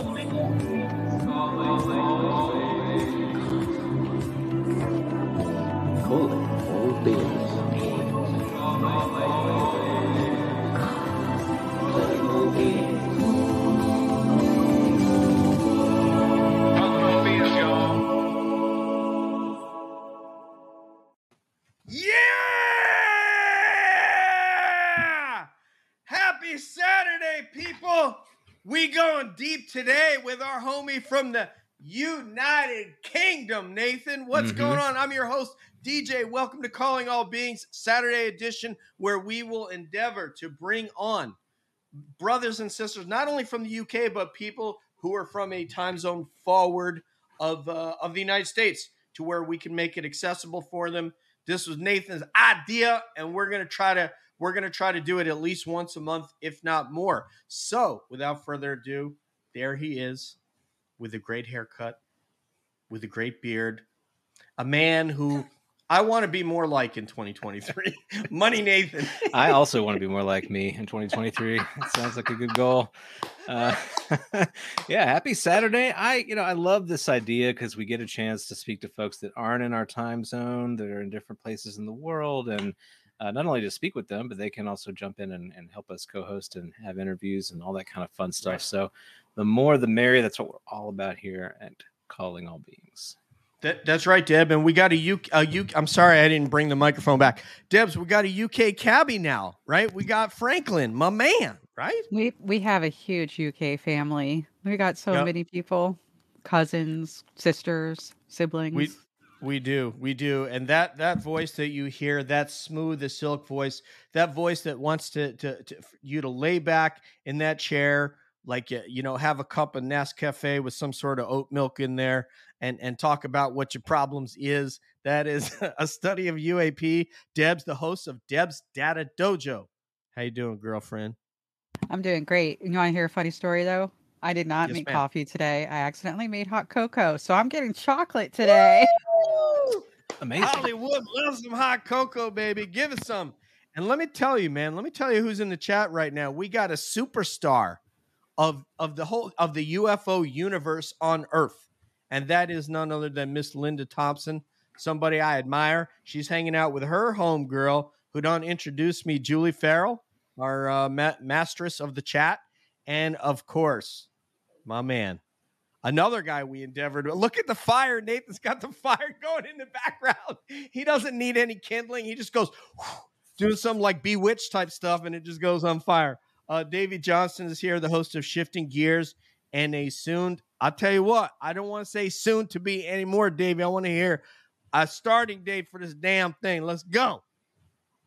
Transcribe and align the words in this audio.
Calling 0.00 0.79
today 29.70 30.16
with 30.24 30.42
our 30.42 30.60
homie 30.60 31.00
from 31.02 31.30
the 31.30 31.48
United 31.78 33.00
Kingdom, 33.02 33.72
Nathan. 33.72 34.26
What's 34.26 34.50
Mhm. 34.50 34.56
going 34.56 34.78
on? 34.78 34.96
I'm 34.96 35.12
your 35.12 35.26
host, 35.26 35.54
DJ. 35.82 36.24
Welcome 36.24 36.60
to 36.62 36.68
Calling 36.68 37.08
All 37.08 37.24
Beings 37.24 37.68
Saturday 37.70 38.26
edition, 38.26 38.76
where 38.96 39.18
we 39.20 39.44
will 39.44 39.68
endeavor 39.68 40.28
to 40.38 40.48
bring 40.48 40.90
on 40.96 41.36
brothers 42.18 42.58
and 42.58 42.70
sisters, 42.70 43.06
not 43.06 43.28
only 43.28 43.44
from 43.44 43.62
the 43.62 43.70
UK, 43.70 44.08
but 44.08 44.34
people 44.34 44.80
who 44.96 45.14
are 45.14 45.24
from 45.24 45.52
a 45.52 45.64
time 45.64 45.98
zone 45.98 46.26
forward 46.44 47.02
of 47.38 47.68
uh, 47.68 47.96
of 48.00 48.12
the 48.14 48.20
United 48.20 48.46
States, 48.46 48.90
to 49.14 49.22
where 49.22 49.44
we 49.44 49.56
can 49.56 49.74
make 49.74 49.96
it 49.96 50.04
accessible 50.04 50.62
for 50.62 50.90
them. 50.90 51.14
This 51.46 51.66
was 51.68 51.78
Nathan's 51.78 52.24
idea, 52.36 53.04
and 53.16 53.32
we're 53.32 53.48
gonna 53.48 53.64
try 53.64 53.94
to 53.94 54.12
we're 54.40 54.52
gonna 54.52 54.68
try 54.70 54.90
to 54.90 55.00
do 55.00 55.20
it 55.20 55.26
at 55.28 55.40
least 55.40 55.66
once 55.66 55.94
a 55.96 56.00
month, 56.00 56.32
if 56.40 56.64
not 56.64 56.90
more. 56.92 57.28
So, 57.46 58.04
without 58.10 58.44
further 58.44 58.72
ado, 58.72 59.16
there 59.54 59.76
he 59.76 59.98
is, 59.98 60.36
with 60.98 61.14
a 61.14 61.18
great 61.18 61.46
haircut, 61.46 62.00
with 62.88 63.04
a 63.04 63.06
great 63.06 63.42
beard, 63.42 63.82
a 64.58 64.64
man 64.64 65.08
who 65.08 65.44
I 65.90 66.02
want 66.02 66.22
to 66.22 66.28
be 66.28 66.44
more 66.44 66.68
like 66.68 66.96
in 66.96 67.06
2023. 67.06 67.96
Money 68.30 68.62
Nathan. 68.62 69.06
I 69.34 69.50
also 69.50 69.82
want 69.82 69.96
to 69.96 70.00
be 70.00 70.06
more 70.06 70.22
like 70.22 70.48
me 70.48 70.68
in 70.68 70.86
2023. 70.86 71.58
It 71.58 71.66
sounds 71.96 72.14
like 72.14 72.30
a 72.30 72.34
good 72.36 72.54
goal. 72.54 72.92
Uh, 73.48 73.74
yeah, 74.88 75.04
happy 75.04 75.34
Saturday. 75.34 75.90
I, 75.90 76.18
you 76.18 76.36
know, 76.36 76.42
I 76.42 76.52
love 76.52 76.86
this 76.86 77.08
idea 77.08 77.52
because 77.52 77.76
we 77.76 77.84
get 77.84 78.00
a 78.00 78.06
chance 78.06 78.46
to 78.46 78.54
speak 78.54 78.80
to 78.82 78.88
folks 78.88 79.16
that 79.18 79.32
aren't 79.34 79.64
in 79.64 79.72
our 79.72 79.84
time 79.84 80.24
zone, 80.24 80.76
that 80.76 80.86
are 80.86 81.02
in 81.02 81.10
different 81.10 81.42
places 81.42 81.78
in 81.78 81.86
the 81.86 81.92
world, 81.92 82.48
and 82.48 82.72
uh, 83.18 83.32
not 83.32 83.46
only 83.46 83.60
to 83.60 83.70
speak 83.70 83.96
with 83.96 84.06
them, 84.06 84.28
but 84.28 84.38
they 84.38 84.48
can 84.48 84.68
also 84.68 84.92
jump 84.92 85.18
in 85.18 85.32
and, 85.32 85.52
and 85.56 85.70
help 85.72 85.90
us 85.90 86.06
co-host 86.06 86.54
and 86.54 86.72
have 86.84 87.00
interviews 87.00 87.50
and 87.50 87.62
all 87.62 87.72
that 87.72 87.86
kind 87.86 88.04
of 88.04 88.10
fun 88.12 88.30
stuff. 88.30 88.52
Right. 88.52 88.62
So, 88.62 88.92
the 89.40 89.44
more 89.46 89.78
the 89.78 89.86
merrier. 89.86 90.20
That's 90.20 90.38
what 90.38 90.48
we're 90.48 90.58
all 90.70 90.90
about 90.90 91.16
here 91.16 91.56
at 91.62 91.72
Calling 92.08 92.46
All 92.46 92.58
Beings. 92.58 93.16
That, 93.62 93.86
that's 93.86 94.06
right, 94.06 94.24
Deb. 94.24 94.50
And 94.50 94.62
we 94.62 94.74
got 94.74 94.92
a 94.92 95.12
UK, 95.12 95.28
a 95.32 95.60
UK. 95.60 95.74
I'm 95.74 95.86
sorry, 95.86 96.18
I 96.18 96.28
didn't 96.28 96.50
bring 96.50 96.68
the 96.68 96.76
microphone 96.76 97.18
back. 97.18 97.42
Debs, 97.70 97.96
we 97.96 98.04
got 98.04 98.26
a 98.26 98.42
UK 98.44 98.76
cabbie 98.76 99.18
now, 99.18 99.56
right? 99.66 99.90
We 99.94 100.04
got 100.04 100.30
Franklin, 100.30 100.94
my 100.94 101.08
man, 101.08 101.56
right? 101.74 102.02
We 102.12 102.34
we 102.38 102.60
have 102.60 102.82
a 102.82 102.88
huge 102.88 103.40
UK 103.40 103.80
family. 103.80 104.46
We 104.62 104.76
got 104.76 104.98
so 104.98 105.14
Yep. 105.14 105.24
many 105.24 105.44
people, 105.44 105.98
cousins, 106.44 107.24
sisters, 107.34 108.12
siblings. 108.28 108.74
We 108.74 108.90
we 109.40 109.58
do, 109.58 109.94
we 109.98 110.12
do, 110.12 110.44
and 110.44 110.68
that 110.68 110.98
that 110.98 111.22
voice 111.22 111.52
that 111.52 111.68
you 111.68 111.86
hear, 111.86 112.22
that 112.24 112.50
smooth 112.50 113.02
as 113.02 113.16
silk 113.16 113.48
voice, 113.48 113.80
that 114.12 114.34
voice 114.34 114.60
that 114.62 114.78
wants 114.78 115.08
to 115.10 115.32
to, 115.32 115.62
to 115.62 115.76
you 116.02 116.20
to 116.20 116.28
lay 116.28 116.58
back 116.58 117.02
in 117.24 117.38
that 117.38 117.58
chair, 117.58 118.16
like 118.46 118.70
you 118.70 119.02
know, 119.02 119.16
have 119.16 119.40
a 119.40 119.44
cup 119.44 119.76
of 119.76 119.82
Nescafe 119.84 120.62
with 120.62 120.74
some 120.74 120.92
sort 120.92 121.18
of 121.18 121.26
oat 121.28 121.48
milk 121.50 121.80
in 121.80 121.96
there, 121.96 122.28
and 122.60 122.78
and 122.80 122.98
talk 122.98 123.24
about 123.24 123.54
what 123.54 123.74
your 123.74 123.82
problems 123.82 124.36
is. 124.38 124.80
That 125.04 125.26
is 125.26 125.56
a 125.78 125.86
study 125.86 126.28
of 126.28 126.36
UAP. 126.36 127.06
Deb's 127.34 127.64
the 127.64 127.74
host 127.74 128.08
of 128.08 128.20
Deb's 128.28 128.62
Data 128.74 129.08
Dojo. 129.18 129.66
How 130.16 130.22
you 130.22 130.30
doing, 130.30 130.58
girlfriend? 130.58 131.14
I'm 131.88 132.02
doing 132.02 132.24
great. 132.24 132.60
You 132.62 132.72
want 132.72 132.88
to 132.88 132.92
hear 132.92 133.06
a 133.06 133.10
funny 133.10 133.30
story 133.30 133.64
though? 133.64 133.90
I 134.22 134.34
did 134.34 134.46
not 134.46 134.68
Yes, 134.68 134.74
make 134.74 134.86
ma'am. 134.86 134.94
coffee 134.94 135.24
today. 135.24 135.66
I 135.66 135.78
accidentally 135.80 136.28
made 136.28 136.46
hot 136.46 136.68
cocoa, 136.68 137.16
so 137.16 137.32
I'm 137.32 137.48
getting 137.48 137.72
chocolate 137.72 138.32
today. 138.34 138.86
Amazing. 140.20 140.44
Hollywood 140.44 141.04
loves 141.14 141.42
some 141.42 141.52
hot 141.52 141.84
cocoa, 141.86 142.30
baby. 142.30 142.66
Give 142.66 142.92
us 142.92 143.06
some. 143.06 143.32
And 143.74 143.88
let 143.88 143.98
me 143.98 144.06
tell 144.06 144.38
you, 144.38 144.50
man, 144.50 144.74
let 144.74 144.84
me 144.84 144.90
tell 144.90 145.10
you 145.12 145.22
who's 145.22 145.40
in 145.40 145.48
the 145.48 145.56
chat 145.56 145.90
right 145.92 146.12
now. 146.12 146.30
We 146.30 146.48
got 146.48 146.70
a 146.70 146.74
superstar 146.74 147.76
of 148.40 148.64
of 148.78 148.96
the 148.96 149.04
whole 149.04 149.30
of 149.36 149.52
the 149.52 149.74
UFO 149.74 150.28
universe 150.28 150.94
on 150.98 151.26
Earth. 151.30 151.68
And 152.10 152.26
that 152.28 152.50
is 152.50 152.70
none 152.70 152.90
other 152.90 153.10
than 153.10 153.34
Miss 153.34 153.54
Linda 153.54 153.84
Thompson, 153.84 154.42
somebody 154.78 155.20
I 155.20 155.38
admire. 155.38 155.90
She's 156.04 156.26
hanging 156.26 156.56
out 156.56 156.72
with 156.72 156.82
her 156.82 157.14
homegirl, 157.14 157.90
who 158.14 158.20
don't 158.22 158.42
introduce 158.42 159.04
me, 159.04 159.18
Julie 159.18 159.52
Farrell, 159.52 160.02
our 160.38 160.70
uh, 160.70 160.88
ma- 160.88 161.12
of 161.20 161.94
the 161.94 162.02
chat. 162.02 162.40
And 162.86 163.14
of 163.16 163.46
course, 163.46 164.08
my 164.64 164.80
man, 164.80 165.20
Another 165.82 166.20
guy 166.20 166.44
we 166.44 166.62
endeavored. 166.62 167.06
Look 167.06 167.38
at 167.38 167.46
the 167.46 167.54
fire. 167.54 168.02
Nathan's 168.02 168.38
got 168.38 168.60
the 168.60 168.68
fire 168.68 169.16
going 169.22 169.46
in 169.46 169.56
the 169.56 169.66
background. 169.66 170.38
He 170.72 170.84
doesn't 170.84 171.16
need 171.16 171.38
any 171.38 171.54
kindling. 171.54 172.04
He 172.04 172.14
just 172.14 172.34
goes 172.34 172.50
doing 173.38 173.56
some 173.56 173.78
like 173.78 174.02
bewitched 174.02 174.52
type 174.52 174.70
stuff, 174.70 175.04
and 175.04 175.14
it 175.14 175.24
just 175.24 175.40
goes 175.40 175.64
on 175.64 175.80
fire. 175.80 176.18
Uh, 176.50 176.64
Davey 176.64 176.98
Johnson 176.98 177.46
is 177.46 177.60
here, 177.60 177.80
the 177.80 177.88
host 177.88 178.14
of 178.16 178.24
Shifting 178.24 178.68
Gears 178.68 179.14
and 179.52 179.74
a 179.74 179.88
soon. 179.88 180.38
I'll 180.60 180.72
tell 180.72 180.92
you 180.92 181.02
what. 181.02 181.30
I 181.40 181.54
don't 181.54 181.68
want 181.68 181.86
to 181.86 181.90
say 181.90 182.10
soon 182.10 182.46
to 182.48 182.60
be 182.60 182.86
anymore, 182.86 183.30
Davey. 183.30 183.62
I 183.62 183.68
want 183.68 183.86
to 183.86 183.92
hear 183.92 184.22
a 184.72 184.86
starting 184.86 185.44
date 185.44 185.68
for 185.70 185.80
this 185.80 185.94
damn 185.94 186.34
thing. 186.42 186.62
Let's 186.62 186.82
go. 186.82 187.22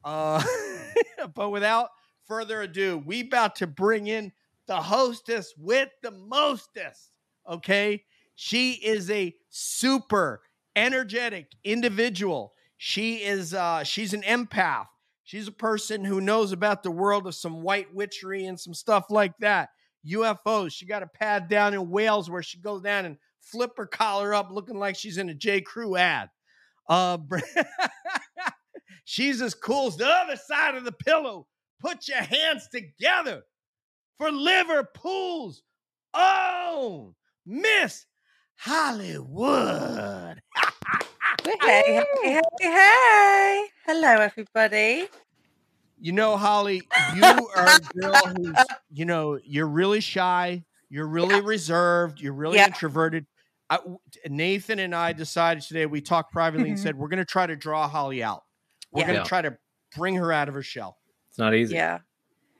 Uh, 0.03 0.43
but 1.33 1.49
without 1.49 1.89
further 2.27 2.61
ado, 2.61 3.01
we 3.05 3.21
about 3.21 3.55
to 3.55 3.67
bring 3.67 4.07
in 4.07 4.31
the 4.67 4.75
hostess 4.75 5.53
with 5.57 5.89
the 6.01 6.11
mostest 6.11 7.11
okay 7.49 8.03
she 8.35 8.73
is 8.73 9.09
a 9.11 9.35
super 9.49 10.41
energetic 10.75 11.47
individual 11.63 12.53
she 12.77 13.17
is 13.17 13.53
uh 13.53 13.83
she's 13.83 14.13
an 14.13 14.21
empath 14.21 14.87
she's 15.23 15.47
a 15.47 15.51
person 15.53 16.03
who 16.03 16.21
knows 16.21 16.51
about 16.51 16.83
the 16.83 16.91
world 16.91 17.27
of 17.27 17.35
some 17.35 17.61
white 17.61 17.93
witchery 17.93 18.45
and 18.45 18.59
some 18.59 18.73
stuff 18.73 19.05
like 19.09 19.33
that. 19.39 19.69
Ufos 20.07 20.73
she 20.73 20.85
got 20.85 21.03
a 21.03 21.07
pad 21.07 21.47
down 21.47 21.73
in 21.73 21.89
wales 21.89 22.29
where 22.29 22.43
she 22.43 22.59
goes 22.59 22.81
down 22.81 23.05
and 23.05 23.17
flip 23.39 23.71
her 23.77 23.85
collar 23.85 24.33
up 24.33 24.49
looking 24.51 24.77
like 24.77 24.95
she's 24.95 25.17
in 25.17 25.29
a 25.29 25.33
j. 25.33 25.61
Crew 25.61 25.95
ad. 25.95 26.29
Uh 26.89 27.17
she's 29.05 29.41
as 29.41 29.53
cool 29.53 29.87
as 29.87 29.97
the 29.97 30.07
other 30.07 30.35
side 30.35 30.75
of 30.75 30.83
the 30.83 30.91
pillow. 30.91 31.47
Put 31.79 32.07
your 32.07 32.21
hands 32.21 32.67
together 32.71 33.43
for 34.17 34.31
liverpool's 34.31 35.63
own 36.13 37.13
Miss 37.45 38.05
Hollywood. 38.57 40.41
Hey, 41.43 41.55
hey, 41.61 42.05
hey, 42.23 42.41
hey. 42.61 43.65
Hello, 43.85 44.07
everybody. 44.17 45.07
You 45.99 46.11
know, 46.13 46.37
Holly, 46.37 46.87
you 47.13 47.49
are 47.55 47.65
a 47.65 47.79
girl 47.99 48.15
who's, 48.35 48.55
you 48.91 49.05
know, 49.05 49.37
you're 49.43 49.67
really 49.67 49.99
shy, 49.99 50.63
you're 50.89 51.07
really 51.07 51.41
reserved, 51.41 52.21
you're 52.21 52.33
really 52.33 52.57
Yeah. 52.57 52.67
introverted. 52.67 53.25
I, 53.69 53.79
Nathan 54.27 54.79
and 54.79 54.95
I 54.95 55.11
decided 55.13 55.63
today, 55.63 55.85
we 55.85 55.99
talked 56.01 56.31
privately 56.31 56.69
and 56.69 56.77
Mhm. 56.77 56.83
said, 56.83 56.95
we're 56.95 57.07
going 57.09 57.17
to 57.19 57.25
try 57.25 57.45
to 57.45 57.55
draw 57.55 57.87
Holly 57.87 58.23
out. 58.23 58.43
We're 58.91 59.01
Yeah. 59.01 59.07
going 59.07 59.15
Yeah. 59.17 59.23
to 59.23 59.29
try 59.29 59.41
to 59.41 59.57
bring 59.95 60.15
her 60.15 60.31
out 60.31 60.47
of 60.47 60.53
her 60.53 60.63
shell. 60.63 60.97
It's 61.29 61.37
not 61.37 61.53
easy. 61.53 61.75
Yeah. 61.75 61.99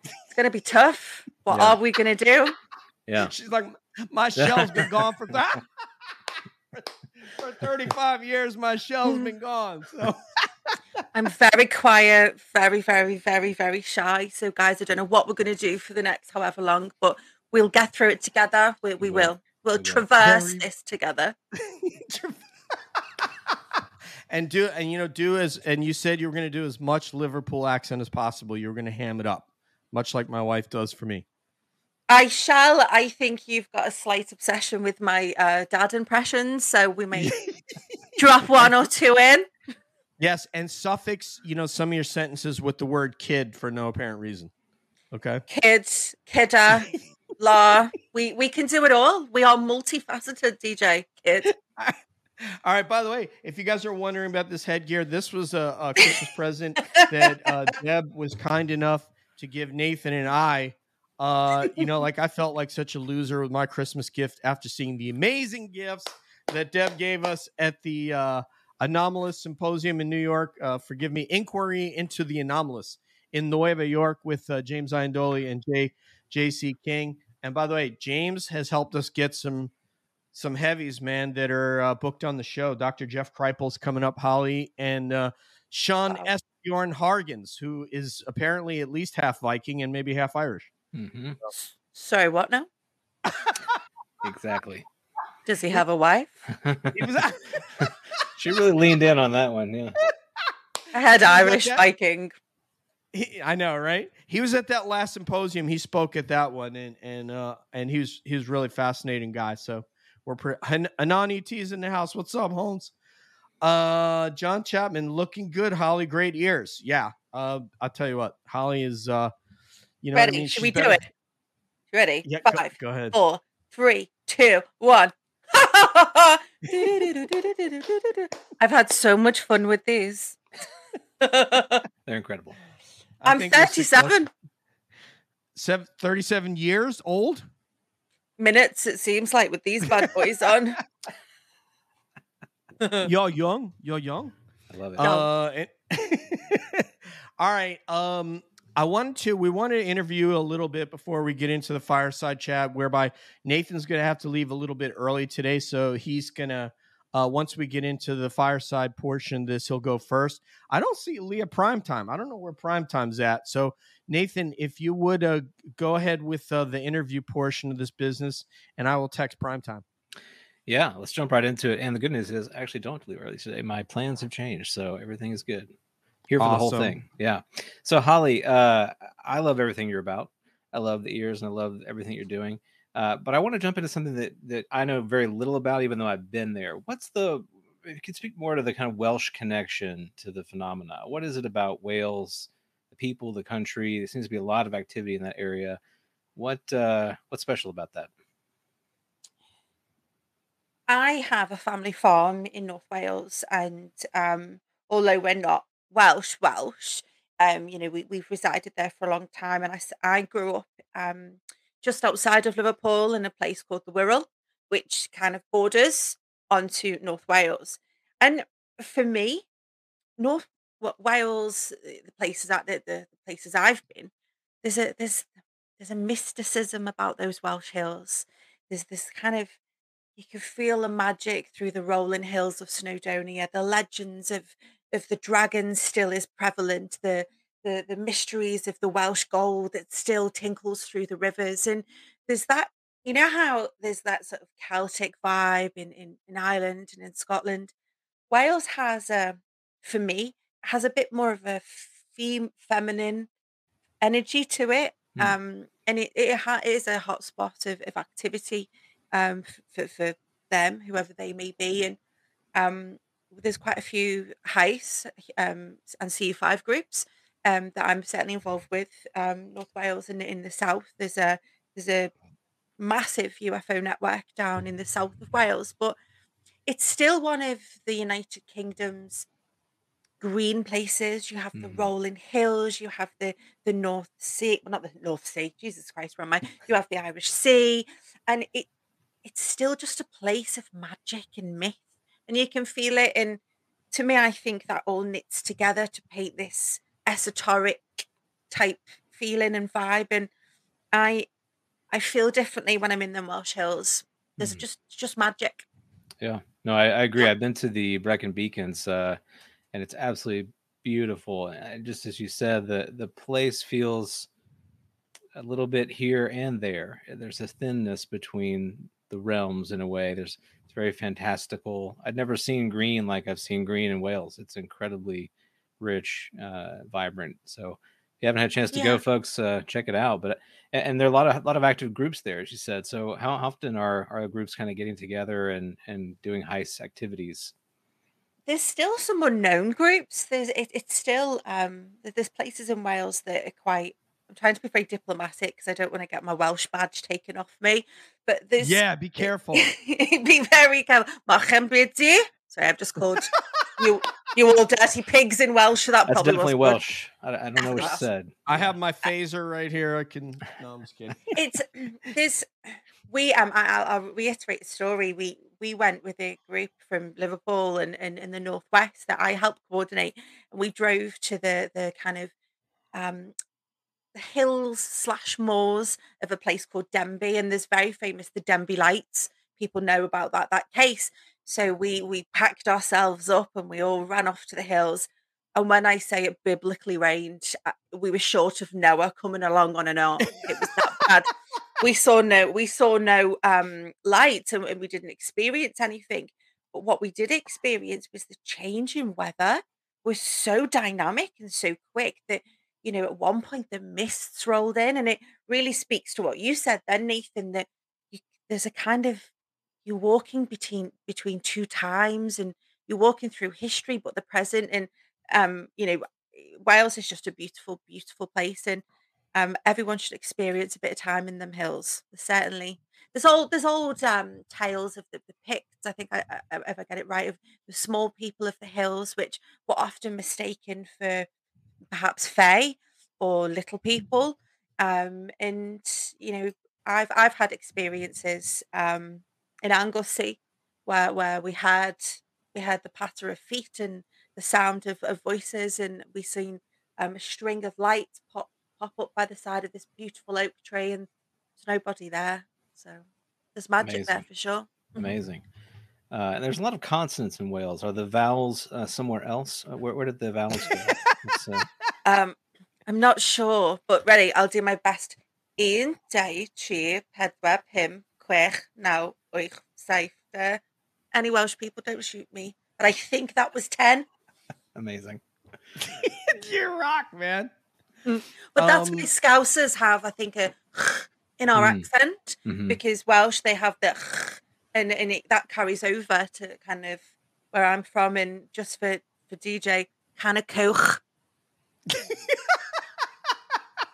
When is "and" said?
24.29-24.49, 24.67-24.91, 25.57-25.83, 40.53-40.69, 60.13-60.27, 75.49-75.63, 77.41-77.53, 84.77-85.13, 89.83-89.93, 106.75-106.95, 107.01-107.29, 107.73-107.89, 145.55-145.69, 168.79-168.89, 171.79-171.95, 181.43-181.49, 203.51-203.91, 209.63-209.73, 218.21-218.45, 241.67-241.83, 246.95-247.05, 255.85-255.99, 261.83-261.97, 265.99-266.11, 270.09-270.21, 288.27-288.45, 291.37-291.59, 292.27-292.37, 293.15-293.39, 299.55-299.71, 300.11-300.29, 309.73-309.83, 311.49-311.85, 316.27-316.61, 330.71-330.99, 335.49-335.77, 335.87-336.21, 367.77-367.95, 367.95-368.17, 370.51-370.59, 377.37-377.51, 383.55-383.69, 385.55-385.69, 394.51-394.65, 394.65-394.79, 401.39-401.51, 404.97-405.09, 412.39-412.53, 414.71-414.87, 418.67-418.83, 435.39-435.83, 443.79-444.03, 445.79-446.05, 450.91-451.07, 456.35-456.43, 484.73-484.91, 484.91-485.11, 488.17-488.47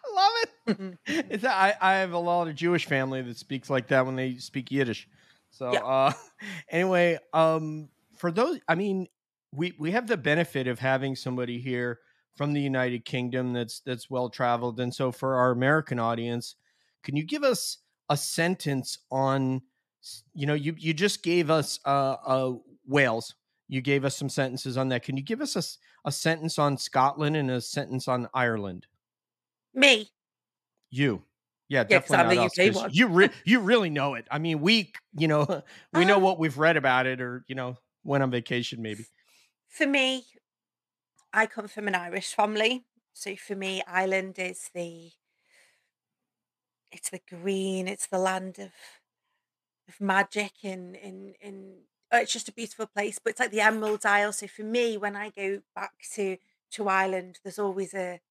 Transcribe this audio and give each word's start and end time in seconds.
love 0.16 0.32
it. 0.42 0.98
It's 1.30 1.44
I, 1.44 1.76
I 1.82 1.94
have 1.96 2.14
a 2.14 2.20
lot 2.20 2.48
of 2.48 2.56
Jewish 2.56 2.86
family 2.86 3.22
that 3.22 3.38
speaks 3.38 3.70
like 3.70 3.88
that 3.88 4.06
when 4.06 4.16
they 4.16 4.36
speak 4.38 4.72
Yiddish. 4.72 5.08
So 5.50 5.74
Yeah. 5.74 5.80
uh 5.80 6.14
anyway, 6.70 7.20
um 7.34 7.90
for 8.18 8.32
those 8.32 8.60
I 8.68 8.76
mean 8.76 9.08
we 9.52 9.74
we 9.80 9.92
have 9.92 10.08
the 10.08 10.18
benefit 10.18 10.68
of 10.68 10.80
having 10.80 11.16
somebody 11.16 11.60
here 11.60 12.00
from 12.36 12.54
the 12.54 12.62
United 12.62 13.06
Kingdom 13.06 13.54
that's 13.54 13.80
that's 13.82 14.10
well 14.10 14.30
traveled 14.30 14.80
and 14.80 14.94
so 14.94 15.12
for 15.12 15.36
our 15.36 15.52
American 15.52 16.00
audience, 16.00 16.56
can 17.04 17.16
you 17.16 17.26
give 17.26 17.44
us 17.44 17.80
a 18.10 18.18
sentence 18.18 19.00
on 19.12 19.62
you 20.34 20.46
know 20.46 20.54
you 20.54 20.76
you 20.78 20.94
just 20.94 21.24
gave 21.24 21.50
us 21.50 21.80
uh 21.86 22.18
uh 22.26 22.54
Wales. 22.86 23.36
You 23.68 23.82
gave 23.82 24.04
us 24.04 24.18
some 24.18 24.30
sentences 24.30 24.78
on 24.78 24.90
that. 24.90 25.04
Can 25.04 25.16
you 25.16 25.22
give 25.24 25.42
us 25.42 25.56
a, 25.56 25.62
a 26.08 26.12
sentence 26.12 26.58
on 26.58 26.78
Scotland 26.78 27.36
and 27.36 27.52
a 27.52 27.62
sentence 27.62 28.08
on 28.08 28.28
Ireland? 28.34 28.88
Me, 29.74 30.12
You. 30.90 31.26
Yeah, 31.68 31.84
'cause 31.84 32.10
definitely 32.10 32.40
not 32.40 32.54
the 32.64 32.72
us, 32.72 32.72
one. 32.72 32.92
You 32.94 33.08
re- 33.08 33.30
you 33.46 33.60
really 33.60 33.90
know 33.90 34.16
it. 34.16 34.28
I 34.32 34.40
mean, 34.40 34.60
we 34.62 34.92
you 35.14 35.28
know 35.28 35.64
we 35.92 36.06
know 36.06 36.18
Um, 36.18 36.20
what 36.20 36.40
we've 36.40 36.58
read 36.58 36.78
about 36.78 37.06
it, 37.06 37.22
or 37.22 37.44
you 37.48 37.56
know 37.56 37.78
went 38.04 38.24
on 38.24 38.32
vacation 38.32 38.82
maybe. 38.82 39.08
for 39.68 39.88
me, 39.88 40.26
I 41.34 41.48
come 41.48 41.68
from 41.68 41.88
an 41.88 41.96
Irish 41.96 42.36
family, 42.36 42.86
so 43.14 43.36
for 43.36 43.56
me, 43.56 43.82
Ireland 43.88 44.38
is 44.38 44.70
the 44.76 45.12
it's 46.92 47.10
the 47.10 47.20
green, 47.30 47.88
it's 47.88 48.08
the 48.08 48.18
land 48.18 48.60
of 48.60 48.72
magic 50.00 50.54
and 50.64 50.96
and 50.96 51.36
and 51.42 51.82
oh, 52.12 52.20
it's 52.20 52.34
just 52.34 52.50
a 52.50 52.54
beautiful 52.54 52.88
place. 52.88 53.20
But 53.20 53.32
it's 53.32 53.40
like 53.40 53.52
the 53.52 53.62
Emerald 53.62 54.06
Isle. 54.06 54.34
So 54.34 54.48
for 54.48 54.64
me, 54.64 54.98
when 54.98 55.16
I 55.16 55.30
go 55.30 55.62
back 55.76 55.94
to 56.14 56.38
to 56.72 56.88
Ireland, 56.88 57.40
there's 57.44 57.60
always 57.60 57.94
a 57.94 58.22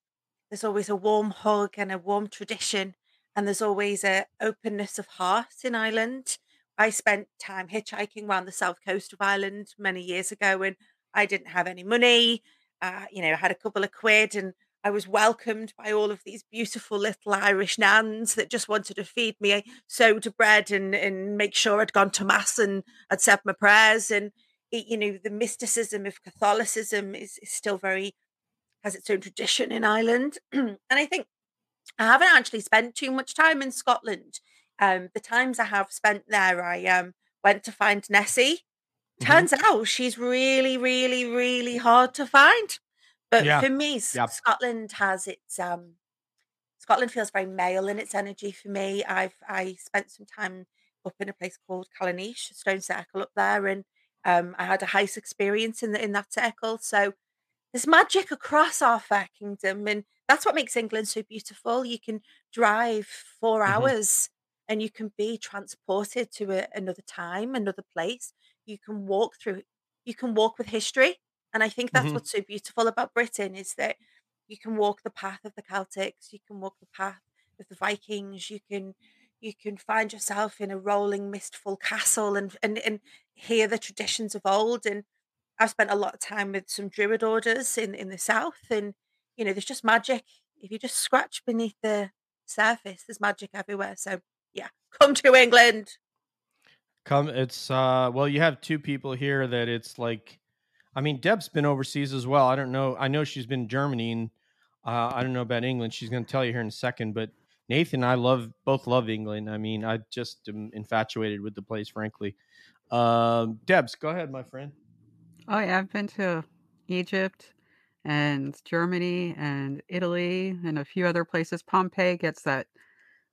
there's 0.51 0.65
always 0.65 0.89
a 0.89 0.97
warm 0.97 1.31
hug 1.31 1.75
and 1.77 1.93
a 1.93 1.99
warm 1.99 2.29
tradition, 2.29 2.95
and 3.37 3.47
there's 3.47 3.63
always 3.63 4.05
a 4.05 4.27
openness 4.41 4.99
of 4.99 5.07
heart 5.07 5.65
in 5.65 5.75
Ireland. 5.75 6.39
I 6.79 6.91
spent 6.91 7.29
time 7.41 7.69
hitchhiking 7.69 8.29
around 8.29 8.47
the 8.47 8.53
south 8.53 8.79
coast 8.85 9.13
of 9.13 9.21
Ireland 9.21 9.75
many 9.79 10.03
years 10.03 10.33
ago, 10.33 10.63
and 10.63 10.77
I 11.15 11.27
didn't 11.27 11.49
have 11.49 11.67
any 11.67 11.85
money. 11.85 12.43
Uh, 12.81 13.07
you 13.13 13.23
know, 13.23 13.33
I 13.33 13.37
had 13.37 13.51
a 13.51 13.55
couple 13.57 13.85
of 13.85 13.93
quid, 13.93 14.35
and 14.37 14.55
I 14.85 14.91
was 14.91 15.09
welcomed 15.09 15.75
by 15.77 15.93
all 15.93 16.11
of 16.11 16.23
these 16.25 16.45
beautiful 16.51 16.99
little 16.99 17.35
Irish 17.35 17.79
nans 17.79 18.35
that 18.37 18.51
just 18.51 18.69
wanted 18.69 18.95
to 18.97 19.05
feed 19.05 19.37
me 19.41 19.65
soda 19.87 20.31
bread 20.31 20.71
and 20.71 20.95
and 20.95 21.37
make 21.37 21.55
sure 21.55 21.81
I'd 21.81 21.93
gone 21.93 22.11
to 22.13 22.25
mass 22.25 22.59
and 22.59 22.85
I'd 23.11 23.21
said 23.21 23.41
my 23.45 23.53
prayers. 23.53 24.11
And 24.11 24.33
it, 24.71 24.87
you 24.87 24.97
know, 24.97 25.19
the 25.23 25.31
mysticism 25.31 26.07
of 26.07 26.23
Catholicism 26.23 27.15
is, 27.15 27.39
is 27.43 27.51
still 27.53 27.79
very 27.79 28.15
has 28.85 28.95
its 28.95 29.11
own 29.11 29.21
tradition 29.21 29.73
in 29.73 29.85
Ireland, 29.85 30.39
and 30.53 30.79
I 30.91 31.07
think 31.07 31.27
I 31.99 32.07
haven't 32.07 32.29
actually 32.33 32.61
spent 32.61 32.95
too 32.95 33.11
much 33.11 33.35
time 33.35 33.63
in 33.63 33.73
Scotland. 33.73 34.41
Um, 34.81 35.11
the 35.15 35.21
times 35.21 35.59
I 35.59 35.65
have 35.67 35.93
spent 35.93 36.25
there, 36.29 36.65
I 36.65 36.85
um 36.87 37.15
went 37.45 37.65
to 37.65 37.73
find 37.73 38.05
Nessie. 38.11 38.65
Mhm. 39.23 39.27
Turns 39.27 39.53
out 39.55 39.89
she's 39.89 40.19
really, 40.19 40.77
really, 40.79 41.25
really 41.27 41.79
hard 41.79 42.15
to 42.15 42.27
find. 42.27 42.79
But 43.31 43.53
Yeah. 43.53 43.59
for 43.59 43.69
me. 43.71 44.01
Scotland 44.27 44.93
has 44.93 45.27
its 45.29 45.59
um 45.59 45.97
Scotland 46.79 47.13
feels 47.13 47.31
very 47.31 47.47
male 47.47 47.89
in 47.89 47.99
its 47.99 48.15
energy 48.15 48.53
for 48.53 48.69
me. 48.69 49.05
I've 49.05 49.37
I 49.49 49.75
spent 49.75 50.11
some 50.11 50.27
time 50.27 50.67
up 51.05 51.15
in 51.21 51.29
a 51.29 51.33
place 51.35 51.59
called 51.59 51.89
Callanish, 51.99 52.55
Stone 52.55 52.83
Circle 52.83 53.23
up 53.23 53.33
there, 53.37 53.67
and 53.67 53.85
um 54.25 54.55
I 54.59 54.65
had 54.67 54.83
a 54.83 54.87
house 54.87 55.17
experience 55.17 55.83
in 55.83 55.93
the 55.93 56.03
in 56.03 56.13
that 56.13 56.33
circle. 56.33 56.79
So 56.79 57.15
there's 57.73 57.87
magic 57.87 58.31
across 58.31 58.81
our 58.83 59.01
fair 59.01 59.29
kingdom, 59.39 59.87
and 59.89 60.05
that's 60.29 60.47
what 60.47 60.55
makes 60.55 60.77
England 60.77 61.09
so 61.09 61.23
beautiful. 61.23 61.85
You 61.85 61.99
can 62.01 62.23
drive 62.53 63.07
4 63.07 63.63
Mhm. 63.67 63.89
hours 63.89 64.31
and 64.69 64.83
you 64.83 64.91
can 64.91 65.13
be 65.19 65.39
transported 65.39 66.31
to 66.33 66.53
a, 66.53 66.69
another 66.75 67.03
time, 67.03 67.55
another 67.55 67.85
place. 67.95 68.33
You 68.67 68.79
can 68.79 69.07
walk 69.07 69.37
through, 69.41 69.63
you 70.05 70.15
can 70.15 70.35
walk 70.35 70.59
with 70.59 70.69
history. 70.69 71.19
And 71.53 71.63
I 71.63 71.69
think 71.69 71.93
that's 71.93 72.13
Mhm. 72.13 72.15
what's 72.15 72.31
so 72.31 72.41
beautiful 72.43 72.87
about 72.89 73.15
Britain 73.15 73.55
is 73.55 73.75
that 73.75 73.97
you 74.47 74.59
can 74.59 74.77
walk 74.77 75.03
the 75.03 75.11
path 75.11 75.45
of 75.45 75.55
the 75.55 75.63
Celtics, 75.63 76.33
you 76.33 76.39
can 76.47 76.61
walk 76.61 76.77
the 76.81 76.87
path 76.87 77.21
of 77.61 77.67
the 77.69 77.75
Vikings, 77.75 78.51
you 78.51 78.61
can 78.71 78.95
you 79.41 79.55
can 79.55 79.77
find 79.77 80.13
yourself 80.13 80.61
in 80.61 80.71
a 80.71 80.79
rolling 80.79 81.31
mistful 81.31 81.77
castle 81.77 82.37
and 82.37 82.57
and, 82.63 82.79
and 82.79 83.01
hear 83.35 83.67
the 83.69 83.79
traditions 83.79 84.35
of 84.35 84.43
old 84.45 84.85
and 84.87 85.05
I've 85.59 85.71
spent 85.71 85.91
a 85.91 85.97
lot 85.97 86.15
of 86.15 86.21
time 86.21 86.53
with 86.53 86.69
some 86.71 86.89
druid 86.89 87.23
orders 87.23 87.77
in 87.79 87.95
in 87.95 88.09
the 88.09 88.19
south, 88.19 88.71
and 88.71 88.95
you 89.37 89.45
know, 89.45 89.53
there's 89.53 89.65
just 89.65 89.85
magic 89.85 90.25
if 90.61 90.71
you 90.73 90.79
just 90.79 90.97
scratch 90.97 91.45
beneath 91.45 91.77
the 91.83 92.11
surface, 92.47 93.05
there's 93.07 93.21
magic 93.21 93.51
everywhere. 93.55 93.97
So 93.97 94.21
yeah, 94.53 94.69
come 95.01 95.15
to 95.15 95.35
England. 95.35 95.99
Come, 97.05 97.29
it's 97.29 97.71
uh, 97.71 98.11
well, 98.13 98.29
you 98.29 98.41
have 98.41 98.61
two 98.61 98.79
people 98.79 99.13
here 99.13 99.47
that 99.47 99.69
it's 99.69 99.99
like, 99.99 100.41
I 100.99 101.01
mean, 101.01 101.21
Deb's 101.21 101.49
been 101.49 101.65
overseas 101.65 102.13
as 102.13 102.27
well. 102.27 102.49
I 102.49 102.57
don't 102.57 102.73
know. 102.73 102.97
I 102.97 103.07
know 103.07 103.23
she's 103.23 103.47
been 103.47 103.69
Germany, 103.69 104.11
and 104.11 104.31
uh, 104.85 105.13
I 105.15 105.23
don't 105.23 105.33
know 105.33 105.43
about 105.43 105.63
England. 105.63 105.95
She's 105.95 106.09
going 106.09 106.25
to 106.25 106.29
tell 106.29 106.45
you 106.45 106.51
here 106.51 106.61
in 106.61 106.67
a 106.67 106.73
second. 106.73 107.13
But 107.15 107.31
Nathan, 107.69 108.03
I 108.03 108.17
love 108.17 108.51
both 108.65 108.89
love 108.89 109.09
England. 109.09 109.49
I 109.49 109.59
mean, 109.59 109.85
I 109.85 110.01
just 110.11 110.49
am 110.49 110.71
infatuated 110.73 111.41
with 111.41 111.55
the 111.55 111.63
place, 111.63 111.89
frankly. 111.89 112.35
Um, 112.91 113.61
Debs, 113.65 113.95
go 113.95 114.09
ahead, 114.09 114.33
my 114.33 114.43
friend. 114.43 114.73
Oh 115.47 115.61
yeah, 115.61 115.79
I've 115.79 115.93
been 115.93 116.09
to 116.09 116.43
Egypt 116.89 117.55
and 118.05 118.61
Germany 118.65 119.37
and 119.39 119.81
Italy 119.87 120.59
and 120.65 120.81
a 120.81 120.85
few 120.85 121.07
other 121.07 121.25
places. 121.25 121.63
Pompeii 121.63 122.17
gets 122.17 122.43
that 122.43 122.67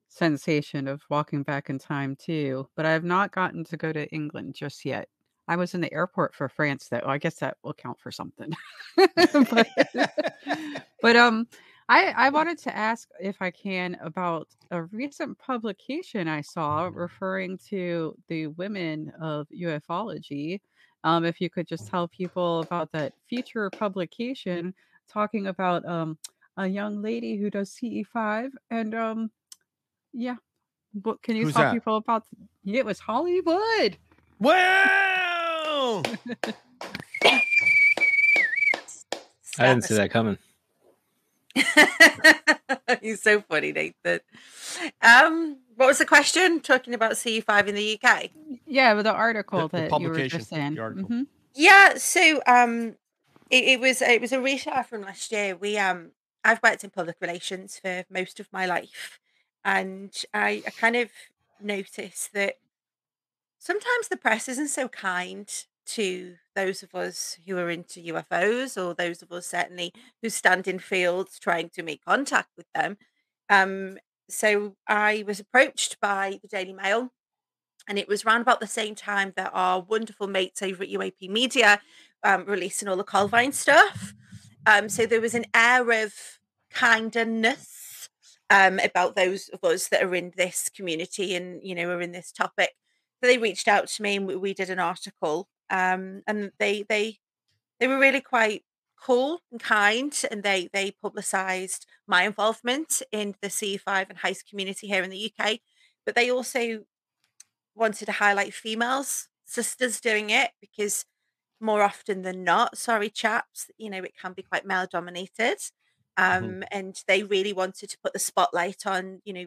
sensation 0.08 0.88
of 0.88 1.02
walking 1.10 1.42
back 1.42 1.72
in 1.72 1.80
time 1.80 2.16
too, 2.16 2.70
but 2.76 2.86
I 2.86 2.92
have 2.92 3.04
not 3.04 3.32
gotten 3.32 3.64
to 3.64 3.76
go 3.76 3.92
to 3.92 4.08
England 4.10 4.54
just 4.54 4.86
yet. 4.86 5.10
I 5.48 5.56
was 5.56 5.74
in 5.74 5.82
the 5.82 5.94
airport 5.94 6.34
for 6.34 6.50
France 6.50 6.88
though. 6.88 7.02
I 7.06 7.18
guess 7.18 7.36
that 7.36 7.58
will 7.64 7.74
count 7.74 8.00
for 8.00 8.12
something. 8.12 8.52
but, 8.98 9.68
but 11.02 11.16
um 11.16 11.48
I 11.88 12.14
I 12.16 12.30
wanted 12.30 12.58
to 12.60 12.76
ask 12.76 13.10
if 13.20 13.42
I 13.42 13.52
can 13.52 13.98
about 14.02 14.48
a 14.72 14.84
recent 14.84 15.38
publication 15.38 16.28
I 16.28 16.42
saw 16.42 16.90
referring 16.92 17.60
to 17.70 18.18
the 18.28 18.48
women 18.48 19.12
of 19.22 19.48
ufology. 19.50 20.62
Um, 21.04 21.24
if 21.24 21.40
you 21.40 21.52
could 21.52 21.68
just 21.68 21.88
tell 21.88 22.08
people 22.08 22.62
about 22.62 22.92
that 22.94 23.14
future 23.30 23.70
publication 23.70 24.74
talking 25.08 25.48
about 25.48 25.86
um 25.86 26.18
a 26.58 26.68
young 26.68 27.02
lady 27.02 27.38
who 27.38 27.50
does 27.50 27.72
CE5 27.72 28.50
and 28.72 28.96
um 28.96 29.32
yeah. 30.14 30.36
What 31.04 31.22
can 31.22 31.36
you 31.36 31.44
Who's 31.44 31.54
tell 31.54 31.66
that? 31.66 31.74
people 31.74 31.98
about 31.98 32.24
it 32.66 32.86
was 32.86 33.00
Hollywood. 33.00 33.98
Wow! 35.86 36.02
I 39.58 39.68
didn't 39.68 39.84
see 39.84 39.94
that 39.94 40.10
coming. 40.12 40.38
He's 43.02 43.22
so 43.22 43.42
funny, 43.42 43.72
Nathan. 43.72 44.20
Um, 45.02 45.60
what 45.76 45.86
was 45.86 46.00
the 46.00 46.06
question? 46.06 46.60
Talking 46.60 46.94
about 46.94 47.14
CE5 47.14 47.68
in 47.68 47.76
the 47.76 48.00
UK. 48.02 48.32
Yeah, 48.66 48.94
with 48.94 49.06
the 49.06 49.14
article 49.14 49.68
the 49.68 49.78
that 49.78 49.84
you 49.84 49.84
were 49.84 49.90
publication, 49.90 50.40
just 50.40 50.50
saying. 50.50 50.76
the 50.76 50.82
article. 50.82 51.08
Mhm. 51.10 51.28
Yeah, 51.54 51.96
so 51.98 52.42
um, 52.48 52.96
it, 53.52 53.64
it 53.66 53.80
was 53.80 54.02
it 54.02 54.20
was 54.20 54.32
a 54.34 54.38
reshare 54.38 54.86
from 54.86 55.02
last 55.02 55.32
year. 55.32 55.56
We 55.56 55.78
um, 55.78 56.12
I've 56.44 56.64
worked 56.64 56.84
in 56.84 56.90
public 56.90 57.18
relations 57.22 57.80
for 57.80 58.06
most 58.10 58.40
of 58.40 58.52
my 58.52 58.66
life, 58.66 59.20
and 59.64 60.12
I, 60.34 60.64
I 60.66 60.72
kind 60.72 60.96
of 60.96 61.12
noticed 61.62 62.34
that 62.34 62.56
sometimes 63.60 64.10
the 64.10 64.18
press 64.18 64.50
isn't 64.50 64.68
so 64.70 64.88
kind 64.90 65.48
to 65.88 66.36
those 66.56 66.84
of 66.84 66.96
us 66.96 67.38
who 67.48 67.58
are 67.58 67.70
into 67.70 68.02
UFOs, 68.02 68.82
or 68.82 68.94
those 68.94 69.22
of 69.22 69.32
us 69.32 69.48
certainly 69.48 69.92
who 70.22 70.30
stand 70.30 70.68
in 70.68 70.80
fields 70.80 71.40
trying 71.40 71.70
to 71.70 71.84
make 71.84 72.04
contact 72.04 72.50
with 72.58 72.68
them. 72.74 72.98
Um, 73.50 73.98
so 74.30 74.76
I 74.88 75.24
was 75.28 75.40
approached 75.40 76.00
by 76.00 76.40
the 76.42 76.48
Daily 76.48 76.74
Mail 76.74 77.12
and 77.88 78.00
it 78.00 78.08
was 78.08 78.26
around 78.26 78.42
about 78.42 78.60
the 78.60 78.68
same 78.68 78.96
time 78.96 79.34
that 79.36 79.52
our 79.54 79.82
wonderful 79.82 80.28
mates 80.28 80.62
over 80.62 80.84
at 80.84 80.90
UAP 80.90 81.30
Media 81.30 81.80
um, 82.24 82.46
releasing 82.46 82.88
all 82.88 82.98
the 82.98 83.04
Calvine 83.04 83.52
stuff. 83.52 84.14
Um, 84.66 84.90
so 84.90 85.06
there 85.06 85.22
was 85.22 85.36
an 85.36 85.46
air 85.54 86.04
of 86.04 86.14
kindness 86.72 88.10
um, 88.50 88.80
about 88.80 89.16
those 89.16 89.50
of 89.50 89.64
us 89.64 89.88
that 89.90 90.04
are 90.04 90.16
in 90.16 90.34
this 90.36 90.70
community 90.76 91.36
and 91.36 91.62
you 91.64 91.76
know 91.76 91.90
are 91.90 92.02
in 92.02 92.12
this 92.12 92.32
topic. 92.32 92.72
So 93.22 93.30
they 93.30 93.38
reached 93.38 93.68
out 93.68 93.88
to 93.88 94.02
me 94.02 94.18
and 94.18 94.28
we, 94.28 94.36
we 94.36 94.54
did 94.54 94.70
an 94.70 94.80
article, 94.80 95.48
um, 95.70 96.22
and 96.28 96.52
they 96.60 96.84
they 96.84 97.20
they 97.80 97.88
were 97.88 98.00
really 98.00 98.22
quite 98.22 98.64
cool 99.02 99.42
and 99.52 99.60
kind, 99.62 100.14
and 100.32 100.44
they 100.44 100.70
they 100.74 100.92
publicised 100.92 101.86
my 102.08 102.24
involvement 102.24 103.02
in 103.12 103.36
the 103.42 103.50
CE5 103.50 104.10
and 104.10 104.20
HICE 104.20 104.44
community 104.44 104.88
here 104.88 105.04
in 105.04 105.10
the 105.10 105.32
UK. 105.40 105.60
But 106.06 106.16
they 106.16 106.30
also 106.30 106.86
wanted 107.76 108.06
to 108.06 108.12
highlight 108.14 108.54
females, 108.54 109.28
sisters 109.46 110.00
doing 110.00 110.30
it 110.30 110.52
because 110.62 111.06
more 111.60 111.82
often 111.82 112.22
than 112.22 112.44
not, 112.44 112.78
sorry 112.78 113.10
chaps, 113.10 113.70
you 113.78 113.90
know, 113.90 114.04
it 114.04 114.14
can 114.20 114.34
be 114.34 114.44
quite 114.44 114.66
male 114.66 114.88
dominated. 114.90 115.58
Um, 116.18 116.64
and 116.72 117.02
they 117.08 117.24
really 117.24 117.54
wanted 117.54 117.90
to 117.90 117.98
put 118.02 118.14
the 118.14 118.20
spotlight 118.20 118.86
on, 118.86 119.22
you 119.26 119.34
know, 119.34 119.46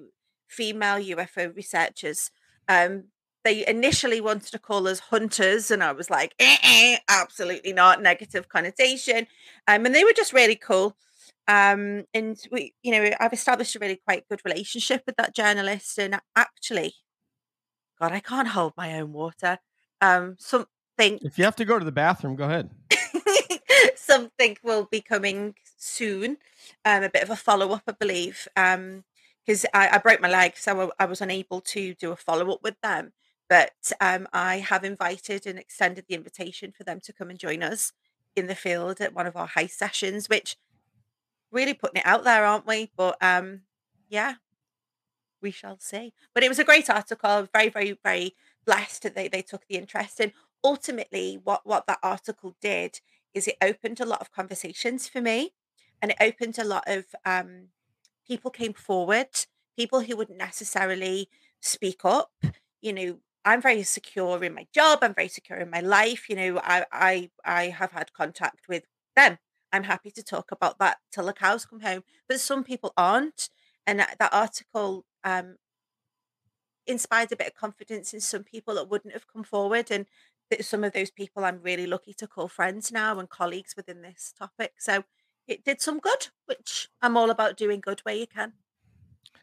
female 0.48 0.98
UFO 0.98 1.54
researchers. 1.54 2.30
Um, 2.68 3.04
they 3.48 3.66
initially 3.66 4.20
wanted 4.20 4.52
to 4.52 4.58
call 4.58 4.86
us 4.86 4.98
hunters, 4.98 5.70
and 5.70 5.82
I 5.82 5.92
was 5.92 6.10
like, 6.10 6.34
eh, 6.38 6.56
eh, 6.62 6.98
absolutely 7.08 7.72
not, 7.72 8.02
negative 8.02 8.46
connotation. 8.50 9.26
Um, 9.66 9.86
and 9.86 9.94
they 9.94 10.04
were 10.04 10.12
just 10.12 10.34
really 10.34 10.54
cool. 10.54 10.98
Um, 11.46 12.04
and 12.12 12.38
we, 12.52 12.74
you 12.82 12.92
know, 12.92 13.10
I've 13.18 13.32
established 13.32 13.74
a 13.74 13.78
really 13.78 14.00
quite 14.04 14.28
good 14.28 14.42
relationship 14.44 15.02
with 15.06 15.16
that 15.16 15.34
journalist, 15.34 15.98
and 15.98 16.20
actually, 16.36 16.92
God, 17.98 18.12
I 18.12 18.20
can't 18.20 18.48
hold 18.48 18.74
my 18.76 19.00
own 19.00 19.14
water. 19.14 19.60
Um, 20.02 20.36
something 20.38 20.68
If 21.22 21.38
you 21.38 21.44
have 21.44 21.56
to 21.56 21.64
go 21.64 21.78
to 21.78 21.84
the 21.86 21.92
bathroom, 21.92 22.36
go 22.36 22.44
ahead. 22.44 22.68
something 23.96 24.58
will 24.62 24.86
be 24.90 25.00
coming 25.00 25.54
soon. 25.78 26.36
Um, 26.84 27.02
a 27.02 27.08
bit 27.08 27.22
of 27.22 27.30
a 27.30 27.36
follow 27.36 27.70
up, 27.70 27.84
I 27.88 27.92
believe. 27.92 28.46
Um, 28.56 29.04
because 29.46 29.64
I, 29.72 29.88
I 29.92 29.98
broke 29.98 30.20
my 30.20 30.28
leg, 30.28 30.58
so 30.58 30.92
I, 30.98 31.04
I 31.04 31.06
was 31.06 31.22
unable 31.22 31.62
to 31.62 31.94
do 31.94 32.12
a 32.12 32.16
follow 32.16 32.52
up 32.52 32.60
with 32.62 32.78
them. 32.82 33.12
But 33.48 33.92
um, 34.00 34.28
I 34.32 34.58
have 34.58 34.84
invited 34.84 35.46
and 35.46 35.58
extended 35.58 36.04
the 36.08 36.14
invitation 36.14 36.72
for 36.76 36.84
them 36.84 37.00
to 37.00 37.12
come 37.12 37.30
and 37.30 37.38
join 37.38 37.62
us 37.62 37.92
in 38.36 38.46
the 38.46 38.54
field 38.54 39.00
at 39.00 39.14
one 39.14 39.26
of 39.26 39.36
our 39.36 39.46
HICE 39.46 39.76
sessions, 39.76 40.28
which 40.28 40.56
really 41.50 41.74
putting 41.74 42.00
it 42.00 42.06
out 42.06 42.24
there, 42.24 42.44
aren't 42.44 42.66
we? 42.66 42.90
But 42.96 43.16
um, 43.22 43.62
yeah, 44.08 44.34
we 45.40 45.50
shall 45.50 45.78
see. 45.78 46.12
But 46.34 46.44
it 46.44 46.48
was 46.48 46.58
a 46.58 46.64
great 46.64 46.90
article. 46.90 47.48
Very, 47.52 47.68
very, 47.68 47.98
very 48.04 48.34
blessed 48.66 49.02
that 49.02 49.14
they, 49.14 49.28
they 49.28 49.42
took 49.42 49.66
the 49.66 49.76
interest 49.76 50.20
in. 50.20 50.32
Ultimately, 50.62 51.38
what, 51.42 51.62
what 51.64 51.86
that 51.86 52.00
article 52.02 52.56
did 52.60 53.00
is 53.34 53.46
it 53.46 53.56
opened 53.62 54.00
a 54.00 54.06
lot 54.06 54.20
of 54.20 54.32
conversations 54.32 55.08
for 55.08 55.20
me 55.20 55.52
and 56.02 56.10
it 56.10 56.16
opened 56.20 56.58
a 56.58 56.64
lot 56.64 56.84
of 56.86 57.04
um, 57.24 57.68
people 58.26 58.50
came 58.50 58.72
forward, 58.72 59.28
people 59.76 60.00
who 60.00 60.16
wouldn't 60.16 60.38
necessarily 60.38 61.28
speak 61.60 62.04
up. 62.04 62.32
You 62.80 62.92
know, 62.92 63.18
I'm 63.48 63.62
very 63.62 63.82
secure 63.82 64.44
in 64.44 64.54
my 64.54 64.66
job, 64.74 64.98
I'm 65.02 65.14
very 65.14 65.28
secure 65.28 65.58
in 65.58 65.70
my 65.70 65.80
life. 65.80 66.28
You 66.28 66.36
know, 66.36 66.60
I 66.62 66.84
I 66.92 67.30
I 67.44 67.64
have 67.68 67.92
had 67.92 68.12
contact 68.12 68.68
with 68.68 68.84
them. 69.16 69.38
I'm 69.72 69.84
happy 69.84 70.10
to 70.12 70.22
talk 70.22 70.50
about 70.52 70.78
that 70.78 70.98
till 71.12 71.26
the 71.26 71.32
cows 71.32 71.64
come 71.66 71.80
home. 71.80 72.02
But 72.28 72.40
some 72.40 72.62
people 72.64 72.92
aren't. 72.96 73.48
And 73.86 74.00
that, 74.00 74.16
that 74.18 74.34
article 74.34 75.04
um 75.24 75.56
inspired 76.86 77.32
a 77.32 77.36
bit 77.36 77.48
of 77.48 77.54
confidence 77.54 78.14
in 78.14 78.20
some 78.20 78.44
people 78.44 78.74
that 78.74 78.88
wouldn't 78.88 79.14
have 79.14 79.26
come 79.26 79.44
forward. 79.44 79.90
And 79.90 80.06
some 80.60 80.84
of 80.84 80.92
those 80.92 81.10
people 81.10 81.44
I'm 81.44 81.60
really 81.62 81.86
lucky 81.86 82.14
to 82.14 82.26
call 82.26 82.48
friends 82.48 82.90
now 82.90 83.18
and 83.18 83.28
colleagues 83.28 83.74
within 83.76 84.02
this 84.02 84.32
topic. 84.38 84.74
So 84.78 85.04
it 85.46 85.64
did 85.64 85.80
some 85.80 85.98
good, 85.98 86.28
which 86.46 86.88
I'm 87.02 87.16
all 87.16 87.30
about 87.30 87.56
doing 87.56 87.80
good 87.80 88.00
where 88.00 88.14
you 88.14 88.26
can. 88.26 88.54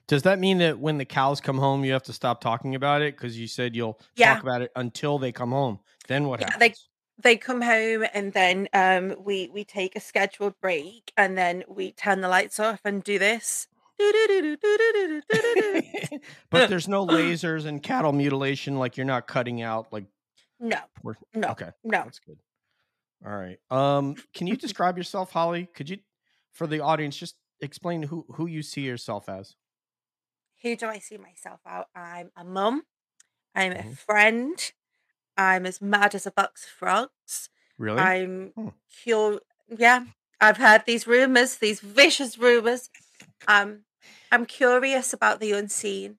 Does 0.07 0.21
that 0.23 0.39
mean 0.39 0.59
that 0.59 0.79
when 0.79 0.97
the 0.97 1.05
cows 1.05 1.41
come 1.41 1.57
home, 1.57 1.83
you 1.83 1.91
have 1.93 2.03
to 2.03 2.13
stop 2.13 2.39
talking 2.41 2.75
about 2.75 3.01
it 3.01 3.15
because 3.17 3.37
you 3.39 3.47
said 3.47 3.75
you'll 3.75 3.99
Yeah. 4.15 4.33
talk 4.35 4.43
about 4.43 4.61
it 4.61 4.71
until 4.75 5.17
they 5.17 5.31
come 5.31 5.51
home? 5.51 5.79
Then 6.07 6.27
what 6.27 6.39
Yeah, 6.41 6.51
happens? 6.51 6.59
they- 6.59 6.75
They 7.17 7.37
come 7.37 7.61
home 7.61 8.03
and 8.13 8.33
then 8.33 8.67
um, 8.73 9.15
we 9.23 9.47
we 9.53 9.63
take 9.63 9.95
a 9.95 10.01
scheduled 10.01 10.59
break 10.59 11.13
and 11.15 11.37
then 11.37 11.63
we 11.65 11.93
turn 11.93 12.19
the 12.19 12.27
lights 12.27 12.59
off 12.59 12.81
and 12.83 13.01
do 13.05 13.17
this. 13.17 13.69
but 16.49 16.69
there's 16.69 16.87
no 16.87 17.05
lasers 17.07 17.65
and 17.65 17.81
cattle 17.81 18.11
mutilation. 18.11 18.77
Like 18.79 18.97
you're 18.97 19.05
not 19.05 19.27
cutting 19.27 19.61
out 19.61 19.91
like. 19.91 20.05
No, 20.59 20.77
por- 21.01 21.17
no, 21.33 21.49
Okay, 21.49 21.69
no. 21.83 22.03
that's 22.03 22.19
good. 22.19 22.39
All 23.25 23.31
right. 23.35 23.57
Um, 23.69 24.15
can 24.33 24.47
you 24.47 24.55
describe 24.65 24.97
yourself, 24.97 25.31
Holly? 25.31 25.67
Could 25.73 25.89
you, 25.89 25.97
for 26.53 26.65
the 26.65 26.79
audience, 26.79 27.17
just 27.17 27.35
explain 27.61 28.03
who 28.03 28.25
who 28.33 28.47
you 28.47 28.61
see 28.61 28.81
yourself 28.81 29.27
as? 29.29 29.55
Who 30.65 30.75
do 30.75 30.87
I 30.87 30.97
see 30.97 31.17
myself 31.17 31.59
out? 31.67 31.89
I'm 31.93 32.31
a 32.35 32.43
mum. 32.43 32.87
I'm 33.55 33.73
a 33.73 33.83
Mhm. 33.83 33.93
friend. 33.93 34.73
I'm 35.37 35.67
as 35.67 35.79
mad 35.79 36.15
as 36.15 36.25
a 36.25 36.31
box 36.31 36.65
of 36.65 36.71
frogs. 36.71 37.49
Really? 37.77 38.01
I'm 38.01 38.55
Hmm. 38.55 38.69
cur. 39.05 39.39
Yeah, 39.67 40.07
I've 40.41 40.57
heard 40.57 40.85
these 40.87 41.05
rumors, 41.05 41.57
these 41.57 41.81
vicious 41.81 42.39
rumors. 42.39 42.89
Um, 43.47 43.85
I'm 44.31 44.47
curious 44.47 45.13
about 45.13 45.39
the 45.39 45.51
unseen. 45.51 46.17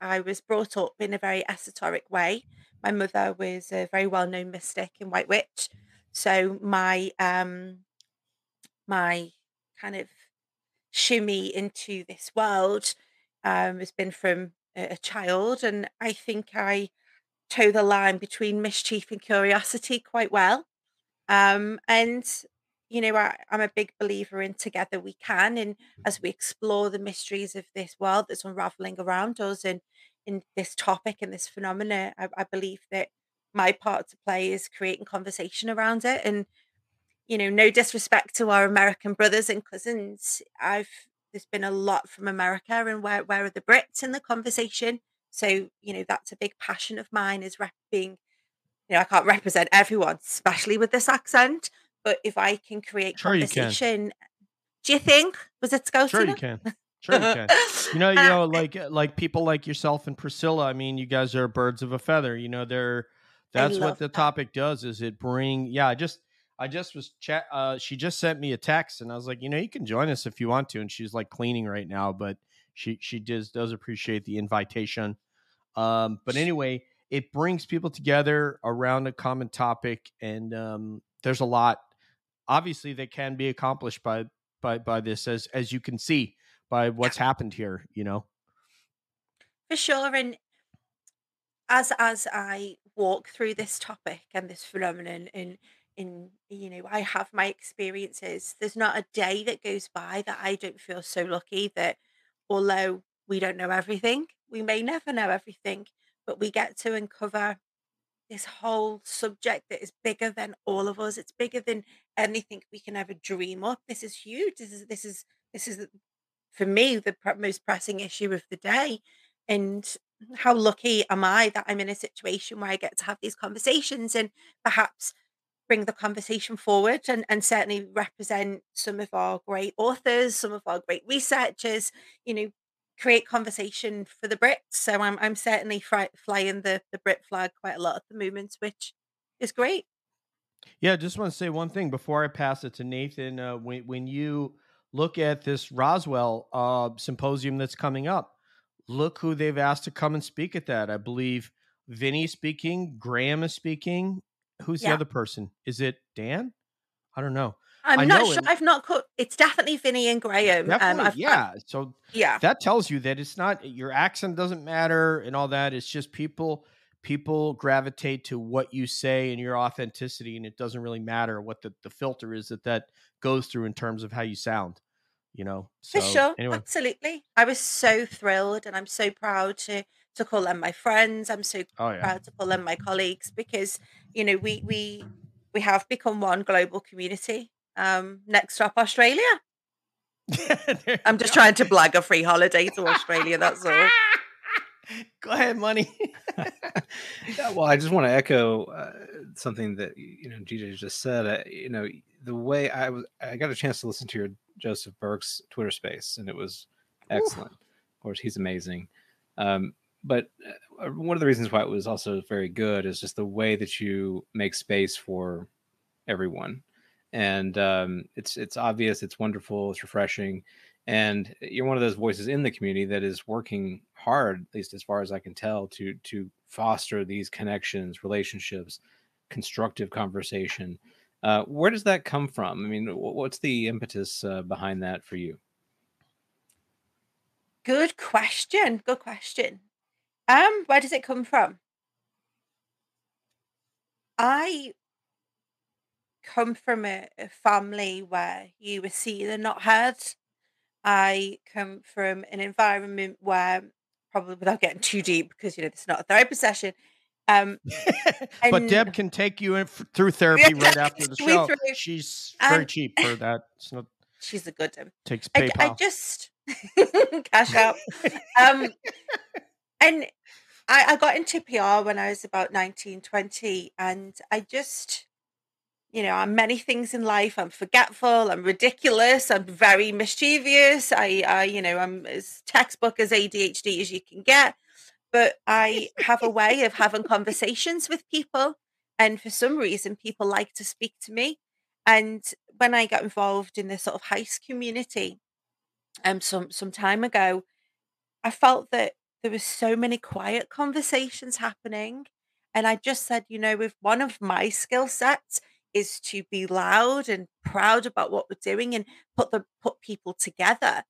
I 0.00 0.20
was 0.20 0.40
brought 0.40 0.76
up 0.76 0.94
in 0.98 1.14
a 1.14 1.18
very 1.18 1.48
esoteric 1.48 2.10
way. 2.10 2.46
My 2.82 2.90
mother 2.90 3.34
was 3.38 3.72
a 3.72 3.88
very 3.92 4.08
well-known 4.08 4.50
mystic 4.50 4.92
and 5.00 5.12
white 5.12 5.28
witch, 5.28 5.70
so 6.12 6.58
my 6.60 7.12
um, 7.20 7.84
my 8.86 9.32
kind 9.80 9.96
of 9.96 10.08
shimmy 10.90 11.54
into 11.54 12.04
this 12.04 12.32
world 12.34 12.94
um, 13.44 13.78
has 13.78 13.92
been 13.92 14.10
from 14.10 14.52
a, 14.76 14.96
child, 14.96 15.64
and 15.64 15.88
I 16.00 16.12
think 16.12 16.48
I 16.54 16.90
toe 17.48 17.70
the 17.72 17.82
line 17.82 18.18
between 18.18 18.62
mischief 18.62 19.10
and 19.10 19.20
curiosity 19.20 19.98
quite 20.00 20.32
well. 20.32 20.66
Um, 21.28 21.80
and 21.88 22.24
you 22.88 23.00
know, 23.00 23.16
I, 23.16 23.36
I'm 23.50 23.60
a 23.60 23.70
big 23.74 23.92
believer 24.00 24.42
in 24.42 24.54
together 24.54 24.98
we 25.00 25.14
can, 25.14 25.58
and 25.58 25.76
as 26.04 26.20
we 26.22 26.28
explore 26.30 26.90
the 26.90 26.98
mysteries 26.98 27.54
of 27.54 27.66
this 27.74 27.96
world 28.00 28.26
that's 28.28 28.44
unraveling 28.44 28.96
around 28.98 29.40
us, 29.40 29.64
and 29.64 29.80
in 30.26 30.42
this 30.56 30.74
topic 30.74 31.18
and 31.22 31.32
this 31.32 31.48
phenomena, 31.48 32.12
I, 32.18 32.28
I 32.36 32.44
believe 32.44 32.80
that 32.90 33.08
my 33.54 33.72
part 33.72 34.08
to 34.08 34.16
play 34.24 34.52
is 34.52 34.68
creating 34.68 35.04
conversation 35.04 35.70
around 35.70 36.04
it. 36.04 36.20
And 36.24 36.46
you 37.28 37.38
know, 37.38 37.48
no 37.48 37.70
disrespect 37.70 38.34
to 38.36 38.50
our 38.50 38.64
American 38.64 39.14
brothers 39.14 39.48
and 39.48 39.64
cousins, 39.64 40.42
I've 40.60 40.88
there's 41.32 41.46
been 41.46 41.64
a 41.64 41.70
lot 41.70 42.08
from 42.08 42.28
America, 42.28 42.72
and 42.86 43.02
where 43.02 43.22
where 43.24 43.44
are 43.44 43.50
the 43.50 43.60
Brits 43.60 44.02
in 44.02 44.12
the 44.12 44.20
conversation? 44.20 45.00
So 45.30 45.46
you 45.80 45.92
know, 45.92 46.04
that's 46.08 46.32
a 46.32 46.36
big 46.36 46.52
passion 46.58 46.98
of 46.98 47.08
mine 47.12 47.42
is 47.42 47.58
rep- 47.60 47.72
being 47.90 48.18
you 48.88 48.96
know, 48.96 49.00
I 49.00 49.04
can't 49.04 49.24
represent 49.24 49.68
everyone, 49.70 50.18
especially 50.20 50.76
with 50.76 50.90
this 50.90 51.08
accent, 51.08 51.70
but 52.04 52.18
if 52.24 52.36
I 52.36 52.56
can 52.56 52.82
create 52.82 53.18
Sure 53.18 53.34
you 53.34 53.46
can. 53.46 53.70
do 54.82 54.92
you 54.92 54.98
think 54.98 55.38
was 55.62 55.72
it 55.72 55.88
Sure 56.08 56.26
you 56.26 56.34
can. 56.34 56.60
Sure 57.00 57.14
you 57.14 57.20
can. 57.20 57.48
You 57.94 57.98
know, 57.98 58.10
you 58.10 58.16
know, 58.28 58.44
like 58.44 58.76
uh, 58.76 58.88
like 58.90 59.16
people 59.16 59.44
like 59.44 59.66
yourself 59.66 60.06
and 60.06 60.18
Priscilla. 60.18 60.66
I 60.66 60.72
mean, 60.72 60.98
you 60.98 61.06
guys 61.06 61.34
are 61.34 61.48
birds 61.48 61.82
of 61.82 61.92
a 61.92 61.98
feather. 61.98 62.36
You 62.36 62.48
know, 62.48 62.64
they're 62.64 63.06
that's 63.52 63.78
what 63.78 63.98
the 63.98 64.06
that. 64.08 64.12
topic 64.12 64.52
does. 64.52 64.84
Is 64.84 65.00
it 65.00 65.18
bring? 65.18 65.66
Yeah, 65.66 65.94
just 65.94 66.20
I 66.60 66.68
just 66.68 66.94
was 66.94 67.12
chat. 67.20 67.46
Uh, 67.50 67.78
she 67.78 67.96
just 67.96 68.18
sent 68.18 68.38
me 68.38 68.52
a 68.52 68.58
text, 68.58 69.00
and 69.00 69.10
I 69.10 69.14
was 69.14 69.26
like, 69.26 69.40
you 69.40 69.48
know, 69.48 69.56
you 69.56 69.70
can 69.70 69.86
join 69.86 70.10
us 70.10 70.26
if 70.26 70.40
you 70.40 70.48
want 70.48 70.68
to. 70.68 70.80
And 70.82 70.92
she's 70.92 71.14
like 71.14 71.30
cleaning 71.30 71.66
right 71.66 71.88
now, 71.88 72.12
but 72.12 72.36
she 72.74 72.98
she 73.00 73.18
just 73.18 73.54
does 73.54 73.72
appreciate 73.72 74.26
the 74.26 74.36
invitation. 74.36 75.16
Um, 75.74 76.20
but 76.26 76.36
anyway, 76.36 76.84
it 77.08 77.32
brings 77.32 77.64
people 77.64 77.88
together 77.88 78.60
around 78.62 79.06
a 79.06 79.12
common 79.12 79.48
topic, 79.48 80.10
and 80.20 80.52
um, 80.52 81.02
there's 81.22 81.40
a 81.40 81.46
lot 81.46 81.78
obviously 82.46 82.92
that 82.94 83.10
can 83.10 83.36
be 83.36 83.48
accomplished 83.48 84.02
by 84.02 84.26
by 84.60 84.76
by 84.76 85.00
this, 85.00 85.26
as 85.26 85.46
as 85.54 85.72
you 85.72 85.80
can 85.80 85.96
see 85.96 86.36
by 86.68 86.90
what's 86.90 87.16
happened 87.28 87.54
here. 87.54 87.86
You 87.94 88.04
know. 88.04 88.26
For 89.70 89.76
sure. 89.76 90.14
And 90.14 90.36
as 91.70 91.90
as 91.98 92.26
I 92.30 92.76
walk 92.96 93.28
through 93.28 93.54
this 93.54 93.78
topic 93.78 94.20
and 94.34 94.50
this 94.50 94.62
phenomenon 94.62 95.30
and 95.32 95.56
in 96.00 96.30
you 96.48 96.70
know, 96.70 96.82
I 96.90 97.00
have 97.00 97.28
my 97.32 97.46
experiences. 97.46 98.56
There's 98.58 98.74
not 98.74 98.98
a 98.98 99.04
day 99.12 99.44
that 99.44 99.62
goes 99.62 99.88
by 99.88 100.24
that 100.26 100.38
I 100.42 100.56
don't 100.56 100.80
feel 100.80 101.02
so 101.02 101.22
lucky 101.24 101.70
that 101.76 101.98
although 102.48 103.02
we 103.28 103.38
don't 103.38 103.58
know 103.58 103.70
everything, 103.70 104.26
we 104.50 104.62
may 104.62 104.82
never 104.82 105.12
know 105.12 105.28
everything, 105.28 105.86
but 106.26 106.40
we 106.40 106.50
get 106.50 106.76
to 106.78 106.94
uncover 106.94 107.58
this 108.30 108.46
whole 108.46 109.02
subject 109.04 109.64
that 109.68 109.82
is 109.82 109.92
bigger 110.02 110.30
than 110.30 110.54
all 110.64 110.88
of 110.88 110.98
us. 110.98 111.18
It's 111.18 111.32
bigger 111.32 111.60
than 111.60 111.84
anything 112.16 112.62
we 112.72 112.80
can 112.80 112.96
ever 112.96 113.12
dream 113.12 113.62
up. 113.62 113.80
This 113.86 114.02
is 114.02 114.16
huge. 114.16 114.54
This 114.56 114.72
is 114.72 114.86
this 114.86 115.04
is 115.04 115.24
this 115.52 115.68
is 115.68 115.86
for 116.50 116.66
me 116.66 116.96
the 116.96 117.14
most 117.38 117.66
pressing 117.66 118.00
issue 118.00 118.32
of 118.32 118.42
the 118.50 118.56
day. 118.56 119.00
And 119.48 119.84
how 120.36 120.54
lucky 120.54 121.04
am 121.10 121.24
I 121.24 121.50
that 121.50 121.64
I'm 121.66 121.80
in 121.80 121.88
a 121.88 121.94
situation 121.94 122.60
where 122.60 122.70
I 122.70 122.76
get 122.76 122.96
to 122.98 123.04
have 123.04 123.18
these 123.20 123.34
conversations 123.34 124.14
and 124.14 124.30
perhaps 124.64 125.12
bring 125.70 125.84
the 125.84 125.92
conversation 125.92 126.56
forward 126.56 127.02
and, 127.06 127.24
and 127.28 127.44
certainly 127.44 127.86
represent 127.94 128.60
some 128.74 128.98
of 128.98 129.08
our 129.12 129.40
great 129.46 129.72
authors, 129.76 130.34
some 130.34 130.52
of 130.52 130.62
our 130.66 130.82
great 130.84 131.04
researchers, 131.06 131.92
you 132.24 132.34
know, 132.34 132.50
create 132.98 133.24
conversation 133.24 134.04
for 134.04 134.26
the 134.26 134.36
Brits. 134.36 134.72
So 134.72 134.94
I'm 135.00 135.16
I'm 135.20 135.36
certainly 135.36 135.78
flying 135.78 136.62
the 136.62 136.82
the 136.90 136.98
Brit 136.98 137.24
flag 137.24 137.52
quite 137.60 137.76
a 137.76 137.80
lot 137.80 137.94
at 137.94 138.02
the 138.10 138.18
moment, 138.18 138.56
which 138.58 138.94
is 139.38 139.52
great. 139.52 139.84
Yeah, 140.80 140.94
I 140.94 140.96
just 140.96 141.16
want 141.16 141.30
to 141.30 141.38
say 141.38 141.50
one 141.50 141.68
thing 141.68 141.88
before 141.88 142.24
I 142.24 142.26
pass 142.26 142.64
it 142.64 142.74
to 142.74 142.84
Nathan. 142.84 143.38
Uh, 143.38 143.56
when 143.56 143.86
when 143.86 144.08
you 144.08 144.54
look 144.92 145.18
at 145.18 145.44
this 145.44 145.70
Roswell 145.70 146.48
uh, 146.52 146.90
symposium 146.96 147.58
that's 147.58 147.76
coming 147.76 148.08
up, 148.08 148.32
look 148.88 149.20
who 149.20 149.36
they've 149.36 149.56
asked 149.56 149.84
to 149.84 149.92
come 149.92 150.14
and 150.14 150.24
speak 150.24 150.56
at 150.56 150.66
that. 150.66 150.90
I 150.90 150.96
believe 150.96 151.52
Vinny's 151.86 152.32
speaking, 152.32 152.96
Graham 152.98 153.44
is 153.44 153.54
speaking. 153.54 154.20
Who's 154.62 154.80
the 154.80 154.90
other 154.90 155.04
person? 155.04 155.50
Is 155.66 155.80
it 155.80 155.96
Dan? 156.14 156.52
I 157.16 157.20
don't 157.20 157.34
know. 157.34 157.56
I'm 157.84 158.00
I 158.00 158.04
not 158.04 158.26
sure. 158.26 158.38
it- 158.38 158.46
I've 158.46 158.60
not 158.60 158.84
cut. 158.84 159.06
It's 159.16 159.36
definitely 159.36 159.76
Vinny 159.76 160.08
and 160.08 160.20
Graham. 160.20 160.64
Um, 160.64 160.78
Definitely, 160.78 161.04
I've, 161.04 161.16
yeah. 161.16 161.52
So 161.66 161.94
yeah. 162.12 162.38
that 162.38 162.60
tells 162.60 162.90
you 162.90 163.00
that 163.00 163.18
it's 163.18 163.36
not 163.36 163.64
your 163.66 163.90
accent 163.90 164.36
doesn't 164.36 164.64
matter 164.64 165.20
and 165.20 165.34
all 165.34 165.48
that. 165.48 165.72
It's 165.72 165.86
just 165.86 166.12
people 166.12 166.66
people 167.02 167.54
gravitate 167.54 168.24
to 168.24 168.38
what 168.38 168.74
you 168.74 168.86
say 168.86 169.30
and 169.32 169.40
your 169.40 169.56
authenticity, 169.56 170.36
and 170.36 170.44
it 170.44 170.56
doesn't 170.58 170.82
really 170.82 170.98
matter 171.00 171.40
what 171.40 171.62
the, 171.62 171.72
the 171.82 171.88
filter 171.90 172.34
is 172.34 172.48
that 172.48 172.64
that 172.64 172.84
goes 173.22 173.46
through 173.46 173.64
in 173.64 173.72
terms 173.72 174.02
of 174.04 174.12
how 174.12 174.22
you 174.22 174.36
sound. 174.36 174.80
You 175.32 175.44
know. 175.44 175.70
So 175.80 176.00
For 176.00 176.06
sure, 176.06 176.34
anyway, 176.38 176.56
absolutely. 176.56 177.24
I 177.36 177.44
was 177.44 177.58
so 177.58 178.04
thrilled, 178.04 178.66
and 178.66 178.76
I'm 178.76 178.86
so 178.86 179.10
proud 179.10 179.56
to 179.58 179.84
to 180.14 180.24
call 180.24 180.42
them 180.42 180.60
my 180.60 180.72
friends. 180.72 181.30
I'm 181.30 181.42
so 181.42 181.62
oh 181.78 181.90
yeah. 181.90 182.00
proud 182.00 182.24
to 182.24 182.30
call 182.32 182.48
them 182.48 182.64
my 182.64 182.76
colleagues 182.76 183.30
because 183.30 183.78
you 184.14 184.24
know 184.24 184.36
we 184.36 184.62
we 184.64 185.04
we 185.54 185.60
have 185.60 185.88
become 185.88 186.20
one 186.20 186.42
global 186.42 186.80
community. 186.80 187.50
Um, 187.76 188.20
next 188.26 188.54
stop, 188.54 188.74
Australia. 188.76 189.22
I'm 191.04 191.18
just 191.18 191.34
go. 191.34 191.40
trying 191.40 191.54
to 191.54 191.64
blag 191.64 191.94
a 191.94 192.02
free 192.02 192.22
holiday 192.22 192.68
to 192.68 192.86
Australia. 192.86 193.38
That's 193.38 193.64
all. 193.64 193.88
Go 195.20 195.30
ahead, 195.30 195.56
money. 195.56 195.90
Yeah, 196.36 197.50
well, 197.54 197.66
I 197.66 197.76
just 197.76 197.92
want 197.92 198.06
to 198.06 198.12
echo 198.12 198.64
uh, 198.64 198.92
something 199.34 199.76
that 199.76 199.96
you 199.96 200.28
know 200.28 200.38
DJ 200.38 200.74
just 200.74 201.00
said. 201.00 201.26
Uh, 201.26 201.42
you 201.46 201.68
know, 201.68 201.86
the 202.24 202.34
way 202.34 202.70
I 202.70 202.90
was, 202.90 203.04
I 203.20 203.36
got 203.36 203.50
a 203.50 203.54
chance 203.54 203.80
to 203.80 203.86
listen 203.86 204.08
to 204.08 204.18
your 204.18 204.28
Joseph 204.58 204.94
Burkes' 205.00 205.42
Twitter 205.50 205.70
space, 205.70 206.16
and 206.18 206.28
it 206.28 206.34
was 206.34 206.66
excellent. 207.08 207.52
Of 207.52 208.02
course, 208.02 208.20
he's 208.20 208.36
amazing. 208.36 208.88
Um, 209.38 209.74
but 210.04 210.30
uh, 210.82 210.90
one 210.90 211.16
of 211.16 211.20
the 211.20 211.26
reasons 211.26 211.52
why 211.52 211.62
it 211.62 211.68
was 211.68 211.86
also 211.86 212.22
very 212.28 212.48
good 212.48 212.86
is 212.86 213.00
just 213.00 213.16
the 213.16 213.24
way 213.24 213.56
that 213.56 213.80
you 213.80 214.26
make 214.34 214.54
space 214.54 214.96
for 214.96 215.48
everyone, 216.08 216.62
and 217.12 217.58
um, 217.58 218.04
it's 218.16 218.36
it's 218.36 218.56
obvious, 218.56 219.02
it's 219.02 219.18
wonderful, 219.18 219.70
it's 219.70 219.82
refreshing, 219.82 220.42
and 220.86 221.34
you're 221.40 221.66
one 221.66 221.76
of 221.76 221.82
those 221.82 221.94
voices 221.94 222.28
in 222.28 222.42
the 222.42 222.50
community 222.50 222.84
that 222.86 223.02
is 223.02 223.26
working 223.28 223.82
hard, 223.94 224.40
at 224.48 224.54
least 224.54 224.74
as 224.74 224.82
far 224.82 225.02
as 225.02 225.12
I 225.12 225.18
can 225.18 225.34
tell, 225.34 225.66
to 225.68 225.94
to 225.94 226.30
foster 226.48 227.04
these 227.04 227.28
connections, 227.30 228.02
relationships, 228.04 228.80
constructive 229.30 229.90
conversation. 229.90 230.78
Uh, 231.22 231.44
where 231.44 231.70
does 231.70 231.84
that 231.84 232.04
come 232.04 232.26
from? 232.26 232.64
I 232.64 232.68
mean, 232.68 232.86
wh- 232.88 233.14
what's 233.14 233.38
the 233.38 233.68
impetus 233.68 234.24
uh, 234.24 234.42
behind 234.42 234.82
that 234.82 235.04
for 235.04 235.16
you? 235.16 235.38
Good 237.64 237.96
question. 237.96 238.82
Good 238.84 238.98
question. 238.98 239.60
Um, 240.30 240.62
where 240.66 240.80
does 240.80 240.92
it 240.92 241.02
come 241.02 241.24
from? 241.24 241.58
I 244.18 244.72
come 246.22 246.54
from 246.54 246.84
a, 246.84 247.08
a 247.18 247.28
family 247.28 248.00
where 248.00 248.48
you 248.58 248.82
were 248.82 248.90
seen 248.90 249.28
and 249.28 249.42
not 249.42 249.62
heard. 249.62 249.96
I 250.84 251.38
come 251.52 251.80
from 251.82 252.24
an 252.30 252.40
environment 252.40 253.16
where, 253.20 253.62
probably 254.12 254.36
without 254.36 254.60
getting 254.60 254.80
too 254.80 255.02
deep, 255.02 255.30
because 255.30 255.56
you 255.56 255.62
know 255.64 255.70
this 255.70 255.80
is 255.82 255.88
not 255.88 256.00
a 256.00 256.04
therapy 256.04 256.34
session. 256.34 256.74
Um, 257.28 257.58
but 258.50 258.68
Deb 258.68 258.92
can 258.92 259.10
take 259.10 259.40
you 259.40 259.56
in 259.56 259.62
f- 259.62 259.84
through 259.94 260.10
therapy 260.12 260.54
right 260.54 260.76
after 260.76 261.06
the 261.06 261.16
show. 261.16 261.46
through- 261.46 261.56
She's 261.74 262.34
very 262.40 262.62
Um, 262.62 262.66
cheap 262.66 262.98
for 263.00 263.14
that. 263.16 263.42
It's 263.56 263.72
not 263.72 263.86
she's 264.20 264.46
a 264.46 264.52
good 264.52 264.74
one. 264.76 264.92
takes 265.04 265.28
I, 265.34 265.40
PayPal. 265.42 265.70
I 265.72 265.74
just 265.74 266.30
cash 267.32 267.54
out. 267.54 267.76
Um, 268.40 268.68
and 269.80 270.06
I, 270.70 270.92
I 270.92 270.96
got 270.96 271.16
into 271.16 271.40
PR 271.40 271.84
when 271.84 271.98
I 271.98 272.10
was 272.10 272.24
about 272.24 272.52
19, 272.52 273.00
20, 273.00 273.72
and 273.76 274.14
I 274.30 274.38
just, 274.38 275.06
you 275.90 276.04
know, 276.04 276.12
I'm 276.12 276.36
many 276.36 276.58
things 276.58 276.94
in 276.94 277.02
life. 277.02 277.38
I'm 277.40 277.50
forgetful. 277.50 278.30
I'm 278.30 278.44
ridiculous. 278.44 279.32
I'm 279.32 279.44
very 279.44 279.90
mischievous. 279.90 280.92
I, 280.92 281.24
I, 281.26 281.44
you 281.44 281.60
know, 281.60 281.76
I'm 281.78 282.06
as 282.06 282.42
textbook 282.46 283.00
as 283.00 283.10
ADHD 283.10 283.80
as 283.80 283.90
you 283.90 284.00
can 284.00 284.22
get. 284.22 284.54
But 285.12 285.34
I 285.44 285.88
have 285.98 286.22
a 286.22 286.30
way 286.30 286.62
of 286.62 286.74
having 286.74 287.02
conversations 287.02 287.88
with 287.88 288.08
people, 288.08 288.54
and 288.96 289.20
for 289.20 289.28
some 289.28 289.56
reason, 289.58 289.96
people 289.96 290.28
like 290.28 290.54
to 290.54 290.64
speak 290.64 290.94
to 291.02 291.12
me. 291.12 291.40
And 291.84 292.22
when 292.58 292.74
I 292.74 292.86
got 292.86 293.02
involved 293.02 293.58
in 293.58 293.66
the 293.66 293.76
sort 293.76 293.96
of 293.96 294.02
HICE 294.02 294.38
community, 294.38 295.18
um, 296.04 296.20
some 296.20 296.52
some 296.52 296.70
time 296.70 297.02
ago, 297.02 297.42
I 298.24 298.30
felt 298.30 298.70
that 298.70 298.92
there 299.22 299.32
was 299.32 299.42
so 299.44 299.76
many 299.76 299.98
quiet 299.98 300.48
conversations 300.48 301.36
happening. 301.36 302.06
And 302.54 302.66
I 302.66 302.76
just 302.76 303.06
said, 303.06 303.24
you 303.28 303.38
know, 303.38 303.56
with 303.56 303.74
one 303.80 304.02
of 304.02 304.20
my 304.20 304.48
skill 304.48 304.88
sets 304.88 305.40
is 305.72 306.00
to 306.00 306.24
be 306.30 306.46
loud 306.46 307.08
and 307.08 307.28
proud 307.44 307.86
about 307.86 308.10
what 308.10 308.26
we're 308.28 308.38
doing 308.42 308.74
and 308.74 308.84
put 309.16 309.30
the 309.30 309.44
put 309.62 309.80
people 309.80 310.14
together. 310.14 310.84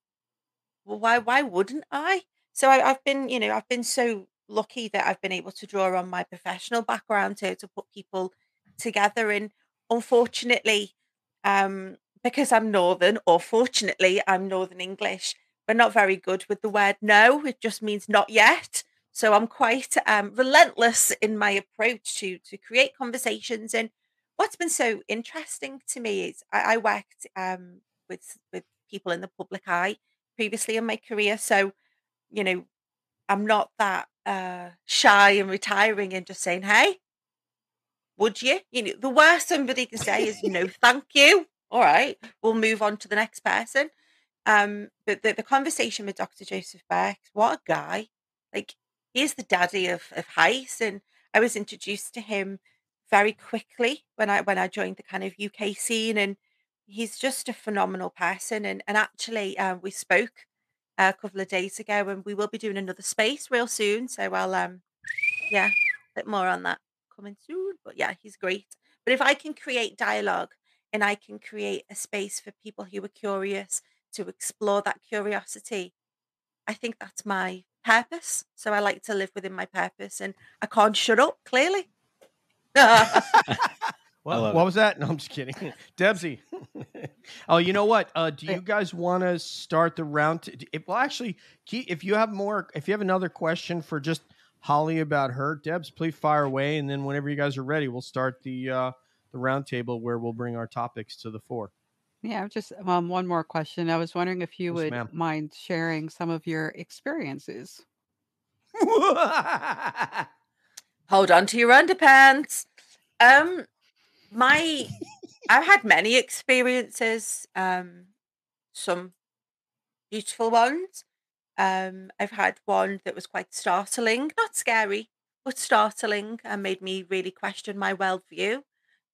Well, 0.85 0.99
why 0.99 1.19
why 1.19 1.43
wouldn't 1.43 1.85
I? 1.91 2.23
So 2.53 2.69
I, 2.69 2.91
I've 2.91 3.05
been, 3.05 3.29
you 3.29 3.41
know, 3.41 3.55
I've 3.55 3.69
been 3.69 3.85
so 3.85 4.29
lucky 4.49 4.89
that 4.89 5.07
I've 5.07 5.21
been 5.21 5.33
able 5.33 5.53
to 5.53 5.67
draw 5.67 5.97
on 5.99 6.09
my 6.11 6.25
professional 6.25 6.83
background 6.83 7.37
to 7.39 7.55
to 7.57 7.69
put 7.69 7.87
people 7.95 8.33
together. 8.79 9.31
And 9.31 9.53
unfortunately, 9.91 10.95
um, 11.45 11.97
because 12.23 12.53
I'm 12.53 12.71
Northern, 12.71 13.19
or 13.27 13.41
fortunately, 13.41 14.21
I'm 14.27 14.49
Northern 14.49 14.81
English, 14.81 15.35
we're 15.71 15.75
not 15.75 15.93
very 15.93 16.17
good 16.17 16.45
with 16.49 16.63
the 16.63 16.69
word 16.69 16.97
no. 17.01 17.47
It 17.47 17.61
just 17.61 17.81
means 17.81 18.09
not 18.09 18.29
yet. 18.29 18.83
So 19.13 19.35
I'm 19.35 19.47
quite 19.47 19.97
um, 20.05 20.33
relentless 20.35 21.13
in 21.23 21.39
my 21.39 21.53
approach 21.53 22.19
to 22.19 22.39
to 22.39 22.57
create 22.57 22.97
conversations. 22.99 23.73
And 23.73 23.91
what's 24.35 24.57
been 24.57 24.69
so 24.69 25.03
interesting 25.07 25.81
to 25.91 26.01
me 26.01 26.25
is 26.29 26.43
I, 26.53 26.75
I 26.75 26.77
worked 26.79 27.29
um, 27.37 27.83
with 28.09 28.37
with 28.53 28.65
people 28.91 29.13
in 29.13 29.21
the 29.21 29.29
public 29.29 29.63
eye 29.69 29.99
previously 30.35 30.77
in 30.77 30.87
my 30.87 30.97
career. 30.97 31.39
So 31.39 31.71
you 32.33 32.43
know, 32.43 32.65
I'm 33.29 33.47
not 33.47 33.71
that 33.79 34.09
uh, 34.27 34.71
shy 34.87 35.31
and 35.31 35.49
retiring 35.49 36.13
and 36.13 36.27
just 36.27 36.43
saying, 36.43 36.63
"Hey, 36.63 36.97
would 38.17 38.43
you?" 38.43 38.59
You 38.73 38.83
know, 38.83 38.93
the 38.99 39.09
worst 39.09 39.47
somebody 39.47 39.87
can 39.87 39.99
say 39.99 40.27
is, 40.27 40.43
"No, 40.43 40.67
thank 40.67 41.05
you." 41.15 41.47
All 41.71 41.81
right, 41.81 42.19
we'll 42.43 42.55
move 42.55 42.83
on 42.83 42.97
to 42.97 43.07
the 43.07 43.15
next 43.15 43.45
person. 43.45 43.91
Um, 44.51 44.89
but 45.07 45.23
the, 45.23 45.33
the 45.33 45.45
conversation 45.45 46.07
with 46.07 46.17
Dr. 46.17 46.45
Joseph 46.45 46.83
Beck, 46.89 47.21
what 47.35 47.61
a 47.61 47.61
guy! 47.69 48.09
Like 48.53 48.75
he's 49.15 49.35
the 49.35 49.45
daddy 49.45 49.87
of 49.87 50.03
of 50.17 50.27
and 50.81 51.03
I 51.33 51.39
was 51.39 51.55
introduced 51.55 52.15
to 52.15 52.21
him 52.21 52.59
very 53.09 53.33
quickly 53.33 54.07
when 54.17 54.29
I 54.29 54.41
when 54.41 54.59
I 54.59 54.67
joined 54.67 54.97
the 54.97 55.05
kind 55.05 55.23
of 55.23 55.35
UK 55.41 55.77
scene, 55.77 56.19
and 56.19 56.37
he's 56.85 57.17
just 57.17 57.49
a 57.49 57.53
phenomenal 57.53 58.11
person. 58.11 58.65
And 58.65 58.83
and 58.89 58.97
actually, 58.97 59.57
um, 59.57 59.79
we 59.85 59.93
spoke 59.93 60.47
a 60.99 61.13
couple 61.13 61.41
of 61.41 61.47
days 61.47 61.79
ago, 61.79 62.09
and 62.09 62.25
we 62.25 62.35
will 62.35 62.49
be 62.49 62.59
doing 62.59 62.77
another 62.77 63.03
space 63.03 63.53
real 63.53 63.69
soon. 63.69 64.09
So 64.09 64.35
I'll 64.35 64.55
um, 64.55 64.83
yeah, 65.53 65.69
a 65.69 65.71
bit 66.17 66.27
more 66.27 66.49
on 66.49 66.65
that 66.65 66.81
coming 67.15 67.37
soon. 67.47 67.75
But 67.85 67.97
yeah, 67.97 68.15
he's 68.21 68.37
great. 68.37 68.67
But 69.05 69.15
if 69.15 69.23
I 69.23 69.35
can 69.35 69.55
create 69.55 69.97
dialogue 69.97 70.51
and 70.93 71.05
I 71.05 71.15
can 71.15 71.39
create 71.39 71.85
a 71.89 71.95
space 71.95 72.41
for 72.41 72.51
people 72.65 72.85
who 72.85 73.05
are 73.05 73.09
curious 73.09 73.81
to 74.15 74.29
explore 74.29 74.83
that 74.83 75.01
curiosity, 75.09 75.95
I 76.67 76.75
think 76.75 76.97
that's 76.99 77.27
my 77.27 77.65
purpose. 77.85 78.45
So 78.55 78.73
I 78.73 78.81
like 78.81 79.03
to 79.05 79.15
live 79.15 79.31
within 79.35 79.53
my 79.53 79.67
purpose 79.67 80.21
and 80.21 80.35
I 80.61 80.67
can't 80.67 80.97
shut 80.97 81.19
up, 81.19 81.39
clearly. 81.45 81.89
What, 84.23 84.55
what 84.55 84.63
it. 84.63 84.65
was 84.65 84.75
that? 84.75 85.01
No, 85.01 85.09
I'm 85.09 85.17
just 85.17 85.31
kidding. 85.31 85.55
Debsy. 85.97 86.41
oh, 87.49 87.57
you 87.57 87.73
know 87.73 87.87
what? 87.87 88.11
Uh, 88.15 88.31
do 88.31 88.47
you 88.47 88.61
guys 88.61 88.93
want 88.93 89.23
to 89.23 89.39
start 89.39 89.97
the 89.97 90.05
round? 90.05 90.43
T- 90.43 90.69
if, 90.73 90.87
well, 90.87 90.99
actually, 90.99 91.39
if 91.73 92.05
you 92.05 92.15
have 92.15 92.33
more, 92.33 92.69
if 92.75 92.87
you 92.87 92.93
have 92.93 93.01
another 93.01 93.31
question 93.31 93.81
for 93.81 93.99
just 93.99 94.23
Holly 94.61 95.01
about 95.01 95.31
her, 95.31 95.57
Debs, 95.65 95.91
please 95.91 96.15
fire 96.15 96.45
away, 96.45 96.77
and 96.77 96.89
then 96.89 97.05
whenever 97.05 97.31
you 97.31 97.37
guys 97.37 97.57
are 97.57 97.65
ready, 97.65 97.89
we'll 97.89 98.03
start 98.03 98.43
the 98.43 98.69
uh, 98.69 98.93
the 99.33 99.39
round 99.39 99.67
table 99.67 100.03
where 100.03 100.19
we'll 100.19 100.35
bring 100.35 100.55
our 100.55 100.67
topics 100.67 101.17
to 101.23 101.31
the 101.31 101.41
fore. 101.41 101.73
Yeah, 102.23 102.49
just 102.49 102.73
um, 102.85 103.09
one 103.09 103.27
more 103.27 103.45
question. 103.45 103.89
I 103.91 103.97
was 103.97 104.15
wondering 104.15 104.43
if 104.43 104.59
you 104.61 104.73
Yes, 104.73 104.75
would 104.75 104.97
ma'am. 104.97 105.11
mind 105.11 105.55
sharing 105.55 106.09
some 106.11 106.29
of 106.31 106.47
your 106.47 106.69
experiences. 106.69 107.85
Hold 111.09 111.31
on 111.31 111.47
to 111.47 111.59
your 111.59 111.71
underpants. 111.73 112.67
Um, 113.21 113.67
my 114.31 114.91
I've 115.49 115.67
had 115.67 115.85
many 115.85 116.17
experiences, 116.17 117.47
um, 117.57 118.09
some 118.75 119.15
beautiful 120.11 120.51
ones. 120.51 121.05
Um, 121.59 122.11
I've 122.21 122.33
had 122.33 122.61
one 122.67 123.01
that 123.05 123.15
was 123.15 123.27
quite 123.27 123.55
startling, 123.55 124.33
not 124.39 124.57
scary, 124.57 125.11
but 125.45 125.59
startling 125.59 126.41
and 126.45 126.63
made 126.63 126.83
me 126.83 127.03
really 127.05 127.33
question 127.33 127.79
my 127.79 127.95
worldview. 127.95 128.65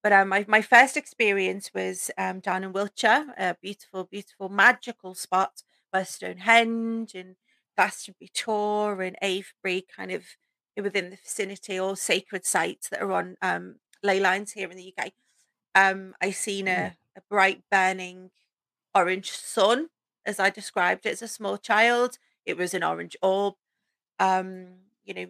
But 0.06 0.12
um, 0.12 0.28
my, 0.28 0.44
my 0.46 0.62
first 0.62 0.96
experience 0.96 1.72
was 1.74 2.12
um, 2.16 2.38
down 2.38 2.62
in 2.62 2.72
Wiltshire, 2.72 3.26
a 3.36 3.56
beautiful, 3.60 4.04
beautiful, 4.04 4.48
magical 4.48 5.16
spot 5.16 5.64
where 5.90 6.04
Stonehenge 6.04 7.12
and 7.16 7.34
Glastonbury 7.76 8.30
Tor 8.32 9.02
and 9.02 9.16
Avebury 9.20 9.84
kind 9.96 10.12
of 10.12 10.22
within 10.76 11.10
the 11.10 11.16
vicinity, 11.16 11.76
all 11.76 11.96
sacred 11.96 12.46
sites 12.46 12.88
that 12.90 13.02
are 13.02 13.10
on 13.10 13.36
um, 13.42 13.80
ley 14.00 14.20
lines 14.20 14.52
here 14.52 14.70
in 14.70 14.76
the 14.76 14.94
UK. 14.96 15.10
Um, 15.74 16.14
I 16.22 16.30
seen 16.30 16.68
a, 16.68 16.96
a 17.16 17.20
bright 17.28 17.64
burning 17.68 18.30
orange 18.94 19.32
sun, 19.32 19.88
as 20.24 20.38
I 20.38 20.50
described 20.50 21.04
it 21.04 21.14
as 21.14 21.22
a 21.22 21.26
small 21.26 21.58
child. 21.58 22.18
It 22.44 22.56
was 22.56 22.74
an 22.74 22.84
orange 22.84 23.16
orb. 23.22 23.54
Um, 24.20 24.68
you 25.04 25.14
know, 25.14 25.26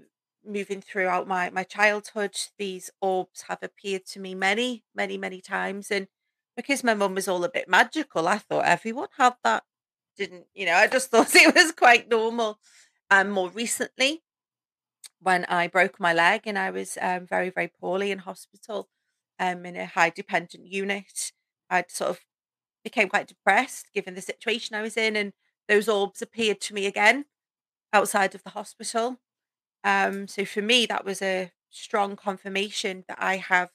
moving 0.47 0.81
throughout 0.81 1.27
my 1.29 1.51
my 1.51 1.65
childhood, 1.65 2.37
these 2.59 2.91
orbs 3.01 3.43
have 3.49 3.63
appeared 3.63 4.07
to 4.07 4.21
me 4.21 4.35
many, 4.35 4.85
many, 4.95 5.19
many 5.19 5.41
times. 5.41 5.91
And 5.91 6.09
because 6.57 6.85
my 6.85 6.95
mum 6.95 7.15
was 7.15 7.29
all 7.29 7.45
a 7.45 7.51
bit 7.51 7.69
magical, 7.69 8.29
I 8.29 8.39
thought 8.39 8.65
everyone 8.67 9.09
had 9.19 9.35
that. 9.45 9.65
Didn't 10.17 10.47
you 10.55 10.67
know? 10.67 10.75
I 10.75 10.87
just 10.89 11.11
thought 11.13 11.35
it 11.35 11.55
was 11.55 11.73
quite 11.73 12.09
normal. 12.09 12.59
And 13.11 13.33
more 13.33 13.51
recently, 13.51 14.23
when 15.21 15.45
I 15.47 15.67
broke 15.67 15.99
my 16.01 16.13
leg 16.13 16.43
and 16.47 16.59
I 16.59 16.71
was 16.71 16.99
um, 17.01 17.27
very, 17.27 17.51
very 17.51 17.69
poorly 17.69 18.11
in 18.11 18.21
hospital, 18.21 18.89
um, 19.39 19.65
in 19.67 19.77
a 19.77 19.87
high 19.87 20.11
dependent 20.11 20.67
unit, 20.67 21.33
I 21.71 21.85
sort 21.89 22.11
of 22.11 22.21
became 22.85 23.09
quite 23.09 23.29
depressed 23.29 23.93
given 23.95 24.15
the 24.15 24.23
situation 24.23 24.77
I 24.77 24.83
was 24.83 24.97
in, 24.97 25.17
and 25.17 25.33
those 25.69 25.89
orbs 25.89 26.23
appeared 26.23 26.61
to 26.63 26.75
me 26.75 26.87
again 26.87 27.27
outside 27.93 28.35
of 28.35 28.45
the 28.45 28.51
hospital. 28.51 29.19
Um, 29.87 30.29
so 30.29 30.47
for 30.47 30.63
me, 30.63 30.87
that 30.89 31.07
was 31.07 31.23
a 31.23 31.53
strong 31.71 32.17
confirmation 32.17 33.07
that 33.09 33.19
I 33.23 33.39
have 33.39 33.71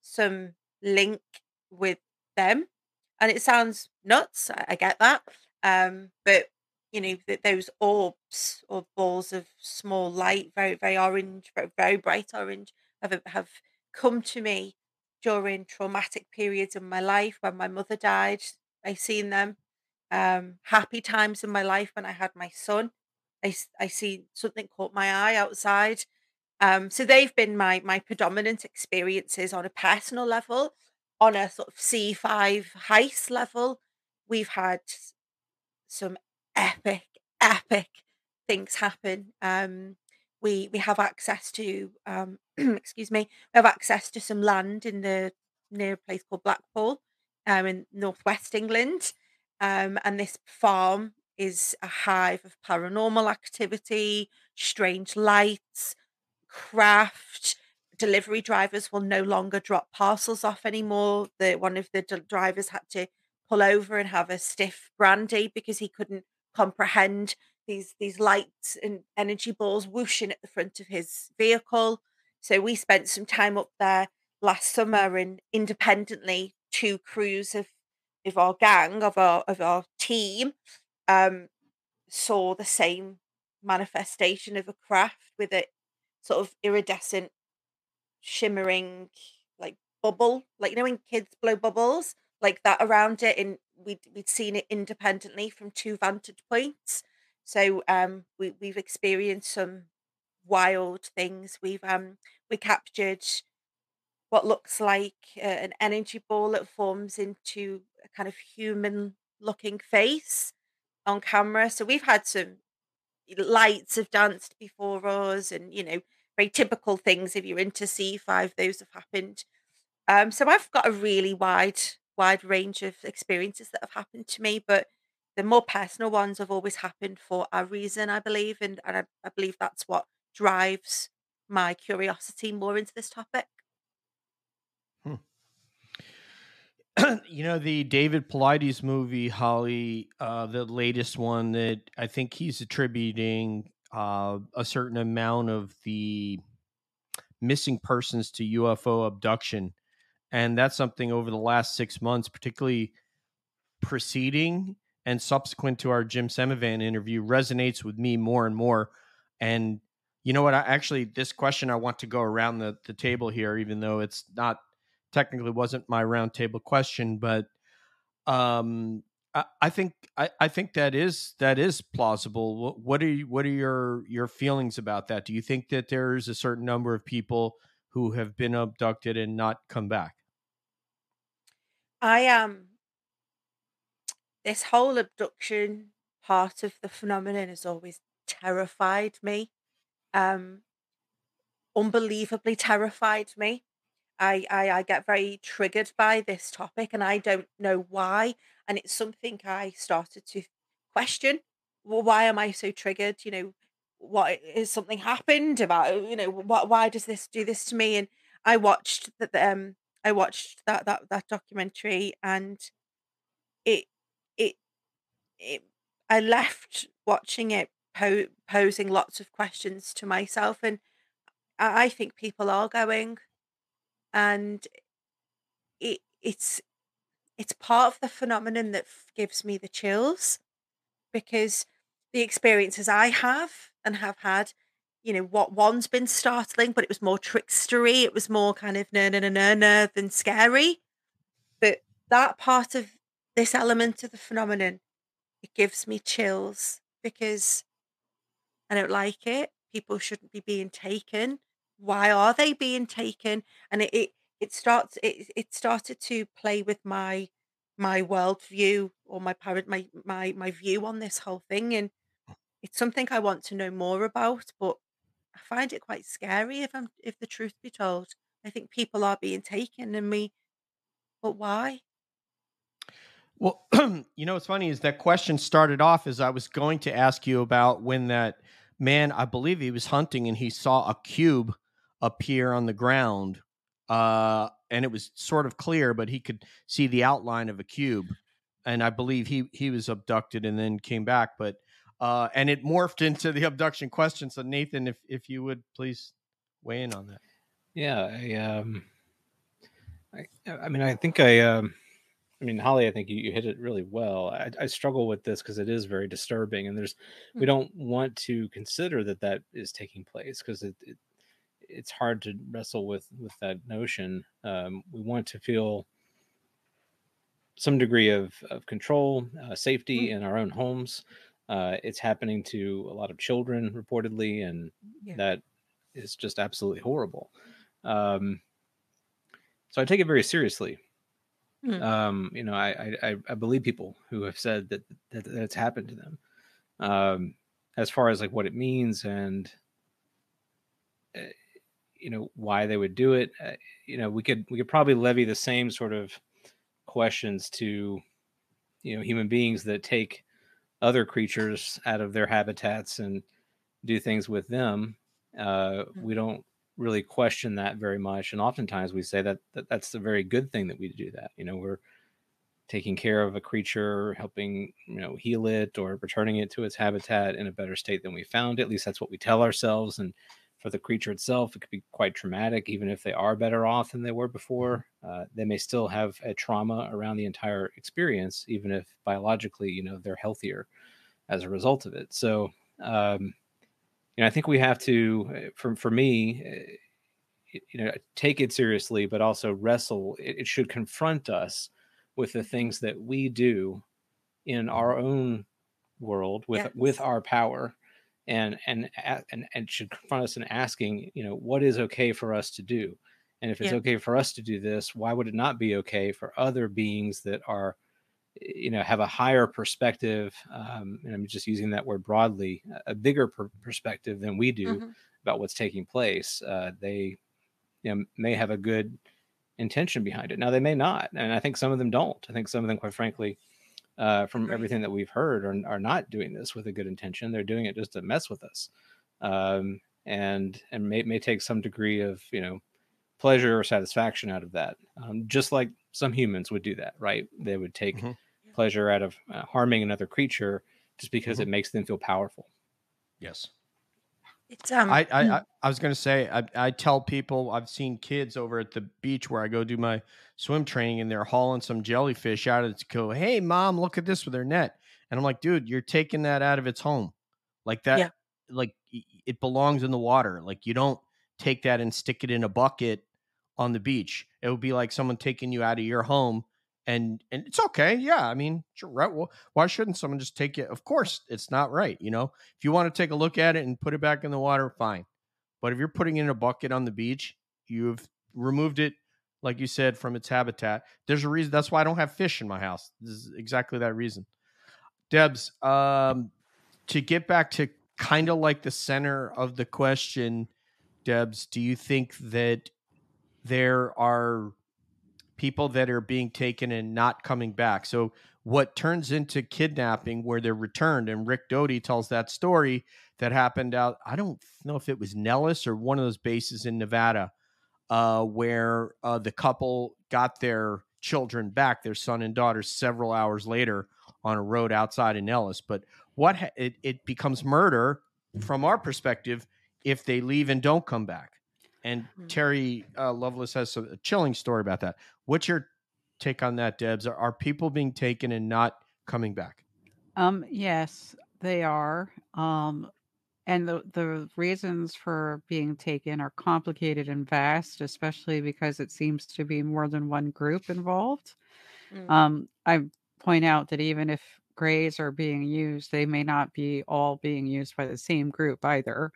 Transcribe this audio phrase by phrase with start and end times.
[0.00, 1.20] some link
[1.70, 1.98] with
[2.36, 2.68] them.
[3.20, 5.22] And it sounds nuts, I, I get that.
[5.62, 6.46] Um, but
[6.92, 11.96] you know, that those orbs or balls of small light, very, very orange, very, very
[11.96, 13.50] bright orange, have have
[13.94, 14.76] come to me
[15.22, 18.42] during traumatic periods in my life when my mother died.
[18.84, 19.56] I've seen them.
[20.10, 22.90] Um, happy times in my life when I had my son.
[23.44, 26.04] I, see something caught my eye outside.
[26.60, 30.74] Um, so they've been my my predominant experiences on a personal level,
[31.20, 33.80] on a sort of CE5 HICE level.
[34.28, 34.80] We've had
[35.88, 36.16] some
[36.54, 37.06] epic,
[37.40, 37.88] epic
[38.46, 39.32] things happen.
[39.42, 39.96] Um,
[40.40, 45.00] we we have access to um, excuse me, we have access to some land in
[45.00, 45.32] the
[45.70, 47.00] near place called Blackpool,
[47.46, 49.12] um, in northwest England,
[49.60, 55.96] um, and this farm is a hive of paranormal activity, strange lights,
[56.48, 57.56] craft.
[57.98, 61.28] Delivery drivers will no longer drop parcels off anymore.
[61.38, 63.08] The one of the drivers had to
[63.48, 66.24] pull over and have a stiff brandy because he couldn't
[66.54, 67.34] comprehend
[67.66, 72.00] these these lights and energy balls whooshing at the front of his vehicle.
[72.40, 74.08] So we spent some time up there
[74.40, 77.66] last summer and independently two crews of
[78.24, 80.52] of our gang of our of our team
[81.12, 81.48] um
[82.08, 83.18] saw the same
[83.62, 85.64] manifestation of a craft with a
[86.20, 87.30] sort of iridescent
[88.20, 89.08] shimmering
[89.58, 94.00] like bubble like you know when kids blow bubbles like that around it and we'd
[94.14, 97.02] we'd seen it independently from two vantage points.
[97.44, 99.84] So um we we've experienced some
[100.46, 101.58] wild things.
[101.62, 102.18] We've um
[102.50, 103.24] we captured
[104.30, 109.78] what looks like uh, an energy ball that forms into a kind of human looking
[109.78, 110.52] face
[111.06, 111.70] on camera.
[111.70, 112.58] So we've had some
[113.38, 116.00] lights have danced before us and you know
[116.36, 119.44] very typical things if you're into CE5 those have happened
[120.08, 121.80] um so i've got a really wide
[122.16, 124.88] wide range of experiences that have happened to me but
[125.36, 129.04] the more personal ones have always happened for a reason i believe and, and I,
[129.24, 131.10] I believe that's what drives
[131.48, 133.46] my curiosity more into this topic
[137.28, 142.60] you know the David Paulides movie, Holly, uh, the latest one that I think he's
[142.60, 146.38] attributing uh, a certain amount of the
[147.40, 149.72] missing persons to UFO abduction,
[150.32, 152.92] and that's something over the last six months, particularly
[153.80, 154.76] preceding
[155.06, 158.90] and subsequent to our Jim Semivan interview, resonates with me more and more.
[159.40, 159.80] And
[160.24, 160.54] you know what?
[160.54, 164.00] I actually this question I want to go around the the table here, even though
[164.00, 164.58] it's not
[165.12, 167.46] technically wasn't my roundtable question, but
[168.26, 172.56] um, I, I think I, I think that is that is plausible.
[172.58, 175.24] What, what are you, what are your your feelings about that?
[175.24, 177.56] Do you think that there's a certain number of people
[177.90, 180.16] who have been abducted and not come back?
[182.02, 182.68] I um
[184.44, 189.50] this whole abduction part of the phenomenon has always terrified me.
[190.14, 190.64] Um
[191.76, 193.64] unbelievably terrified me.
[194.18, 198.34] I, I I get very triggered by this topic and I don't know why.
[198.68, 200.42] And it's something I started to
[200.94, 201.40] question.
[201.84, 203.24] Well, why am I so triggered?
[203.24, 203.54] You know,
[203.98, 207.96] what is something happened about, you know, what why does this do this to me?
[207.96, 208.08] And
[208.44, 212.58] I watched that um I watched that that that documentary and
[213.64, 213.84] it
[214.36, 214.56] it
[215.38, 215.64] it
[216.10, 220.80] I left watching it po- posing lots of questions to myself and
[221.58, 223.18] I, I think people are going
[224.12, 224.66] and
[225.80, 226.60] it it's
[227.38, 230.38] it's part of the phenomenon that gives me the chills
[231.12, 231.66] because
[232.12, 233.52] the experiences I have
[233.84, 234.52] and have had,
[235.02, 238.04] you know, what one's been startling, but it was more trickstery.
[238.04, 240.80] It was more kind of no, no, no, no, no than scary.
[241.60, 242.92] But that part of
[243.36, 244.80] this element of the phenomenon,
[245.42, 247.64] it gives me chills because
[248.70, 249.50] I don't like it.
[249.72, 251.38] People shouldn't be being taken.
[251.82, 253.42] Why are they being taken?
[253.70, 257.28] And it it, it starts it it started to play with my
[257.76, 261.90] my worldview or my parent my my my view on this whole thing and
[262.30, 262.34] mm.
[262.62, 264.76] it's something I want to know more about, but
[265.34, 268.14] I find it quite scary if I'm if the truth be told.
[268.44, 270.32] I think people are being taken and me
[271.22, 271.80] but why?
[273.38, 273.62] Well,
[274.16, 277.26] you know what's funny is that question started off as I was going to ask
[277.26, 278.36] you about when that
[278.78, 281.54] man, I believe he was hunting and he saw a cube
[282.02, 283.40] appear on the ground.
[283.88, 287.64] Uh, and it was sort of clear, but he could see the outline of a
[287.64, 288.06] cube.
[288.66, 291.30] And I believe he he was abducted and then came back.
[291.38, 291.56] But
[292.00, 294.28] uh, and it morphed into the abduction question.
[294.30, 296.12] So Nathan, if if you would please
[296.62, 297.20] weigh in on that.
[297.74, 298.84] Yeah, I, um,
[300.14, 301.74] I, I mean, I think I, um,
[302.40, 304.28] I mean, Holly, I think you, you hit it really well.
[304.28, 306.96] I, I struggle with this because it is very disturbing, and there's
[307.34, 307.46] we Mm.
[307.46, 310.98] don't want to consider that that is taking place because it, it
[311.72, 314.24] it's hard to wrestle with with that notion.
[314.44, 315.86] Um, we want to feel
[317.56, 320.16] some degree of of control, uh, safety Mm.
[320.16, 321.04] in our own homes.
[321.48, 325.16] Uh, it's happening to a lot of children reportedly, and Yeah.
[325.16, 325.42] that
[325.94, 327.30] is just absolutely horrible.
[327.84, 328.40] Um,
[329.70, 330.78] so I take it very seriously.
[331.64, 331.82] Mm.
[331.82, 335.54] Um, you know, I, I I believe people who have said that that, that it's
[335.54, 336.18] happened to them.
[336.80, 337.36] Um,
[337.76, 339.50] as far as like what it means and
[342.02, 343.52] you know why they would do it, uh,
[343.86, 346.20] you know, we could we could probably levy the same sort of
[346.86, 348.00] questions to
[348.82, 350.24] you know human beings that take
[350.82, 353.22] other creatures out of their habitats and
[353.84, 354.96] do things with them.
[355.38, 356.02] Uh, Mm.
[356.02, 356.44] we don't
[356.78, 360.52] really question that very much, and oftentimes we say that, that that's a very good
[360.52, 361.32] thing that we do that.
[361.36, 361.78] You know, we're
[362.68, 366.76] taking care of a creature, helping you know heal it, or returning it to its
[366.76, 368.62] habitat in a better state than we found it.
[368.62, 369.98] At least that's what we tell ourselves.
[369.98, 370.14] And
[370.62, 373.90] for the creature itself, it could be quite traumatic, even if they are better off
[373.90, 374.86] than they were before.
[375.06, 379.82] Uh, they may still have a trauma around the entire experience, even if biologically, you
[379.82, 380.68] know, they're healthier
[381.28, 382.14] as a result of it.
[382.14, 383.34] So, um,
[384.16, 388.40] you know, I think we have to, uh, for for me, uh, you know, take
[388.40, 390.16] it seriously, but also wrestle.
[390.20, 391.70] It, it should confront us
[392.14, 393.82] with the things that we do
[394.46, 395.44] in our own
[395.98, 397.74] world with with our power
[398.26, 398.90] and and
[399.30, 402.62] and and should confront us in asking you know what is okay for us to
[402.62, 402.96] do
[403.42, 403.78] And if it's Yeah.
[403.80, 407.22] okay for us to do this, why would it not be okay for other beings
[407.22, 407.76] that are,
[408.40, 410.34] you know, have a higher perspective?
[410.52, 414.82] Um, and I'm just using that word broadly, a- bigger per- perspective than we do
[414.82, 414.94] Mhm.
[415.22, 416.42] about what's taking place.
[416.42, 417.18] Uh, they,
[417.82, 418.98] you know, may have a good
[419.58, 420.38] intention behind it.
[420.38, 422.24] Now they may not, and I think some of them don't.
[422.28, 423.38] I think some of them, quite frankly,
[423.98, 424.52] uh, from Agreed.
[424.52, 427.32] everything that we've heard, are, are not doing this with a good intention.
[427.32, 428.70] They're doing it just to mess with us,
[429.20, 432.60] um, and and may may take some degree of you know
[433.18, 434.76] pleasure or satisfaction out of that.
[435.02, 437.28] Um, just like some humans would do that, right?
[437.38, 438.14] They would take Mhm.
[438.54, 440.64] pleasure out of uh, harming another creature
[440.98, 441.42] just because Mhm.
[441.42, 442.50] it makes them feel powerful.
[443.18, 443.48] Yes.
[444.52, 444.90] It's um.
[444.90, 448.36] I, I, I, I was going to say, I, I tell people, I've seen kids
[448.36, 450.02] over at the beach where I go do my
[450.36, 454.04] swim training and they're hauling some jellyfish out of the go, Hey, mom, look at
[454.04, 454.76] this with their net.
[455.10, 457.12] And I'm like, dude, you're taking that out of its home.
[457.64, 458.08] Like that, Yeah.
[458.50, 458.74] like
[459.26, 460.42] it belongs in the water.
[460.42, 461.00] Like you don't
[461.38, 463.04] take that and stick it in a bucket
[463.56, 464.26] on the beach.
[464.42, 466.44] It would be like someone taking you out of your home.
[466.86, 468.28] And and it's okay, yeah.
[468.28, 469.12] I mean, right.
[469.12, 470.68] Well, why shouldn't someone just take it?
[470.68, 471.96] Of course, it's not right.
[472.00, 474.24] You know, if you want to take a look at it and put it back
[474.24, 475.06] in the water, fine.
[475.60, 477.36] But if you're putting in a bucket on the beach,
[477.68, 478.94] you've removed it,
[479.42, 480.82] like you said, from its habitat.
[481.06, 481.52] There's a reason.
[481.52, 482.90] That's why I don't have fish in my house.
[483.00, 484.26] This is exactly that reason.
[485.08, 486.32] Debs, um,
[486.88, 490.48] to get back to kind of like the center of the question,
[491.04, 492.70] Debs, do you think that
[493.44, 494.52] there are
[495.42, 497.84] people that are being taken and not coming back?
[497.84, 498.12] So
[498.44, 502.84] what turns into kidnapping where they're returned and Rick Doty tells that story
[503.18, 506.64] that happened out I don't know if it was Nellis or one of those bases
[506.64, 507.32] in Nevada
[507.90, 513.44] uh, where uh, the couple got their children back their son and daughter several hours
[513.44, 513.88] later
[514.22, 515.82] on a road outside of Nellis but
[516.14, 518.02] what ha- it, it becomes murder
[518.40, 519.44] from our perspective
[519.84, 521.32] if they leave and don't come back
[521.84, 522.28] and Mhm.
[522.28, 524.96] Terry uh, Lovelace has a chilling story about that
[525.32, 525.68] what's your
[526.20, 528.74] take on that Debs are, are people being taken and not
[529.06, 529.64] coming back
[530.14, 532.10] Um, yes, they are.
[532.34, 532.90] Um,
[533.46, 539.24] and the the reasons for being taken are complicated and vast, especially because it seems
[539.26, 541.34] to be more than one group involved.
[541.92, 542.10] Mm.
[542.10, 542.82] Um, I
[543.18, 544.20] point out that even if
[544.54, 548.64] grays are being used, they may not be all being used by the same group
[548.64, 549.10] either.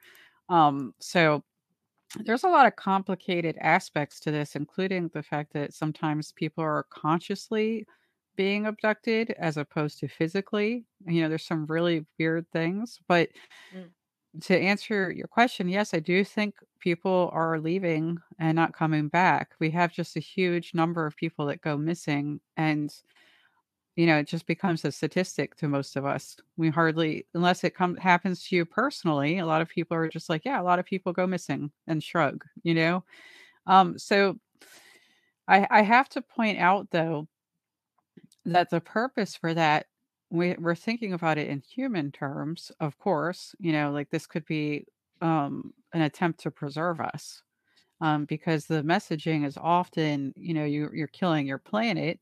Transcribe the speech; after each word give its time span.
Um, 0.48 0.94
so 0.98 1.44
there's 2.24 2.44
a 2.44 2.48
lot 2.48 2.66
of 2.66 2.76
complicated 2.76 3.56
aspects 3.60 4.20
to 4.20 4.30
this, 4.30 4.56
including 4.56 5.08
the 5.08 5.22
fact 5.22 5.52
that 5.54 5.74
sometimes 5.74 6.32
people 6.32 6.62
are 6.64 6.86
consciously 6.90 7.86
being 8.36 8.66
abducted 8.66 9.30
as 9.32 9.56
opposed 9.56 9.98
to 10.00 10.08
physically. 10.08 10.86
You 11.06 11.22
know, 11.22 11.28
there's 11.28 11.44
some 11.46 11.66
really 11.66 12.06
weird 12.18 12.46
things. 12.52 13.00
But 13.08 13.30
Mm. 13.72 13.94
to 14.42 14.58
answer 14.58 15.10
your 15.10 15.28
question, 15.28 15.68
yes, 15.68 15.94
I 15.94 15.98
do 16.00 16.22
think 16.22 16.56
people 16.80 17.30
are 17.32 17.58
leaving 17.58 18.18
and 18.38 18.54
not 18.54 18.74
coming 18.74 19.08
back. 19.08 19.52
We 19.58 19.70
have 19.70 19.92
just 19.92 20.16
a 20.16 20.20
huge 20.20 20.74
number 20.74 21.06
of 21.06 21.16
people 21.16 21.46
that 21.46 21.62
go 21.62 21.76
missing. 21.78 22.40
And 22.56 22.92
you 23.96 24.06
know, 24.06 24.18
it 24.18 24.28
just 24.28 24.46
becomes 24.46 24.84
a 24.84 24.92
statistic 24.92 25.56
to 25.56 25.68
most 25.68 25.96
of 25.96 26.04
us. 26.06 26.36
We 26.56 26.70
hardly, 26.70 27.26
unless 27.34 27.64
it 27.64 27.74
comes 27.74 27.98
happens 28.00 28.44
to 28.48 28.56
you 28.56 28.64
personally, 28.66 29.38
a 29.38 29.46
lot 29.46 29.62
of 29.62 29.68
people 29.70 29.96
are 29.96 30.08
just 30.08 30.28
like, 30.30 30.44
yeah, 30.44 30.60
a 30.60 30.64
lot 30.64 30.78
of 30.78 30.86
people 30.86 31.12
go 31.12 31.26
missing 31.26 31.70
and 31.86 32.02
shrug, 32.02 32.44
you 32.62 32.74
know. 32.74 33.04
Um, 33.66 33.98
so 33.98 34.38
I 35.48 35.66
I 35.70 35.82
have 35.82 36.08
to 36.10 36.22
point 36.22 36.58
out 36.58 36.90
though 36.92 37.26
that 38.44 38.70
the 38.70 38.80
purpose 38.80 39.36
for 39.36 39.54
that 39.54 39.86
we, 40.30 40.54
we're 40.58 40.74
thinking 40.74 41.12
about 41.12 41.38
it 41.38 41.48
in 41.48 41.60
human 41.60 42.10
terms, 42.10 42.72
of 42.80 42.98
course. 42.98 43.54
You 43.60 43.72
know, 43.72 43.92
like 43.92 44.10
this 44.10 44.26
could 44.26 44.44
be 44.44 44.86
um, 45.20 45.72
an 45.92 46.02
attempt 46.02 46.40
to 46.40 46.50
preserve 46.50 47.00
us, 47.00 47.42
um, 48.00 48.26
because 48.26 48.66
the 48.66 48.82
messaging 48.82 49.46
is 49.46 49.58
often, 49.58 50.34
you 50.36 50.54
know, 50.54 50.64
you 50.64 50.90
you're 50.94 51.08
killing 51.08 51.46
your 51.46 51.58
planet 51.58 52.20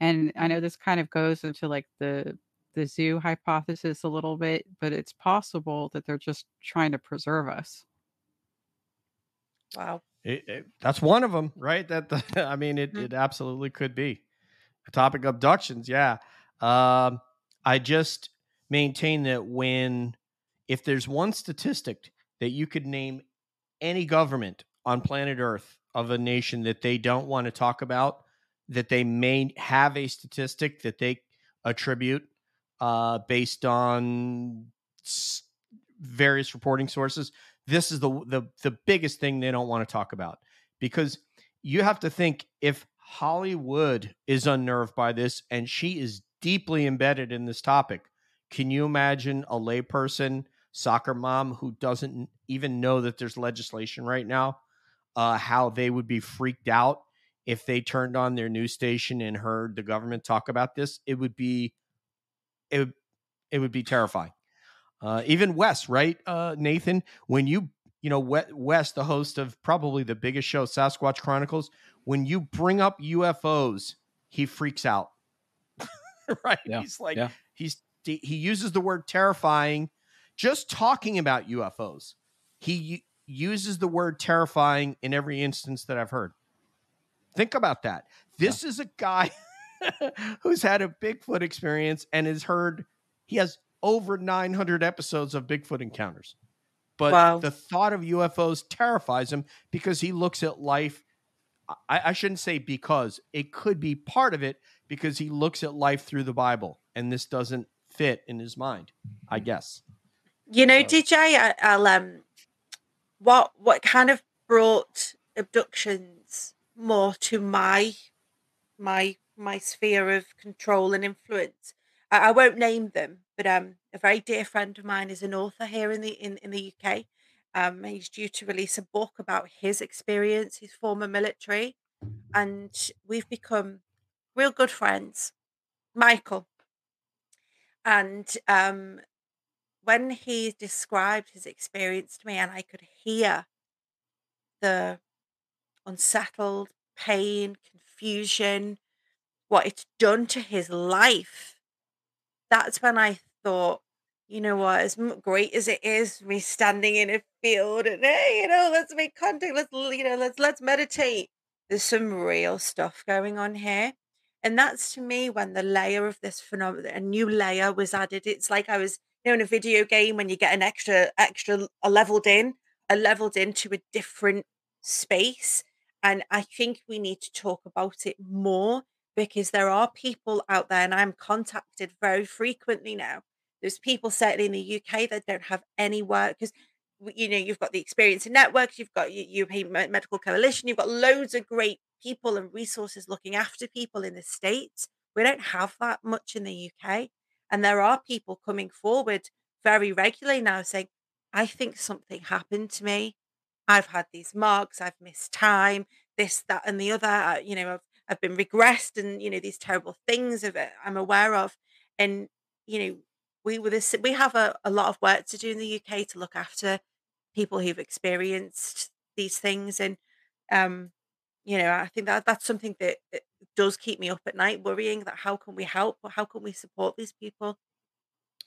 and 0.00 0.32
I 0.36 0.48
know 0.48 0.60
this 0.60 0.76
kind 0.76 1.00
of 1.00 1.10
goes 1.10 1.44
into 1.44 1.68
like 1.68 1.88
the 1.98 2.38
the 2.74 2.86
zoo 2.86 3.18
hypothesis 3.20 4.04
a 4.04 4.08
little 4.08 4.36
bit, 4.36 4.66
but 4.80 4.92
it's 4.92 5.12
possible 5.12 5.88
that 5.90 6.06
they're 6.06 6.18
just 6.18 6.46
trying 6.62 6.92
to 6.92 6.98
preserve 6.98 7.48
us. 7.48 7.84
Wow. 9.74 10.02
It, 10.24 10.44
it- 10.48 10.66
that's 10.80 11.00
one 11.00 11.24
of 11.24 11.32
them, 11.32 11.52
right? 11.56 11.86
That 11.88 12.12
I 12.36 12.56
mean, 12.56 12.78
it, 12.78 12.96
Mhm. 12.96 12.98
it 12.98 13.12
absolutely 13.12 13.70
could 13.70 13.94
be 13.94 14.22
a 14.88 14.90
topic 14.90 15.24
abductions. 15.24 15.88
Yeah, 15.88 16.18
um, 16.60 17.20
I 17.64 17.78
just 17.80 18.30
maintain 18.70 19.24
that 19.24 19.46
when 19.46 20.16
if 20.68 20.84
there's 20.84 21.08
one 21.08 21.32
statistic 21.32 22.12
that 22.40 22.50
you 22.50 22.66
could 22.66 22.86
name 22.86 23.22
any 23.80 24.06
government 24.06 24.64
on 24.86 25.02
planet 25.02 25.38
Earth 25.40 25.78
of 25.94 26.10
a 26.10 26.18
nation 26.18 26.62
that 26.64 26.82
they 26.82 26.98
don't 26.98 27.28
want 27.28 27.46
to 27.46 27.50
talk 27.52 27.82
about, 27.82 28.24
that 28.70 28.88
they 28.88 29.04
may 29.04 29.52
have 29.56 29.96
a 29.96 30.06
statistic 30.06 30.82
that 30.82 30.98
they 30.98 31.18
attribute 31.64 32.22
uh, 32.80 33.18
based 33.28 33.64
on 33.64 34.66
s- 35.04 35.42
various 36.00 36.54
reporting 36.54 36.88
sources. 36.88 37.32
This 37.66 37.92
is 37.92 38.00
the 38.00 38.10
the 38.26 38.42
the 38.62 38.76
biggest 38.86 39.20
thing 39.20 39.38
they 39.40 39.50
don't 39.50 39.68
want 39.68 39.86
to 39.86 39.92
talk 39.92 40.12
about 40.12 40.38
because 40.80 41.18
you 41.62 41.82
have 41.82 42.00
to 42.00 42.10
think 42.10 42.46
if 42.60 42.86
Hollywood 42.96 44.14
is 44.26 44.46
unnerved 44.46 44.94
by 44.94 45.12
this 45.12 45.42
and 45.50 45.68
she 45.68 45.98
is 45.98 46.22
deeply 46.40 46.86
embedded 46.86 47.32
in 47.32 47.44
this 47.44 47.60
topic, 47.60 48.02
can 48.50 48.70
you 48.70 48.84
imagine 48.84 49.44
a 49.48 49.58
layperson 49.58 50.44
soccer 50.72 51.12
mom 51.12 51.54
who 51.54 51.72
doesn't 51.80 52.28
even 52.48 52.80
know 52.80 53.00
that 53.02 53.18
there's 53.18 53.36
legislation 53.36 54.04
right 54.04 54.26
now? 54.26 54.58
Uh, 55.16 55.36
how 55.36 55.70
they 55.70 55.90
would 55.90 56.06
be 56.06 56.20
freaked 56.20 56.68
out 56.68 57.02
if 57.50 57.66
they 57.66 57.80
turned 57.80 58.16
on 58.16 58.36
their 58.36 58.48
news 58.48 58.72
station 58.72 59.20
and 59.20 59.36
heard 59.36 59.74
the 59.74 59.82
government 59.82 60.22
talk 60.22 60.48
about 60.48 60.74
this. 60.76 61.00
It 61.04 61.14
would 61.14 61.34
be 61.34 61.74
it 62.70 62.78
would 62.78 62.92
it 63.50 63.58
would 63.58 63.72
be 63.72 63.82
terrifying. 63.82 64.32
Uh, 65.02 65.22
even 65.26 65.56
Wes, 65.56 65.88
right, 65.88 66.16
uh, 66.26 66.54
Nathan? 66.58 67.02
When 67.26 67.46
you 67.48 67.70
you 68.02 68.10
know 68.10 68.20
We- 68.20 68.52
Wes, 68.52 68.92
the 68.92 69.04
host 69.04 69.38
of 69.38 69.60
probably 69.62 70.02
the 70.04 70.14
biggest 70.14 70.46
show, 70.46 70.64
Sasquatch 70.64 71.18
Chronicles, 71.18 71.70
when 72.04 72.24
you 72.24 72.40
bring 72.40 72.80
up 72.80 73.00
UFOs, 73.00 73.94
he 74.28 74.46
freaks 74.46 74.86
out. 74.86 75.10
right? 76.44 76.58
Yeah, 76.66 76.82
He's 76.82 77.00
like 77.00 77.16
yeah. 77.16 77.30
he's 77.54 77.82
he 78.04 78.20
he 78.22 78.36
uses 78.36 78.72
the 78.72 78.80
word 78.80 79.08
terrifying 79.08 79.90
just 80.36 80.70
talking 80.70 81.18
about 81.18 81.48
UFOs. 81.48 82.14
He 82.60 83.04
uses 83.26 83.78
the 83.78 83.88
word 83.88 84.18
terrifying 84.20 84.96
in 85.02 85.12
every 85.12 85.42
instance 85.42 85.84
that 85.86 85.98
I've 85.98 86.10
heard. 86.10 86.32
Think 87.36 87.54
about 87.54 87.82
that. 87.82 88.04
This 88.38 88.64
is 88.64 88.80
a 88.80 88.86
guy 88.96 89.30
who's 90.42 90.62
had 90.62 90.82
a 90.82 90.88
Bigfoot 90.88 91.42
experience 91.42 92.06
and 92.12 92.26
has 92.26 92.42
heard 92.42 92.84
he 93.26 93.36
has 93.36 93.58
over 93.82 94.18
900 94.18 94.82
episodes 94.82 95.34
of 95.34 95.46
Bigfoot 95.46 95.80
encounters. 95.80 96.36
But 96.98 97.12
Wow. 97.12 97.38
the 97.38 97.50
thought 97.50 97.92
of 97.92 98.02
UFOs 98.02 98.62
terrifies 98.68 99.32
him 99.32 99.44
because 99.70 100.00
he 100.00 100.12
looks 100.12 100.42
at 100.42 100.60
life 100.60 101.02
I, 101.88 102.00
I 102.06 102.12
shouldn't 102.14 102.40
say 102.40 102.58
because 102.58 103.20
it 103.32 103.52
could 103.52 103.78
be 103.78 103.94
part 103.94 104.34
of 104.34 104.42
it 104.42 104.56
because 104.88 105.18
he 105.18 105.30
looks 105.30 105.62
at 105.62 105.72
life 105.72 106.02
through 106.02 106.24
the 106.24 106.32
Bible, 106.34 106.80
and 106.96 107.12
this 107.12 107.26
doesn't 107.26 107.68
fit 107.92 108.22
in 108.26 108.40
his 108.40 108.56
mind. 108.56 108.90
I 109.28 109.38
guess. 109.38 109.82
You 110.50 110.66
know, 110.66 110.80
So- 110.80 110.86
DJ, 110.86 111.12
I- 111.38 111.54
I'll, 111.62 111.86
um, 111.86 112.22
what 113.20 113.52
what 113.56 113.82
kind 113.82 114.10
of 114.10 114.20
brought 114.48 115.14
abductions 115.36 116.19
more 116.80 117.14
to 117.20 117.40
my 117.40 117.94
my 118.78 119.16
my 119.36 119.58
sphere 119.58 120.10
of 120.10 120.36
control 120.36 120.92
and 120.94 121.04
influence? 121.04 121.74
I, 122.10 122.28
I 122.28 122.30
won't 122.32 122.58
name 122.58 122.90
them, 122.90 123.18
but 123.36 123.46
um, 123.46 123.76
a 123.92 123.98
very 123.98 124.20
dear 124.20 124.44
friend 124.44 124.78
of 124.78 124.84
mine 124.84 125.10
is 125.10 125.22
an 125.22 125.34
author 125.34 125.66
here 125.66 125.90
in 125.92 126.00
the 126.00 126.10
in, 126.10 126.38
in 126.38 126.50
the 126.50 126.72
UK. 126.82 127.04
Um, 127.54 127.82
he's 127.84 128.08
due 128.08 128.28
to 128.28 128.46
release 128.46 128.78
a 128.78 128.82
book 128.82 129.14
about 129.18 129.48
his 129.60 129.80
experience, 129.80 130.58
his 130.58 130.72
former 130.72 131.08
military, 131.08 131.76
and 132.32 132.70
we've 133.06 133.28
become 133.28 133.80
real 134.36 134.52
good 134.52 134.70
friends. 134.70 135.32
Michael, 135.94 136.46
and 137.84 138.36
um, 138.46 139.00
when 139.82 140.10
he 140.10 140.54
described 140.58 141.30
his 141.32 141.46
experience 141.46 142.18
to 142.18 142.26
me 142.26 142.36
and 142.36 142.50
I 142.50 142.62
could 142.62 142.82
hear 143.02 143.46
the 144.60 145.00
unsettled 145.86 146.68
pain, 146.96 147.56
confusion, 147.70 148.78
what 149.48 149.66
it's 149.66 149.86
done 149.98 150.26
to 150.26 150.40
his 150.40 150.70
life, 150.70 151.56
that's 152.50 152.82
when 152.82 152.98
I 152.98 153.18
thought, 153.42 153.80
you 154.28 154.40
know 154.40 154.56
what, 154.56 154.80
as 154.80 154.96
great 155.22 155.54
as 155.54 155.66
it 155.66 155.80
is, 155.82 156.22
me 156.22 156.38
standing 156.38 156.96
in 156.96 157.10
a 157.10 157.22
field 157.42 157.86
and 157.86 158.04
hey, 158.04 158.40
you 158.42 158.48
know, 158.48 158.68
let's 158.72 158.94
make 158.94 159.16
contact, 159.16 159.54
let's 159.54 159.68
you 159.72 160.04
know, 160.04 160.16
let's 160.16 160.38
let's 160.38 160.60
meditate. 160.60 161.30
There's 161.68 161.82
some 161.82 162.12
real 162.12 162.58
stuff 162.58 163.04
going 163.06 163.38
on 163.38 163.56
here. 163.56 163.92
And 164.42 164.58
that's 164.58 164.94
to 164.94 165.00
me 165.00 165.30
when 165.30 165.52
the 165.52 165.62
layer 165.62 166.06
of 166.06 166.18
this 166.22 166.40
phenomenon, 166.40 166.92
a 166.92 167.00
new 167.00 167.28
layer 167.28 167.72
was 167.72 167.92
added. 167.92 168.22
It's 168.26 168.50
like 168.50 168.68
I 168.68 168.78
was, 168.78 168.98
you 169.24 169.30
know, 169.30 169.34
in 169.34 169.40
a 169.40 169.46
video 169.46 169.84
game 169.84 170.16
when 170.16 170.28
you 170.28 170.36
get 170.36 170.54
an 170.54 170.62
extra, 170.62 171.10
extra, 171.18 171.68
a 171.82 171.90
leveled 171.90 172.26
in, 172.26 172.54
a 172.88 172.96
leveled 172.96 173.36
into 173.36 173.68
a 173.72 173.82
different 173.92 174.46
space. 174.80 175.62
And 176.02 176.24
I 176.30 176.42
think 176.42 176.82
we 176.88 176.98
need 176.98 177.20
to 177.22 177.32
talk 177.32 177.60
about 177.66 178.06
it 178.06 178.16
more 178.18 178.84
because 179.16 179.50
there 179.50 179.68
are 179.68 179.90
people 179.90 180.42
out 180.48 180.68
there, 180.68 180.80
and 180.80 180.94
I'm 180.94 181.12
contacted 181.12 181.92
very 182.00 182.24
frequently 182.24 182.94
now. 182.94 183.22
There's 183.60 183.78
people 183.78 184.10
certainly 184.10 184.46
in 184.46 184.52
the 184.52 184.76
UK 184.82 185.10
that 185.10 185.26
don't 185.26 185.42
have 185.42 185.62
any 185.76 186.02
work 186.02 186.38
because 186.38 186.52
you 187.14 187.28
know 187.28 187.36
you've 187.36 187.58
got 187.58 187.72
the 187.72 187.80
experience 187.80 188.26
in 188.26 188.32
networks, 188.32 188.78
you've 188.78 188.94
got 188.94 189.10
UAP 189.10 189.64
Medical 189.64 190.18
Coalition, 190.18 190.68
you've 190.68 190.78
got 190.78 190.88
loads 190.88 191.34
of 191.34 191.46
great 191.46 191.80
people 192.02 192.36
and 192.36 192.52
resources 192.52 193.08
looking 193.08 193.34
after 193.34 193.68
people 193.68 194.02
in 194.04 194.14
the 194.14 194.22
states. 194.22 194.88
We 195.14 195.22
don't 195.22 195.40
have 195.40 195.76
that 195.80 196.00
much 196.02 196.36
in 196.36 196.44
the 196.44 196.70
UK, 196.70 197.10
and 197.50 197.64
there 197.64 197.80
are 197.80 198.00
people 198.06 198.40
coming 198.44 198.70
forward 198.70 199.28
very 199.64 199.92
regularly 199.92 200.40
now 200.40 200.62
saying, 200.62 200.88
"I 201.32 201.46
think 201.46 201.76
something 201.76 202.22
happened 202.22 202.70
to 202.72 202.84
me. 202.84 203.16
I've 203.70 203.86
had 203.86 204.06
these 204.12 204.34
marks, 204.34 204.80
I've 204.80 205.00
missed 205.00 205.32
time, 205.32 205.86
this, 206.18 206.44
that, 206.48 206.62
and 206.66 206.80
the 206.80 206.92
other. 206.92 207.06
uh, 207.08 207.38
You 207.38 207.56
know, 207.56 207.74
I've, 207.74 207.80
I've 208.08 208.20
been 208.20 208.36
regressed, 208.36 208.96
and 208.98 209.22
you 209.22 209.30
know 209.30 209.40
these 209.40 209.58
terrible 209.58 209.96
things 210.08 210.44
of 210.44 210.56
it 210.56 210.70
I'm 210.84 210.96
aware 210.96 211.34
of." 211.34 211.56
And 211.98 212.28
you 212.66 212.78
know, 212.80 212.96
we 213.44 213.58
were 213.58 213.70
this. 213.70 213.94
We 214.02 214.12
have 214.12 214.34
a, 214.34 214.56
a 214.64 214.70
lot 214.70 214.88
of 214.88 214.98
work 215.02 215.26
to 215.26 215.38
do 215.38 215.50
in 215.50 215.58
the 215.58 215.66
UK 215.66 216.04
to 216.06 216.18
look 216.18 216.36
after 216.36 216.80
people 217.34 217.60
who've 217.60 217.78
experienced 217.78 218.90
these 219.16 219.38
things, 219.38 219.80
and 219.80 219.96
um, 220.52 220.92
you 221.44 221.58
know, 221.58 221.70
I 221.72 221.88
think 221.88 222.06
that 222.06 222.26
that's 222.26 222.46
something 222.46 222.76
that 222.80 222.98
does 223.56 223.76
keep 223.76 224.00
me 224.00 224.10
up 224.10 224.20
at 224.26 224.36
night, 224.36 224.62
worrying 224.64 225.00
that 225.04 225.16
how 225.18 225.36
can 225.36 225.54
we 225.54 225.64
help 225.64 225.98
how 226.10 226.24
can 226.24 226.42
we 226.42 226.52
support 226.52 226.96
these 226.96 227.12
people? 227.12 227.58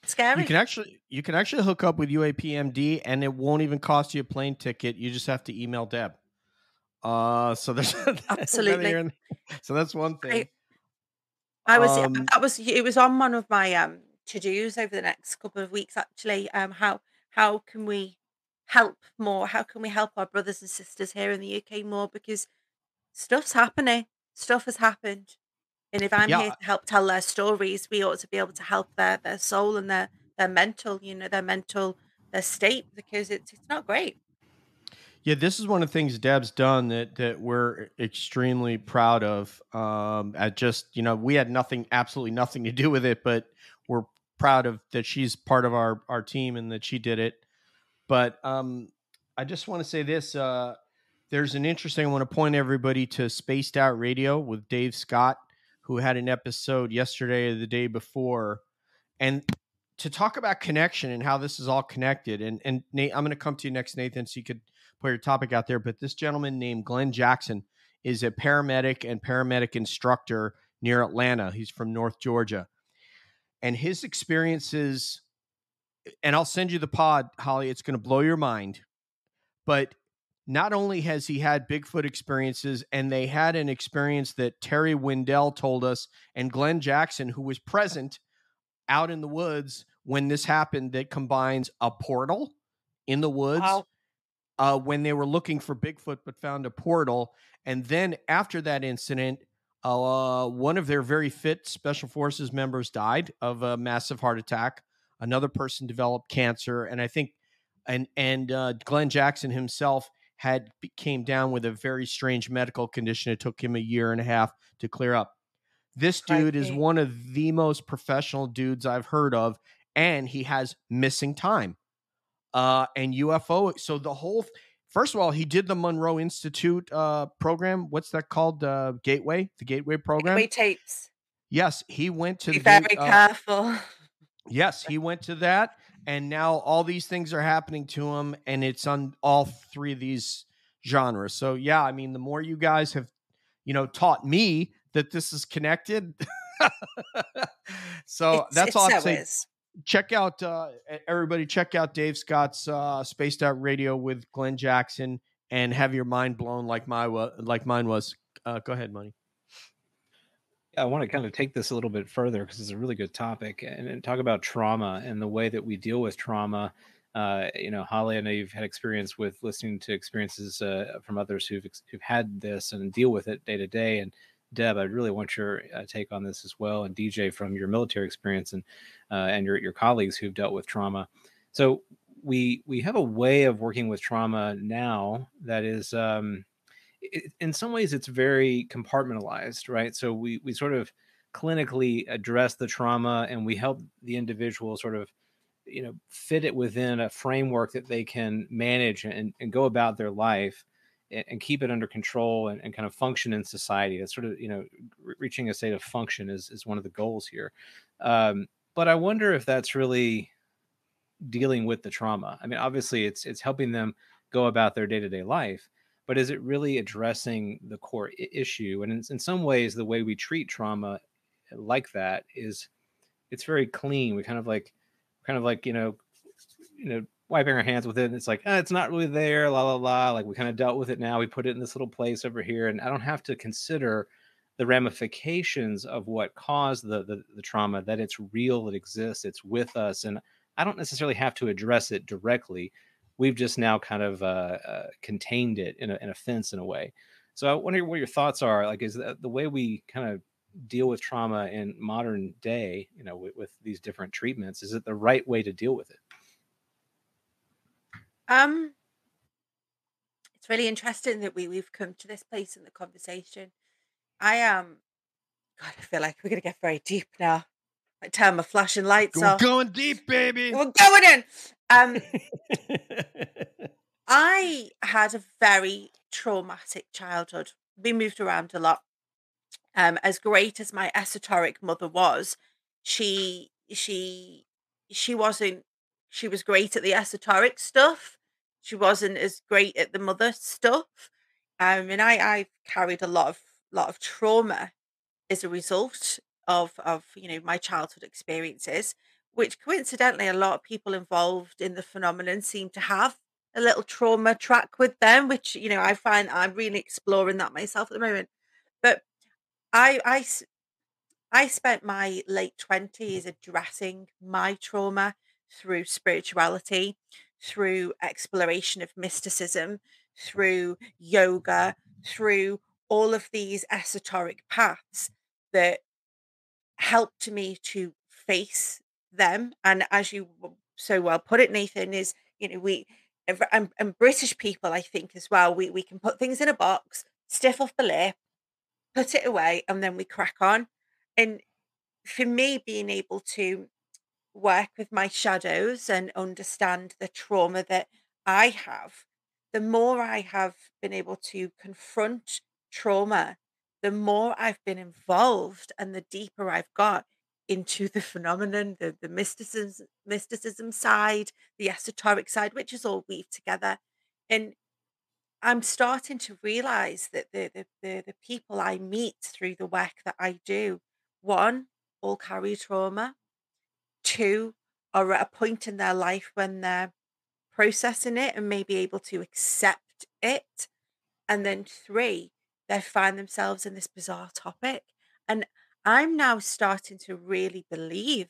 Scary. 0.06 0.42
You 0.42 0.46
can 0.46 0.56
actually 0.56 0.98
you 1.08 1.22
can 1.22 1.34
actually 1.34 1.62
hook 1.62 1.84
up 1.84 1.98
with 1.98 2.10
UAPMD 2.10 3.02
and 3.04 3.22
it 3.24 3.32
won't 3.32 3.62
even 3.62 3.78
cost 3.78 4.14
you 4.14 4.20
a 4.20 4.24
plane 4.24 4.54
ticket. 4.56 4.96
You 4.96 5.10
just 5.10 5.26
have 5.26 5.44
to 5.44 5.62
email 5.62 5.86
Deb. 5.86 6.12
Uh 7.02 7.54
so 7.54 7.72
there's 7.72 7.94
Absolutely. 8.28 9.10
so 9.62 9.74
that's 9.74 9.94
one 9.94 10.18
thing. 10.18 10.30
Great. 10.30 10.48
I 11.66 11.78
was 11.78 11.96
Um, 11.96 12.12
that 12.12 12.40
was 12.40 12.58
it 12.58 12.84
was 12.84 12.96
on 12.96 13.18
one 13.18 13.34
of 13.34 13.48
my 13.48 13.72
um 13.74 14.00
to 14.26 14.40
dos 14.40 14.78
over 14.78 14.94
the 14.94 15.02
next 15.02 15.36
couple 15.36 15.62
of 15.62 15.70
weeks 15.70 15.96
actually. 15.96 16.50
Um, 16.50 16.72
how 16.72 17.00
how 17.30 17.58
can 17.58 17.86
we 17.86 18.18
help 18.66 18.98
more? 19.18 19.48
How 19.48 19.62
can 19.62 19.82
we 19.82 19.88
help 19.88 20.12
our 20.16 20.26
brothers 20.26 20.60
and 20.62 20.70
sisters 20.70 21.12
here 21.12 21.30
in 21.30 21.40
the 21.40 21.56
UK 21.62 21.84
more? 21.84 22.08
Because 22.08 22.46
stuff's 23.12 23.52
happening. 23.52 24.06
Stuff 24.34 24.64
has 24.64 24.78
happened, 24.78 25.36
and 25.94 26.02
if 26.02 26.12
I'm 26.12 26.28
Yeah. 26.28 26.42
here 26.42 26.50
to 26.50 26.66
help 26.66 26.84
tell 26.84 27.06
their 27.06 27.22
stories, 27.22 27.88
we 27.90 28.02
ought 28.02 28.18
to 28.18 28.28
be 28.28 28.36
able 28.38 28.52
to 28.52 28.62
help 28.64 28.88
their 28.96 29.18
their 29.18 29.38
soul 29.38 29.76
and 29.76 29.88
their 29.88 30.10
their 30.36 30.48
mental, 30.48 30.98
you 31.00 31.14
know, 31.14 31.28
their 31.28 31.40
mental 31.40 31.96
their 32.32 32.42
state 32.42 32.86
because 32.94 33.30
it's 33.30 33.52
it's 33.52 33.62
not 33.70 33.86
great. 33.86 34.18
Yeah, 35.22 35.36
this 35.36 35.58
is 35.58 35.66
one 35.66 35.82
of 35.82 35.88
the 35.88 35.92
things 35.92 36.18
Deb's 36.18 36.50
done 36.50 36.88
that 36.88 37.14
that 37.16 37.40
we're 37.40 37.88
extremely 37.98 38.76
proud 38.76 39.22
of. 39.22 39.62
Um, 39.72 40.34
at 40.36 40.56
just 40.56 40.94
you 40.96 41.02
know, 41.02 41.14
we 41.14 41.34
had 41.34 41.48
nothing, 41.48 41.86
absolutely 41.92 42.32
nothing 42.32 42.64
to 42.64 42.72
do 42.72 42.90
with 42.90 43.06
it, 43.06 43.22
but 43.22 43.46
we're 43.88 44.04
proud 44.38 44.66
of 44.66 44.80
that 44.90 45.06
she's 45.06 45.36
part 45.36 45.64
of 45.64 45.72
our 45.72 46.02
our 46.08 46.22
team 46.22 46.56
and 46.56 46.72
that 46.72 46.84
she 46.84 46.98
did 46.98 47.20
it. 47.20 47.34
But 48.08 48.44
um, 48.44 48.88
I 49.38 49.44
just 49.44 49.68
want 49.68 49.80
to 49.80 49.88
say 49.88 50.02
this: 50.02 50.34
uh, 50.34 50.74
there's 51.30 51.54
an 51.54 51.64
interesting. 51.64 52.04
I 52.04 52.10
want 52.10 52.28
to 52.28 52.34
point 52.34 52.56
everybody 52.56 53.06
to 53.06 53.30
Spaced 53.30 53.76
Out 53.76 53.96
Radio 53.98 54.40
with 54.40 54.68
Dave 54.68 54.94
Scott, 54.94 55.38
who 55.84 55.98
had 55.98 56.16
an 56.16 56.28
episode 56.28 56.92
yesterday 56.92 57.48
or 57.50 57.54
the 57.54 57.66
day 57.66 57.86
before, 57.86 58.60
and 59.20 59.42
to 59.98 60.10
talk 60.10 60.36
about 60.36 60.60
connection 60.60 61.10
and 61.10 61.22
how 61.22 61.38
this 61.38 61.60
is 61.60 61.68
all 61.68 61.82
connected. 61.82 62.40
And 62.40 62.60
and 62.64 62.82
Nate, 62.92 63.12
I'm 63.14 63.24
going 63.24 63.30
to 63.30 63.36
come 63.36 63.56
to 63.56 63.68
you 63.68 63.72
next, 63.72 63.96
Nathan, 63.96 64.26
so 64.26 64.38
you 64.38 64.44
could 64.44 64.60
put 65.00 65.08
your 65.08 65.18
topic 65.18 65.52
out 65.52 65.66
there. 65.66 65.78
But 65.78 66.00
this 66.00 66.14
gentleman 66.14 66.58
named 66.58 66.84
Glenn 66.84 67.12
Jackson 67.12 67.64
is 68.02 68.22
a 68.22 68.30
paramedic 68.30 69.08
and 69.08 69.22
paramedic 69.22 69.76
instructor 69.76 70.54
near 70.82 71.02
Atlanta. 71.02 71.50
He's 71.50 71.70
from 71.70 71.92
North 71.92 72.18
Georgia. 72.20 72.68
And 73.62 73.76
his 73.76 74.04
experiences, 74.04 75.22
and 76.22 76.36
I'll 76.36 76.44
send 76.44 76.70
you 76.70 76.78
the 76.78 76.86
pod, 76.86 77.30
Holly, 77.38 77.70
it's 77.70 77.80
going 77.80 77.94
to 77.94 78.02
blow 78.02 78.20
your 78.20 78.36
mind. 78.36 78.80
But 79.64 79.94
not 80.46 80.72
only 80.72 81.00
has 81.02 81.26
he 81.26 81.38
had 81.38 81.68
Bigfoot 81.68 82.04
experiences, 82.04 82.84
and 82.92 83.10
they 83.10 83.26
had 83.26 83.56
an 83.56 83.68
experience 83.68 84.34
that 84.34 84.60
Terry 84.60 84.94
Wendell 84.94 85.52
told 85.52 85.84
us, 85.84 86.08
and 86.34 86.52
Glenn 86.52 86.80
Jackson, 86.80 87.28
who 87.30 87.42
was 87.42 87.58
present 87.58 88.18
out 88.88 89.10
in 89.10 89.20
the 89.20 89.28
woods 89.28 89.86
when 90.04 90.28
this 90.28 90.44
happened, 90.44 90.92
that 90.92 91.10
combines 91.10 91.70
a 91.80 91.90
portal 91.90 92.52
in 93.06 93.20
the 93.22 93.30
woods 93.30 93.62
Wow. 93.62 93.86
uh, 94.58 94.78
when 94.78 95.02
they 95.02 95.12
were 95.12 95.26
looking 95.26 95.58
for 95.60 95.74
Bigfoot, 95.74 96.18
but 96.24 96.36
found 96.36 96.66
a 96.66 96.70
portal. 96.70 97.34
And 97.64 97.84
then 97.86 98.16
after 98.28 98.60
that 98.62 98.84
incident, 98.84 99.40
uh, 99.82 100.46
one 100.48 100.78
of 100.78 100.86
their 100.86 101.02
very 101.02 101.30
fit 101.30 101.66
special 101.66 102.08
forces 102.08 102.52
members 102.52 102.90
died 102.90 103.32
of 103.40 103.62
a 103.62 103.76
massive 103.76 104.20
heart 104.20 104.38
attack. 104.38 104.82
Another 105.20 105.48
person 105.48 105.86
developed 105.86 106.30
cancer, 106.30 106.84
and 106.84 107.00
I 107.00 107.08
think, 107.08 107.32
and 107.86 108.06
and 108.16 108.50
uh, 108.50 108.72
Glenn 108.84 109.08
Jackson 109.10 109.50
himself 109.50 110.10
had 110.36 110.68
came 110.96 111.24
down 111.24 111.50
with 111.50 111.64
a 111.64 111.72
very 111.72 112.06
strange 112.06 112.50
medical 112.50 112.88
condition. 112.88 113.32
It 113.32 113.40
took 113.40 113.62
him 113.62 113.76
a 113.76 113.80
year 113.80 114.12
and 114.12 114.20
a 114.20 114.24
half 114.24 114.52
to 114.80 114.88
clear 114.88 115.14
up. 115.14 115.32
This 115.96 116.20
dude 116.22 116.56
is 116.56 116.72
one 116.72 116.98
of 116.98 117.12
the 117.34 117.52
most 117.52 117.86
professional 117.86 118.48
dudes 118.48 118.84
I've 118.84 119.06
heard 119.06 119.34
of, 119.34 119.56
and 119.94 120.28
he 120.28 120.42
has 120.42 120.74
missing 120.90 121.34
time 121.34 121.76
uh, 122.52 122.86
and 122.96 123.14
UFO. 123.14 123.78
So 123.78 123.98
the 123.98 124.14
whole, 124.14 124.44
first 124.88 125.14
of 125.14 125.20
all, 125.20 125.30
he 125.30 125.44
did 125.44 125.66
the 125.66 125.76
Monroe 125.76 126.18
Institute 126.18 126.90
uh, 126.92 127.26
program. 127.38 127.88
What's 127.90 128.10
that 128.10 128.28
called? 128.28 128.64
Uh, 128.64 128.94
Gateway, 129.02 129.50
the 129.58 129.64
Gateway 129.64 129.96
program. 129.96 130.36
Gateway 130.36 130.46
tapes. 130.48 131.10
Yes, 131.50 131.84
he 131.88 132.10
went 132.10 132.40
to 132.40 132.52
Be 132.52 132.58
the. 132.58 132.64
very 132.64 132.98
uh, 132.98 133.06
careful. 133.06 133.74
yes, 134.48 134.84
he 134.84 134.98
went 134.98 135.22
to 135.22 135.36
that, 135.36 135.70
and 136.06 136.28
now 136.28 136.54
all 136.56 136.84
these 136.84 137.06
things 137.06 137.32
are 137.32 137.40
happening 137.42 137.86
to 137.88 138.06
him, 138.14 138.36
and 138.46 138.62
it's 138.64 138.86
on 138.86 139.14
all 139.22 139.44
three 139.44 139.92
of 139.92 140.00
these 140.00 140.44
genres. 140.86 141.34
So 141.34 141.54
yeah, 141.54 141.82
I 141.82 141.92
mean, 141.92 142.12
the 142.12 142.18
more 142.18 142.40
you 142.42 142.56
guys 142.56 142.92
have, 142.92 143.06
you 143.64 143.74
know, 143.74 143.86
taught 143.86 144.24
me 144.24 144.72
that 144.92 145.10
this 145.10 145.32
is 145.32 145.44
connected. 145.44 146.14
so 148.06 148.32
It's- 148.34 148.54
that's 148.54 148.68
it's 148.68 148.76
all 148.76 148.84
I'm 148.84 149.00
saying 149.00 149.16
check 149.84 150.12
out 150.12 150.40
uh 150.40 150.68
everybody 151.08 151.44
check 151.44 151.74
out 151.74 151.94
dave 151.94 152.16
scott's 152.16 152.68
uh 152.68 153.02
spaced 153.02 153.42
out 153.42 153.60
radio 153.60 153.96
with 153.96 154.22
glenn 154.30 154.56
jackson 154.56 155.20
and 155.50 155.74
have 155.74 155.92
your 155.92 156.04
mind 156.04 156.36
blown 156.36 156.64
like 156.68 156.86
my 156.86 157.06
like 157.06 157.66
mine 157.66 157.88
was 157.88 158.14
uh 158.46 158.60
go 158.60 158.72
ahead 158.72 158.92
money 158.92 159.12
I 160.76 160.84
want 160.84 161.02
to 161.02 161.08
kind 161.08 161.24
of 161.24 161.32
take 161.32 161.54
this 161.54 161.70
a 161.70 161.74
little 161.74 161.90
bit 161.90 162.08
further 162.08 162.44
because 162.44 162.60
it's 162.60 162.70
a 162.70 162.76
really 162.76 162.94
good 162.94 163.14
topic 163.14 163.62
and, 163.66 163.88
and 163.88 164.02
talk 164.02 164.18
about 164.18 164.42
trauma 164.42 165.02
and 165.04 165.20
the 165.20 165.28
way 165.28 165.48
that 165.48 165.64
we 165.64 165.76
deal 165.76 166.00
with 166.00 166.16
trauma. 166.16 166.72
Uh, 167.14 167.46
you 167.54 167.70
know, 167.70 167.84
Holly, 167.84 168.16
I 168.16 168.20
know 168.20 168.30
you've 168.30 168.52
had 168.52 168.64
experience 168.64 169.16
with 169.16 169.38
listening 169.42 169.78
to 169.80 169.92
experiences 169.92 170.60
uh, 170.60 170.98
from 171.02 171.18
others 171.18 171.46
who've 171.46 171.64
who've 171.90 172.02
had 172.02 172.40
this 172.40 172.72
and 172.72 172.92
deal 172.92 173.10
with 173.10 173.28
it 173.28 173.44
day 173.44 173.56
to 173.56 173.66
day. 173.66 173.98
And 174.00 174.12
Deb, 174.52 174.76
I 174.76 174.82
really 174.84 175.10
want 175.10 175.36
your 175.36 175.62
uh, 175.74 175.84
take 175.86 176.12
on 176.12 176.24
this 176.24 176.44
as 176.44 176.54
well, 176.58 176.84
and 176.84 176.94
DJ 176.94 177.32
from 177.32 177.54
your 177.54 177.68
military 177.68 178.06
experience 178.06 178.52
and 178.52 178.64
uh, 179.10 179.28
and 179.30 179.46
your 179.46 179.58
your 179.58 179.72
colleagues 179.72 180.16
who've 180.16 180.34
dealt 180.34 180.52
with 180.52 180.66
trauma. 180.66 181.08
So 181.52 181.82
we 182.22 182.62
we 182.66 182.80
have 182.80 182.96
a 182.96 183.02
way 183.02 183.44
of 183.44 183.60
working 183.60 183.88
with 183.88 184.00
trauma 184.00 184.56
now 184.56 185.28
that 185.44 185.64
is 185.64 185.92
um, 185.92 186.44
it, 187.12 187.32
in 187.40 187.52
some 187.52 187.72
ways 187.72 187.92
it's 187.92 188.06
very 188.06 188.66
compartmentalized 188.70 189.68
right? 189.68 189.94
So 189.94 190.12
we 190.12 190.40
we 190.44 190.52
sort 190.52 190.74
of 190.74 190.92
clinically 191.34 192.04
address 192.08 192.54
the 192.54 192.66
trauma 192.66 193.26
and 193.28 193.44
we 193.44 193.56
help 193.56 193.82
the 194.02 194.16
individual 194.16 194.76
sort 194.76 194.94
of 194.94 195.08
you 195.66 195.82
know 195.82 195.94
fit 196.08 196.44
it 196.44 196.54
within 196.54 197.00
a 197.00 197.10
framework 197.10 197.72
that 197.72 197.88
they 197.88 198.04
can 198.04 198.46
manage 198.50 199.04
and, 199.04 199.34
and 199.40 199.52
go 199.52 199.64
about 199.64 199.96
their 199.96 200.10
life 200.10 200.64
and, 201.10 201.24
and 201.28 201.40
keep 201.40 201.62
it 201.62 201.70
under 201.70 201.86
control 201.86 202.48
and, 202.48 202.60
and, 202.62 202.74
kind 202.74 202.86
of 202.86 202.94
function 202.94 203.32
in 203.32 203.44
society. 203.44 203.98
That's 203.98 204.14
sort 204.14 204.26
of 204.26 204.38
you 204.38 204.48
know 204.48 204.64
re- 205.02 205.14
reaching 205.18 205.50
a 205.50 205.54
state 205.54 205.72
of 205.72 205.82
function 205.82 206.30
is, 206.30 206.50
is 206.50 206.66
one 206.66 206.78
of 206.78 206.84
the 206.84 206.90
goals 206.90 207.26
here. 207.26 207.52
Um, 208.00 208.46
but 208.74 208.88
i 208.88 208.94
wonder 208.94 209.32
if 209.32 209.44
that's 209.44 209.76
really 209.76 210.30
dealing 211.30 211.64
with 211.64 211.82
the 211.82 211.90
trauma. 211.90 212.38
I 212.42 212.46
mean 212.46 212.58
obviously 212.58 213.06
it's 213.06 213.24
it's 213.24 213.40
helping 213.40 213.72
them 213.72 213.94
go 214.32 214.46
about 214.46 214.74
their 214.74 214.86
day-to-day 214.86 215.22
life 215.22 215.68
but 216.06 216.18
is 216.18 216.30
it 216.30 216.40
really 216.42 216.78
addressing 216.78 217.60
the 217.68 217.78
core 217.78 218.10
I- 218.18 218.28
issue? 218.32 218.82
And 218.82 218.92
in, 218.92 219.02
in 219.10 219.18
some 219.18 219.42
ways 219.42 219.74
the 219.74 219.84
way 219.84 220.02
we 220.02 220.14
treat 220.14 220.48
trauma 220.48 221.00
eh, 221.52 221.56
like 221.58 221.90
that 221.92 222.24
is 222.34 222.68
it's 223.30 223.44
very 223.44 223.66
clean. 223.66 224.14
We 224.14 224.22
kind 224.22 224.38
of 224.38 224.46
like 224.46 224.72
kind 225.26 225.36
of 225.36 225.44
like 225.44 225.66
you 225.66 225.72
know 225.72 225.96
you 226.76 226.86
know 226.86 227.02
wiping 227.28 227.54
our 227.54 227.62
hands 227.62 227.86
with 227.86 227.98
it 227.98 228.04
and 228.04 228.14
it's 228.14 228.28
like 228.28 228.42
oh, 228.44 228.56
it's 228.56 228.70
not 228.70 228.90
really 228.90 229.06
there 229.06 229.48
la 229.50 229.62
la 229.62 229.76
la 229.76 230.10
like 230.12 230.26
we 230.26 230.34
kind 230.34 230.48
of 230.48 230.56
dealt 230.56 230.76
with 230.76 230.90
it 230.90 231.00
now. 231.00 231.18
We 231.18 231.26
put 231.26 231.46
it 231.46 231.50
in 231.50 231.58
this 231.58 231.74
little 231.74 231.88
place 231.88 232.24
over 232.24 232.42
here 232.42 232.68
and 232.68 232.80
i 232.80 232.88
don't 232.88 233.00
have 233.00 233.22
to 233.24 233.34
consider 233.34 234.06
the 234.58 234.66
ramifications 234.66 235.84
of 235.84 236.06
what 236.06 236.34
caused 236.34 236.86
the, 236.86 237.02
the 237.04 237.24
the 237.34 237.42
trauma 237.42 237.82
that 237.82 237.98
it's 237.98 238.20
real 238.32 238.68
it 238.68 238.74
exists 238.74 239.24
it's 239.24 239.42
with 239.42 239.74
us 239.76 240.04
and 240.04 240.18
i 240.58 240.64
don't 240.64 240.76
necessarily 240.78 241.14
have 241.14 241.34
to 241.34 241.48
address 241.48 241.90
it 241.90 242.06
directly 242.06 242.70
we've 243.18 243.34
just 243.34 243.58
now 243.58 243.78
kind 243.78 244.02
of 244.02 244.22
uh, 244.22 244.58
uh, 244.66 244.86
contained 245.02 245.58
it 245.58 245.76
in 245.78 245.90
a, 245.90 245.98
in 246.00 246.10
a 246.10 246.14
fence 246.14 246.52
in 246.52 246.58
a 246.58 246.64
way. 246.64 246.92
So 247.34 247.48
I 247.48 247.54
wonder 247.54 247.84
what 247.84 247.98
your 247.98 248.06
thoughts 248.06 248.42
are. 248.42 248.66
Like, 248.66 248.82
is 248.82 248.94
that 248.94 249.20
the 249.20 249.28
way 249.28 249.46
we 249.46 249.82
kind 249.92 250.08
of 250.08 250.22
deal 250.68 250.88
with 250.88 251.00
trauma 251.00 251.46
in 251.46 251.74
modern 251.78 252.34
day, 252.40 252.88
you 252.96 253.04
know, 253.04 253.16
with, 253.16 253.36
with, 253.36 253.50
these 253.62 253.80
different 253.80 254.12
treatments, 254.12 254.62
is 254.62 254.72
it 254.72 254.84
the 254.84 254.94
right 254.94 255.26
way 255.26 255.42
to 255.42 255.52
deal 255.52 255.74
with 255.74 255.90
it? 255.90 255.98
Um, 258.28 258.72
it's 260.36 260.48
really 260.48 260.68
interesting 260.68 261.20
that 261.20 261.34
we 261.34 261.48
we've 261.48 261.72
come 261.72 261.94
to 261.98 262.06
this 262.06 262.22
place 262.22 262.56
in 262.56 262.64
the 262.64 262.70
conversation. 262.70 263.50
I 264.20 264.36
am, 264.36 264.58
um, 264.58 264.76
God, 265.60 265.72
I 265.76 265.82
feel 265.82 266.00
like 266.00 266.16
we're 266.22 266.30
gonna 266.30 266.40
get 266.40 266.56
very 266.62 266.80
deep 266.84 267.08
now. 267.18 267.44
I 268.02 268.08
turn 268.08 268.36
my 268.36 268.42
flashing 268.42 268.84
lights 268.84 269.18
We're 269.18 269.26
off. 269.26 269.40
going 269.40 269.70
deep, 269.70 270.06
baby. 270.06 270.52
We're 270.52 270.66
going 270.66 271.04
in. 271.04 271.24
Um, 271.70 271.98
I 274.06 274.70
had 274.82 275.14
a 275.14 275.22
very 275.40 275.90
traumatic 276.12 276.86
childhood. 276.92 277.52
We 277.76 277.92
moved 277.92 278.20
around 278.20 278.52
a 278.54 278.60
lot. 278.60 278.82
Um, 279.76 279.98
as 280.02 280.18
great 280.18 280.60
as 280.60 280.72
my 280.72 280.90
esoteric 280.94 281.62
mother 281.62 281.88
was, 281.88 282.36
she 282.82 283.50
she 283.70 284.46
she 284.90 285.14
wasn't. 285.14 285.64
She 286.10 286.28
was 286.28 286.42
great 286.44 286.76
at 286.76 286.82
the 286.82 286.94
esoteric 286.94 287.58
stuff. 287.58 288.16
She 288.62 288.76
wasn't 288.76 289.18
as 289.18 289.42
great 289.48 289.76
at 289.76 289.92
the 289.92 289.98
mother 289.98 290.32
stuff. 290.32 290.86
Um, 291.60 291.90
and 291.90 292.00
I 292.02 292.14
I 292.16 292.46
carried 292.66 293.02
a 293.02 293.06
lot 293.06 293.28
of 293.28 293.40
lot 293.72 293.88
of 293.88 293.98
trauma 293.98 294.72
as 295.30 295.44
a 295.44 295.48
result 295.48 296.18
of 296.48 296.72
of 296.80 297.04
you 297.16 297.28
know 297.28 297.40
my 297.44 297.58
childhood 297.58 298.02
experiences 298.04 298.94
which 299.34 299.60
coincidentally 299.60 300.28
a 300.28 300.32
lot 300.34 300.54
of 300.54 300.62
people 300.62 300.94
involved 300.94 301.60
in 301.60 301.74
the 301.74 301.82
phenomenon 301.82 302.40
seem 302.42 302.70
to 302.70 302.80
have 302.80 303.16
a 303.54 303.60
little 303.60 303.82
trauma 303.82 304.34
track 304.34 304.78
with 304.78 304.98
them 305.00 305.28
which 305.28 305.54
you 305.54 305.68
know 305.68 305.80
i 305.80 305.94
find 305.94 306.28
i'm 306.30 306.54
really 306.54 306.78
exploring 306.78 307.36
that 307.38 307.52
myself 307.54 307.90
at 307.90 307.94
the 307.94 308.00
moment. 308.00 308.28
But 308.82 309.02
i 309.72 310.00
i 310.04 310.24
i 311.32 311.46
spent 311.46 311.84
my 311.84 312.22
late 312.28 312.54
20s 312.58 313.26
addressing 313.26 314.08
my 314.22 314.54
trauma 314.54 315.14
through 315.50 315.84
spirituality 315.84 316.96
through 317.42 317.92
exploration 318.02 318.82
of 318.82 318.96
mysticism 318.96 319.80
through 320.18 320.76
yoga 320.98 321.76
through 322.04 322.60
all 322.88 323.14
of 323.14 323.28
these 323.32 323.64
esoteric 323.70 324.42
paths 324.48 325.10
that 325.52 325.80
helped 326.76 327.30
me 327.30 327.56
to 327.62 327.92
face 328.08 328.80
them. 329.16 329.52
And 329.62 329.84
as 329.90 330.12
you 330.12 330.28
so 330.76 331.00
well 331.00 331.18
put 331.18 331.40
it, 331.40 331.52
Nathan, 331.52 331.94
is 331.94 332.14
you 332.38 332.48
know 332.48 332.58
we 332.58 332.86
and, 333.26 333.70
and 333.78 333.98
British 333.98 334.36
people, 334.36 334.72
I 334.72 334.82
think 334.82 335.12
as 335.14 335.30
well, 335.30 335.54
we 335.54 335.70
we 335.70 335.82
can 335.82 335.98
put 335.98 336.18
things 336.18 336.40
in 336.40 336.48
a 336.48 336.54
box, 336.54 337.04
stiff 337.28 337.60
off 337.60 337.74
the 337.76 337.84
lip, 337.84 338.16
put 338.94 339.14
it 339.14 339.26
away, 339.26 339.62
and 339.68 339.82
then 339.82 339.96
we 339.96 340.04
crack 340.04 340.36
on. 340.40 340.68
And 341.16 341.40
for 342.04 342.26
me, 342.26 342.62
being 342.64 342.90
able 342.90 343.20
to 343.34 343.68
work 344.34 344.70
with 344.76 344.92
my 344.92 345.08
shadows 345.08 345.88
and 345.88 346.10
understand 346.16 346.94
the 347.00 347.08
trauma 347.08 347.64
that 347.68 347.88
I 348.26 348.48
have, 348.48 349.04
the 349.52 349.60
more 349.60 350.02
I 350.02 350.20
have 350.20 350.54
been 350.82 350.92
able 350.92 351.16
to 351.16 351.50
confront 351.60 352.40
trauma 352.70 353.36
the 353.84 353.90
more 353.90 354.34
I've 354.38 354.64
been 354.64 354.78
involved 354.78 355.70
and 355.78 355.94
the 355.94 356.06
deeper 356.10 356.48
I've 356.48 356.72
got 356.74 357.04
into 357.48 357.88
the 357.88 358.00
phenomenon, 358.00 358.76
the, 358.80 358.96
the 359.00 359.08
mysticism, 359.08 359.86
mysticism 360.06 360.72
side, 360.72 361.30
the 361.58 361.70
esoteric 361.70 362.28
side, 362.28 362.54
which 362.54 362.72
is 362.72 362.84
all 362.84 363.04
weaved 363.08 363.32
together. 363.32 363.78
And 364.30 364.54
I'm 365.42 365.62
starting 365.62 366.18
to 366.20 366.38
realize 366.42 367.10
that 367.12 367.26
the, 367.32 367.50
the, 367.54 367.66
the, 367.82 368.02
the 368.06 368.14
people 368.26 368.60
I 368.60 368.78
meet 368.78 369.16
through 369.22 369.56
the 369.56 369.66
work 369.66 369.92
that 370.04 370.14
I 370.18 370.40
do, 370.44 370.80
one, 371.20 371.66
all 372.00 372.16
carry 372.16 372.56
trauma. 372.56 373.14
Two, 374.02 374.54
are 374.94 375.12
at 375.12 375.22
a 375.22 375.36
point 375.36 375.66
in 375.66 375.76
their 375.76 375.92
life 375.92 376.30
when 376.34 376.60
they're 376.60 376.92
processing 377.52 378.16
it 378.16 378.34
and 378.36 378.48
may 378.48 378.62
be 378.62 378.76
able 378.76 379.00
to 379.00 379.20
accept 379.20 380.06
it. 380.22 380.68
And 381.28 381.44
then 381.44 381.64
three, 381.64 382.30
they 382.68 382.80
find 382.80 383.18
themselves 383.18 383.66
in 383.66 383.74
this 383.74 383.86
bizarre 383.86 384.30
topic. 384.32 384.84
And 385.28 385.46
I'm 385.86 386.14
now 386.14 386.40
starting 386.40 386.98
to 387.06 387.16
really 387.16 387.64
believe 387.70 388.28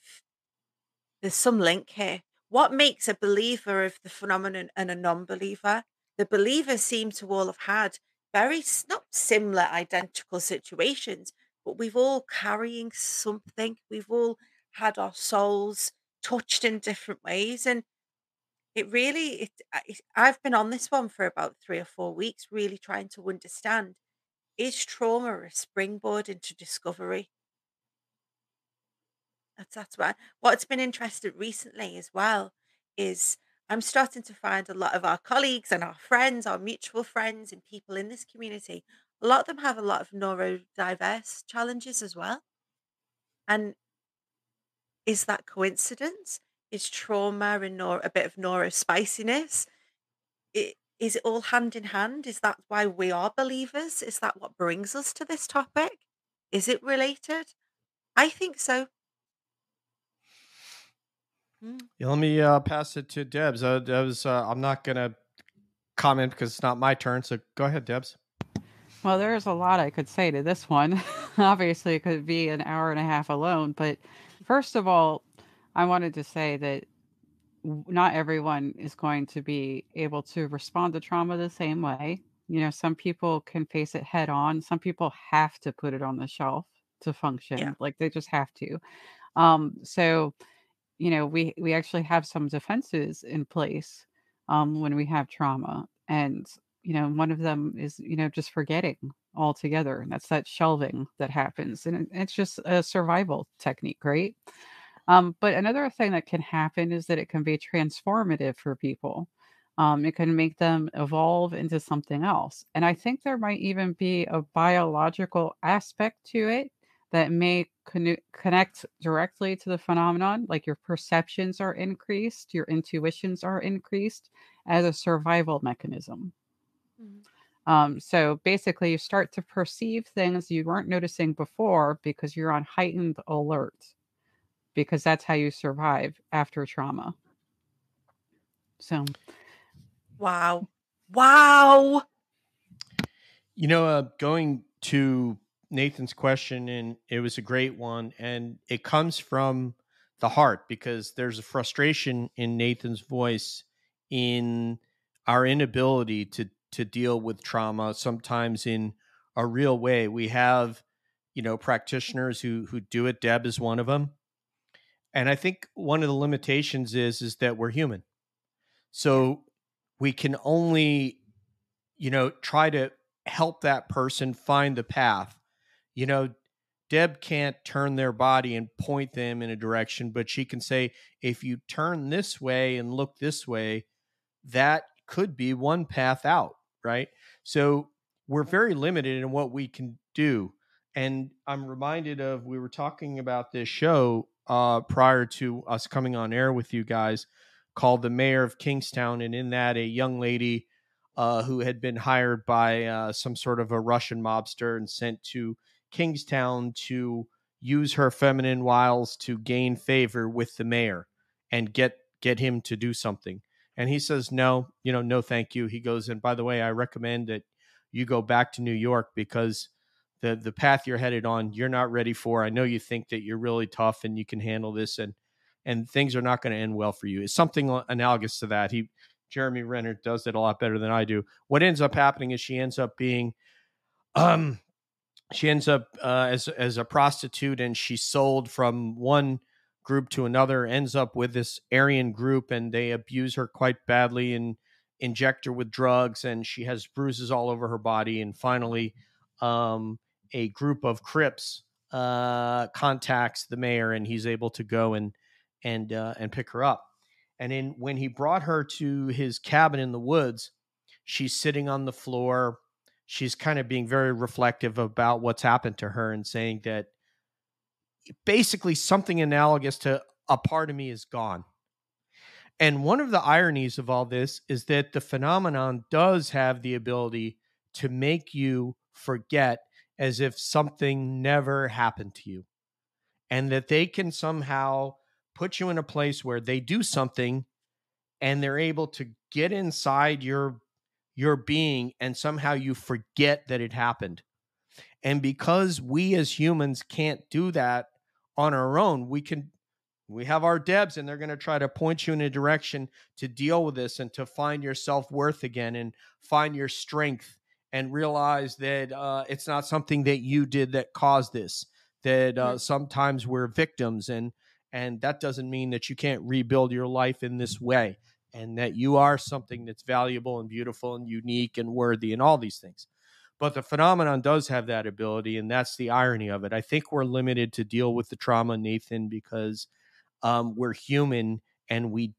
there's 1.23 1.35
some 1.35 1.59
link 1.59 1.91
here. 1.91 2.23
What 2.49 2.73
makes 2.73 3.09
a 3.09 3.15
believer 3.15 3.85
of 3.85 3.99
the 4.03 4.11
phenomenon 4.11 4.71
and 4.77 4.91
a 4.91 4.95
non 4.95 5.25
believer? 5.25 5.83
The 6.19 6.27
believers 6.27 6.83
seem 6.83 7.11
to 7.13 7.29
all 7.29 7.47
have 7.47 7.59
had 7.67 7.99
very, 8.33 8.63
not 8.89 9.05
similar, 9.11 9.63
identical 9.63 10.41
situations, 10.41 11.33
but 11.65 11.79
we've 11.79 11.97
all 11.97 12.23
carrying 12.31 12.93
something. 12.93 13.79
We've 13.91 14.11
all 14.11 14.39
had 14.73 14.99
our 14.99 15.15
souls 15.15 15.93
touched 16.23 16.65
in 16.65 16.79
different 16.79 17.23
ways. 17.25 17.67
And 17.67 17.85
it 18.75 18.91
really, 18.91 19.43
it, 19.89 20.01
I've 20.17 20.43
been 20.43 20.55
on 20.55 20.71
this 20.71 20.91
one 20.91 21.09
for 21.11 21.27
about 21.27 21.57
three 21.59 21.79
or 21.79 21.87
four 21.87 22.15
weeks, 22.15 22.49
really 22.51 22.79
trying 22.79 23.09
to 23.11 23.29
understand 23.29 23.97
is 24.59 24.85
trauma 24.87 25.43
a 25.43 25.51
springboard 25.53 26.29
into 26.29 26.55
discovery? 26.57 27.31
That's 29.57 29.75
that's 29.75 29.99
right. 29.99 30.15
What's 30.41 30.65
been 30.65 30.81
interesting 30.81 31.33
recently 31.37 31.97
as 31.97 32.11
well 32.13 32.53
is 32.97 33.37
I'm 33.69 33.81
starting 33.81 34.23
to 34.25 34.35
find 34.35 34.69
a 34.69 34.75
lot 34.75 34.95
of 34.95 35.05
our 35.05 35.19
colleagues 35.19 35.73
and 35.73 35.83
our 35.83 35.95
friends, 35.95 36.47
our 36.47 36.59
mutual 36.59 37.05
friends 37.05 37.53
and 37.53 37.65
people 37.65 37.97
in 37.97 38.09
this 38.09 38.25
community, 38.25 38.85
a 39.23 39.27
lot 39.27 39.41
of 39.41 39.47
them 39.47 39.59
have 39.59 39.79
a 39.79 39.83
lot 39.83 40.01
of 40.01 40.11
neurodiverse 40.11 41.45
challenges 41.47 42.03
as 42.03 42.15
well. 42.15 42.43
And 43.49 43.75
is 45.07 45.25
that 45.27 45.47
coincidence? 45.47 46.41
Is 46.71 46.89
trauma 46.91 47.61
and 47.63 47.77
nor- 47.77 48.01
a 48.03 48.11
bit 48.11 48.27
of 48.27 48.35
neurospiciness? 48.37 49.67
It, 50.55 50.77
is 51.01 51.17
it 51.17 51.23
all 51.25 51.43
hand 51.43 51.77
in 51.77 51.85
hand? 51.87 52.27
Is 52.27 52.41
that 52.41 52.59
why 52.69 52.87
we 52.87 53.13
are 53.13 53.33
believers? 53.37 54.03
Is 54.03 54.21
that 54.21 54.41
what 54.41 54.57
brings 54.57 54.95
us 54.95 55.13
to 55.15 55.25
this 55.27 55.47
topic? 55.47 56.07
Is 56.53 56.69
it 56.69 56.83
related? 56.83 57.55
I 58.17 58.29
think 58.31 58.61
so. 58.61 58.89
Hmm. 61.65 61.79
Yeah, 61.99 62.09
let 62.09 62.19
me 62.19 62.41
uh, 62.43 62.61
pass 62.61 62.95
it 62.99 63.09
to 63.11 63.25
Debs. 63.25 63.63
Uh, 63.63 63.79
Debs, 63.79 64.27
uh, 64.27 64.47
I'm 64.47 64.61
not 64.61 64.85
going 64.85 64.97
to 64.97 65.15
comment 65.97 66.33
because 66.33 66.53
it's 66.53 66.63
not 66.63 66.79
my 66.79 66.93
turn. 66.93 67.23
So 67.23 67.39
go 67.55 67.65
ahead, 67.65 67.87
Debs. 67.87 68.19
Well, 69.03 69.19
there's 69.19 69.47
a 69.47 69.53
lot 69.53 69.81
I 69.81 69.89
could 69.89 70.09
say 70.09 70.31
to 70.31 70.43
this 70.43 70.69
one. 70.69 71.01
Obviously, 71.39 71.95
it 71.95 72.01
could 72.01 72.27
be 72.27 72.51
an 72.51 72.61
hour 72.63 72.91
and 72.91 73.01
a 73.01 73.05
half 73.05 73.31
alone. 73.31 73.73
But 73.73 73.97
first 74.45 74.77
of 74.77 74.87
all, 74.87 75.23
I 75.75 75.87
wanted 75.87 76.13
to 76.15 76.25
say 76.25 76.59
that 76.59 76.85
not 77.65 78.13
everyone 78.13 78.75
is 78.79 78.95
going 78.95 79.27
to 79.29 79.41
be 79.41 79.85
able 79.95 80.23
to 80.23 80.49
respond 80.49 80.93
to 80.93 81.01
trauma 81.01 81.39
the 81.39 81.49
same 81.49 81.81
way. 81.81 82.23
You 82.49 82.61
know, 82.61 82.71
some 82.71 82.95
people 82.95 83.41
can 83.41 83.65
face 83.65 83.95
it 83.95 84.03
head 84.03 84.29
on. 84.29 84.61
Some 84.61 84.79
people 84.79 85.15
have 85.31 85.59
to 85.61 85.73
put 85.73 85.95
it 85.95 86.03
on 86.03 86.19
the 86.19 86.27
shelf 86.27 86.67
to 87.03 87.15
function. 87.15 87.75
Like 87.81 87.97
they 87.99 88.11
just 88.11 88.29
have 88.29 88.53
to. 88.59 88.79
Um, 89.35 89.77
so, 89.83 90.35
you 90.99 91.11
know, 91.11 91.27
we 91.27 91.55
we 91.59 91.75
actually 91.75 92.03
have 92.05 92.27
some 92.27 92.49
defenses 92.49 93.25
in 93.25 93.45
place 93.47 94.07
um, 94.49 94.81
when 94.81 94.95
we 94.97 95.07
have 95.07 95.29
trauma, 95.29 95.87
and 96.09 96.47
you 96.83 96.95
know, 96.95 97.09
one 97.09 97.31
of 97.31 97.39
them 97.39 97.75
is 97.79 97.99
you 97.99 98.17
know 98.17 98.29
just 98.29 98.51
forgetting 98.53 98.99
altogether. 99.37 100.01
And 100.01 100.13
that's 100.13 100.29
that 100.29 100.47
shelving 100.49 101.07
that 101.19 101.31
happens, 101.31 101.87
and 101.87 102.07
it's 102.13 102.35
just 102.35 102.61
a 102.65 102.83
survival 102.83 103.47
technique, 103.59 104.05
right? 104.05 104.35
Um, 105.09 105.37
but 105.41 105.55
another 105.55 105.91
thing 105.91 106.13
that 106.13 106.27
can 106.27 106.41
happen 106.41 106.93
is 106.93 107.07
that 107.07 107.19
it 107.19 107.29
can 107.29 107.43
be 107.43 107.59
transformative 107.59 108.57
for 108.57 108.75
people. 108.77 109.29
Um, 109.77 110.05
it 110.05 110.15
can 110.17 110.35
make 110.37 110.57
them 110.59 110.89
evolve 110.95 111.53
into 111.53 111.81
something 111.81 112.23
else. 112.25 112.65
And 112.75 112.85
I 112.85 112.95
think 112.95 113.23
there 113.23 113.37
might 113.39 113.59
even 113.61 113.93
be 113.95 114.25
a 114.27 114.43
biological 114.55 115.57
aspect 115.63 116.19
to 116.27 116.49
it 116.49 116.71
that 117.15 117.31
may 117.31 117.65
connu- 117.85 118.17
connect 118.33 118.85
directly 119.01 119.55
to 119.55 119.69
the 119.69 119.79
phenomenon, 119.79 120.47
like 120.49 120.67
your 120.67 120.75
perceptions 120.75 121.61
are 121.61 121.75
increased, 121.75 122.53
your 122.53 122.65
intuitions 122.65 123.45
are 123.45 123.61
increased 123.61 124.31
as 124.67 124.85
a 124.85 124.93
survival 124.93 125.61
mechanism. 125.63 126.33
Mhm. 127.01 127.23
Um, 127.69 128.01
so 128.01 128.41
basically, 128.43 128.91
you 128.91 128.99
start 128.99 129.31
to 129.31 129.43
perceive 129.43 130.09
things 130.09 130.51
you 130.51 130.65
weren't 130.65 130.89
noticing 130.89 131.35
before 131.35 132.01
because 132.03 132.35
you're 132.35 132.51
on 132.51 132.65
heightened 132.65 133.21
alert, 133.29 133.95
because 134.75 135.05
that's 135.05 135.23
how 135.23 135.35
you 135.35 135.53
survive 135.53 136.21
after 136.33 136.67
trauma. 136.67 137.15
So, 138.81 139.05
Wow. 140.19 140.67
Wow. 141.13 142.03
You 143.55 143.69
know, 143.69 143.87
uh, 143.87 144.09
going 144.19 144.65
to 144.81 145.39
Nathan's 145.75 146.13
question, 146.13 146.69
and 146.69 146.97
it 147.09 147.21
was 147.21 147.39
a 147.39 147.43
great 147.43 147.77
one, 147.77 148.13
and 148.19 148.59
it 148.69 148.83
comes 148.83 149.19
from 149.19 149.75
the 150.21 150.29
heart 150.31 150.69
because 150.69 151.13
there's 151.15 151.39
a 151.39 151.43
frustration 151.43 152.31
in 152.37 152.57
Nathan's 152.57 153.01
voice 153.01 153.65
in 154.11 154.79
our 155.27 155.47
inability 155.47 156.25
to 156.27 156.49
to 156.73 156.85
deal 156.85 157.21
with 157.21 157.43
trauma 157.43 157.95
sometimes 157.95 158.67
in 158.67 158.95
a 159.37 159.47
real 159.47 159.79
way. 159.79 160.09
We 160.09 160.29
have, 160.29 160.83
you 161.35 161.43
know, 161.43 161.57
practitioners 161.57 162.41
who 162.41 162.67
who 162.71 162.81
do 162.81 163.07
it. 163.07 163.21
Deb 163.21 163.47
is 163.47 163.61
one 163.61 163.79
of 163.79 163.87
them, 163.87 164.11
and 165.13 165.29
I 165.29 165.35
think 165.35 165.69
one 165.75 166.03
of 166.03 166.09
the 166.09 166.15
limitations 166.15 166.95
is 166.95 167.21
is 167.21 167.37
that 167.37 167.57
we're 167.57 167.71
human, 167.71 168.03
so 168.93 169.43
we 169.99 170.13
can 170.13 170.37
only 170.45 171.19
you 171.97 172.11
know, 172.11 172.31
try 172.31 172.71
to 172.71 172.91
help 173.27 173.63
that 173.63 173.89
person 173.89 174.35
find 174.35 174.77
the 174.77 174.85
path. 174.85 175.37
You 175.95 176.07
know, 176.07 176.31
Deb 176.91 177.21
can't 177.21 177.57
turn 177.65 177.97
their 177.97 178.13
body 178.13 178.57
and 178.57 178.69
point 178.79 179.13
them 179.13 179.43
in 179.43 179.51
a 179.51 179.57
direction, 179.57 180.11
but 180.11 180.29
she 180.29 180.45
can 180.45 180.61
say, 180.61 180.93
if 181.23 181.43
you 181.43 181.59
turn 181.69 182.11
this 182.11 182.41
way 182.41 182.77
and 182.77 182.93
look 182.93 183.19
this 183.19 183.49
way, 183.49 183.87
that 184.45 184.85
could 185.07 185.37
be 185.37 185.55
one 185.55 185.87
path 185.87 186.25
out, 186.27 186.57
right? 186.85 187.09
So 187.43 187.89
we're 188.29 188.45
very 188.45 188.75
limited 188.75 189.23
in 189.23 189.31
what 189.31 189.51
we 189.51 189.69
can 189.69 189.99
do. 190.15 190.53
And 190.95 191.31
I'm 191.47 191.67
reminded 191.67 192.21
of 192.21 192.47
we 192.47 192.59
were 192.59 192.69
talking 192.69 193.19
about 193.19 193.53
this 193.53 193.69
show 193.69 194.29
uh, 194.47 194.81
prior 194.83 195.27
to 195.27 195.63
us 195.67 195.87
coming 195.87 196.15
on 196.15 196.33
air 196.33 196.53
with 196.53 196.73
you 196.73 196.85
guys 196.85 197.27
called 197.75 198.03
The 198.03 198.11
Mayor 198.11 198.45
of 198.45 198.59
Kingstown. 198.59 199.21
And 199.21 199.35
in 199.35 199.51
that, 199.51 199.77
a 199.77 199.85
young 199.85 200.21
lady 200.21 200.67
uh, 201.17 201.43
who 201.43 201.61
had 201.61 201.81
been 201.81 201.97
hired 201.97 202.47
by 202.47 202.85
uh, 202.85 203.13
some 203.13 203.37
sort 203.37 203.61
of 203.61 203.73
a 203.73 203.81
Russian 203.81 204.23
mobster 204.23 204.77
and 204.77 204.89
sent 204.89 205.23
to 205.33 205.57
Kingstown 205.95 206.73
to 206.89 207.27
use 207.61 207.95
her 207.95 208.11
feminine 208.11 208.65
wiles 208.65 209.17
to 209.19 209.39
gain 209.39 209.77
favor 209.77 210.29
with 210.29 210.57
the 210.57 210.65
mayor 210.65 211.07
and 211.53 211.73
get 211.73 211.99
get 212.21 212.41
him 212.41 212.61
to 212.63 212.77
do 212.77 212.93
something. 212.93 213.41
And 213.77 213.89
he 213.89 214.01
says, 214.01 214.33
"No, 214.33 214.69
you 214.83 214.93
know, 214.93 215.03
no, 215.03 215.23
thank 215.23 215.55
you." 215.55 215.67
He 215.67 215.79
goes, 215.79 216.09
"And 216.09 216.21
by 216.21 216.35
the 216.35 216.43
way, 216.43 216.61
I 216.61 216.73
recommend 216.73 217.29
that 217.29 217.43
you 217.93 218.05
go 218.05 218.21
back 218.23 218.53
to 218.55 218.63
New 218.63 218.73
York 218.73 219.11
because 219.15 219.69
the 220.21 220.35
the 220.35 220.51
path 220.53 220.85
you're 220.87 220.99
headed 220.99 221.25
on, 221.25 221.53
you're 221.53 221.69
not 221.69 221.93
ready 221.93 222.13
for. 222.13 222.45
I 222.45 222.51
know 222.51 222.65
you 222.65 222.81
think 222.81 223.09
that 223.11 223.23
you're 223.23 223.39
really 223.39 223.69
tough 223.69 224.03
and 224.03 224.19
you 224.19 224.25
can 224.27 224.41
handle 224.41 224.73
this, 224.73 224.99
and 224.99 225.15
and 225.65 225.89
things 225.89 226.17
are 226.17 226.23
not 226.23 226.43
going 226.43 226.53
to 226.53 226.59
end 226.59 226.75
well 226.75 226.93
for 226.93 227.07
you." 227.07 227.23
It's 227.23 227.35
something 227.35 227.71
analogous 227.89 228.41
to 228.41 228.49
that. 228.49 228.73
He 228.73 228.91
Jeremy 229.31 229.63
Renner 229.63 229.95
does 229.95 230.27
it 230.27 230.35
a 230.35 230.41
lot 230.41 230.59
better 230.59 230.79
than 230.81 230.91
I 230.91 231.05
do. 231.05 231.25
What 231.49 231.63
ends 231.63 231.81
up 231.81 231.95
happening 231.95 232.33
is 232.33 232.41
she 232.41 232.59
ends 232.59 232.79
up 232.81 232.97
being, 232.97 233.33
um, 234.17 234.61
she 235.35 235.51
ends 235.51 235.69
up 235.69 235.89
uh, 236.03 236.29
as 236.31 236.49
as 236.49 236.79
a 236.79 236.85
prostitute, 236.85 237.61
and 237.61 237.77
she's 237.77 238.03
sold 238.03 238.51
from 238.51 238.97
one 238.97 239.41
group 239.83 240.09
to 240.11 240.27
another. 240.27 240.67
Ends 240.67 240.95
up 240.95 241.17
with 241.17 241.33
this 241.33 241.61
Aryan 241.73 242.13
group, 242.13 242.51
and 242.51 242.73
they 242.73 242.91
abuse 242.91 243.35
her 243.35 243.47
quite 243.47 243.77
badly 243.87 244.35
and 244.35 244.57
inject 245.01 245.45
her 245.45 245.53
with 245.53 245.71
drugs, 245.71 246.25
and 246.25 246.47
she 246.47 246.65
has 246.65 246.87
bruises 246.87 247.31
all 247.31 247.51
over 247.51 247.69
her 247.69 247.79
body. 247.79 248.21
And 248.21 248.37
finally, 248.37 248.95
um, 249.41 249.99
a 250.33 250.49
group 250.49 250.85
of 250.85 251.03
Crips 251.03 251.63
uh, 251.93 252.69
contacts 252.69 253.47
the 253.47 253.57
mayor, 253.57 253.93
and 253.93 254.07
he's 254.07 254.27
able 254.27 254.51
to 254.51 254.65
go 254.65 254.95
and 254.95 255.15
and 255.63 255.93
uh, 255.93 256.15
and 256.19 256.33
pick 256.33 256.51
her 256.51 256.65
up. 256.65 256.85
And 257.39 257.53
in 257.53 257.75
when 257.79 257.97
he 257.97 258.09
brought 258.09 258.43
her 258.45 258.65
to 258.65 259.07
his 259.09 259.39
cabin 259.39 259.81
in 259.81 259.93
the 259.93 259.99
woods, 260.01 260.51
she's 261.05 261.35
sitting 261.35 261.69
on 261.69 261.85
the 261.85 261.93
floor. 261.93 262.59
She's 263.07 263.35
kind 263.35 263.59
of 263.59 263.69
being 263.69 263.87
very 263.87 264.13
reflective 264.13 264.79
about 264.79 265.21
what's 265.21 265.43
happened 265.43 265.79
to 265.79 265.91
her 265.91 266.13
and 266.13 266.27
saying 266.27 266.63
that 266.65 266.87
eh, 268.09 268.13
basically 268.25 268.75
something 268.75 269.21
analogous 269.21 269.79
to 269.79 270.03
a 270.29 270.39
part 270.39 270.71
of 270.71 270.77
me 270.77 270.91
is 270.91 271.05
gone. 271.05 271.45
And 272.61 272.85
one 272.85 273.01
of 273.01 273.11
the 273.11 273.21
ironies 273.21 273.79
of 273.79 273.91
all 273.91 274.05
this 274.05 274.41
is 274.49 274.65
that 274.67 274.93
the 274.93 275.01
phenomenon 275.01 275.85
does 275.91 276.31
have 276.31 276.63
the 276.63 276.75
ability 276.75 277.39
to 277.75 277.89
make 277.89 278.33
you 278.33 278.77
forget 278.93 279.61
as 279.99 280.21
if 280.21 280.39
something 280.39 281.21
never 281.21 281.69
happened 281.69 282.15
to 282.15 282.31
you 282.31 282.45
and 283.31 283.51
that 283.51 283.69
they 283.69 283.87
can 283.87 284.13
somehow 284.13 284.95
put 285.35 285.59
you 285.59 285.69
in 285.69 285.79
a 285.79 285.83
place 285.83 286.25
where 286.25 286.41
they 286.41 286.61
do 286.61 286.83
something 286.83 287.45
and 288.21 288.43
they're 288.43 288.59
able 288.59 288.87
to 288.87 289.09
get 289.33 289.53
inside 289.53 290.23
your 290.23 290.61
your 291.15 291.37
being 291.37 291.93
and 292.01 292.17
somehow 292.17 292.53
you 292.53 292.75
forget 292.75 293.47
that 293.49 293.61
it 293.61 293.73
happened. 293.73 294.23
And 295.03 295.21
because 295.21 295.81
we 295.81 296.15
as 296.15 296.39
humans 296.39 296.83
can't 296.83 297.21
do 297.31 297.51
that 297.53 297.87
on 298.37 298.55
our 298.55 298.79
own 298.79 299.09
we 299.09 299.21
can 299.21 299.51
we 300.09 300.25
have 300.27 300.45
our 300.45 300.59
debs 300.59 300.97
and 300.97 301.09
they're 301.09 301.17
going 301.17 301.31
to 301.31 301.37
try 301.37 301.59
to 301.59 301.69
point 301.69 302.07
you 302.07 302.13
in 302.13 302.21
a 302.21 302.29
direction 302.29 302.89
to 303.17 303.27
deal 303.27 303.65
with 303.65 303.75
this 303.75 304.01
and 304.01 304.13
to 304.13 304.27
find 304.27 304.63
your 304.63 304.75
self-worth 304.75 305.45
again 305.45 305.77
and 305.77 305.95
find 306.23 306.55
your 306.55 306.69
strength 306.69 307.39
and 307.73 307.93
realize 307.93 308.57
that 308.57 308.93
uh, 308.93 309.25
it's 309.29 309.49
not 309.49 309.67
something 309.67 310.05
that 310.05 310.19
you 310.19 310.47
did 310.47 310.73
that 310.73 310.93
caused 310.93 311.33
this 311.33 311.67
that 312.03 312.37
uh, 312.37 312.59
sometimes 312.59 313.27
we're 313.27 313.47
victims 313.47 314.09
and 314.09 314.33
and 314.73 315.01
that 315.01 315.21
doesn't 315.21 315.49
mean 315.49 315.71
that 315.71 315.89
you 315.89 315.97
can't 315.97 316.23
rebuild 316.23 316.73
your 316.73 316.87
life 316.87 317.23
in 317.23 317.39
this 317.39 317.61
way 317.61 317.97
and 318.35 318.59
that 318.59 318.77
you 318.77 318.97
are 318.97 319.17
something 319.17 319.65
that's 319.65 319.85
valuable 319.85 320.41
and 320.41 320.49
beautiful 320.49 320.97
and 320.97 321.09
unique 321.09 321.57
and 321.57 321.73
worthy 321.73 322.13
and 322.13 322.21
all 322.21 322.37
these 322.37 322.59
things. 322.59 322.89
But 323.39 323.55
the 323.55 323.63
phenomenon 323.63 324.21
does 324.21 324.49
have 324.49 324.67
that 324.67 324.87
ability 324.87 325.39
and 325.39 325.51
that's 325.51 325.77
the 325.77 325.91
irony 325.91 326.29
of 326.29 326.45
it. 326.45 326.53
I 326.53 326.61
think 326.61 326.91
we're 326.93 327.05
limited 327.05 327.53
to 327.55 327.65
deal 327.65 327.95
with 327.95 328.09
the 328.09 328.17
trauma 328.17 328.57
nathan 328.57 329.09
because 329.09 329.69
um, 330.23 330.55
we're 330.57 330.75
human 330.75 331.41
and 331.71 331.93
we 331.93 332.13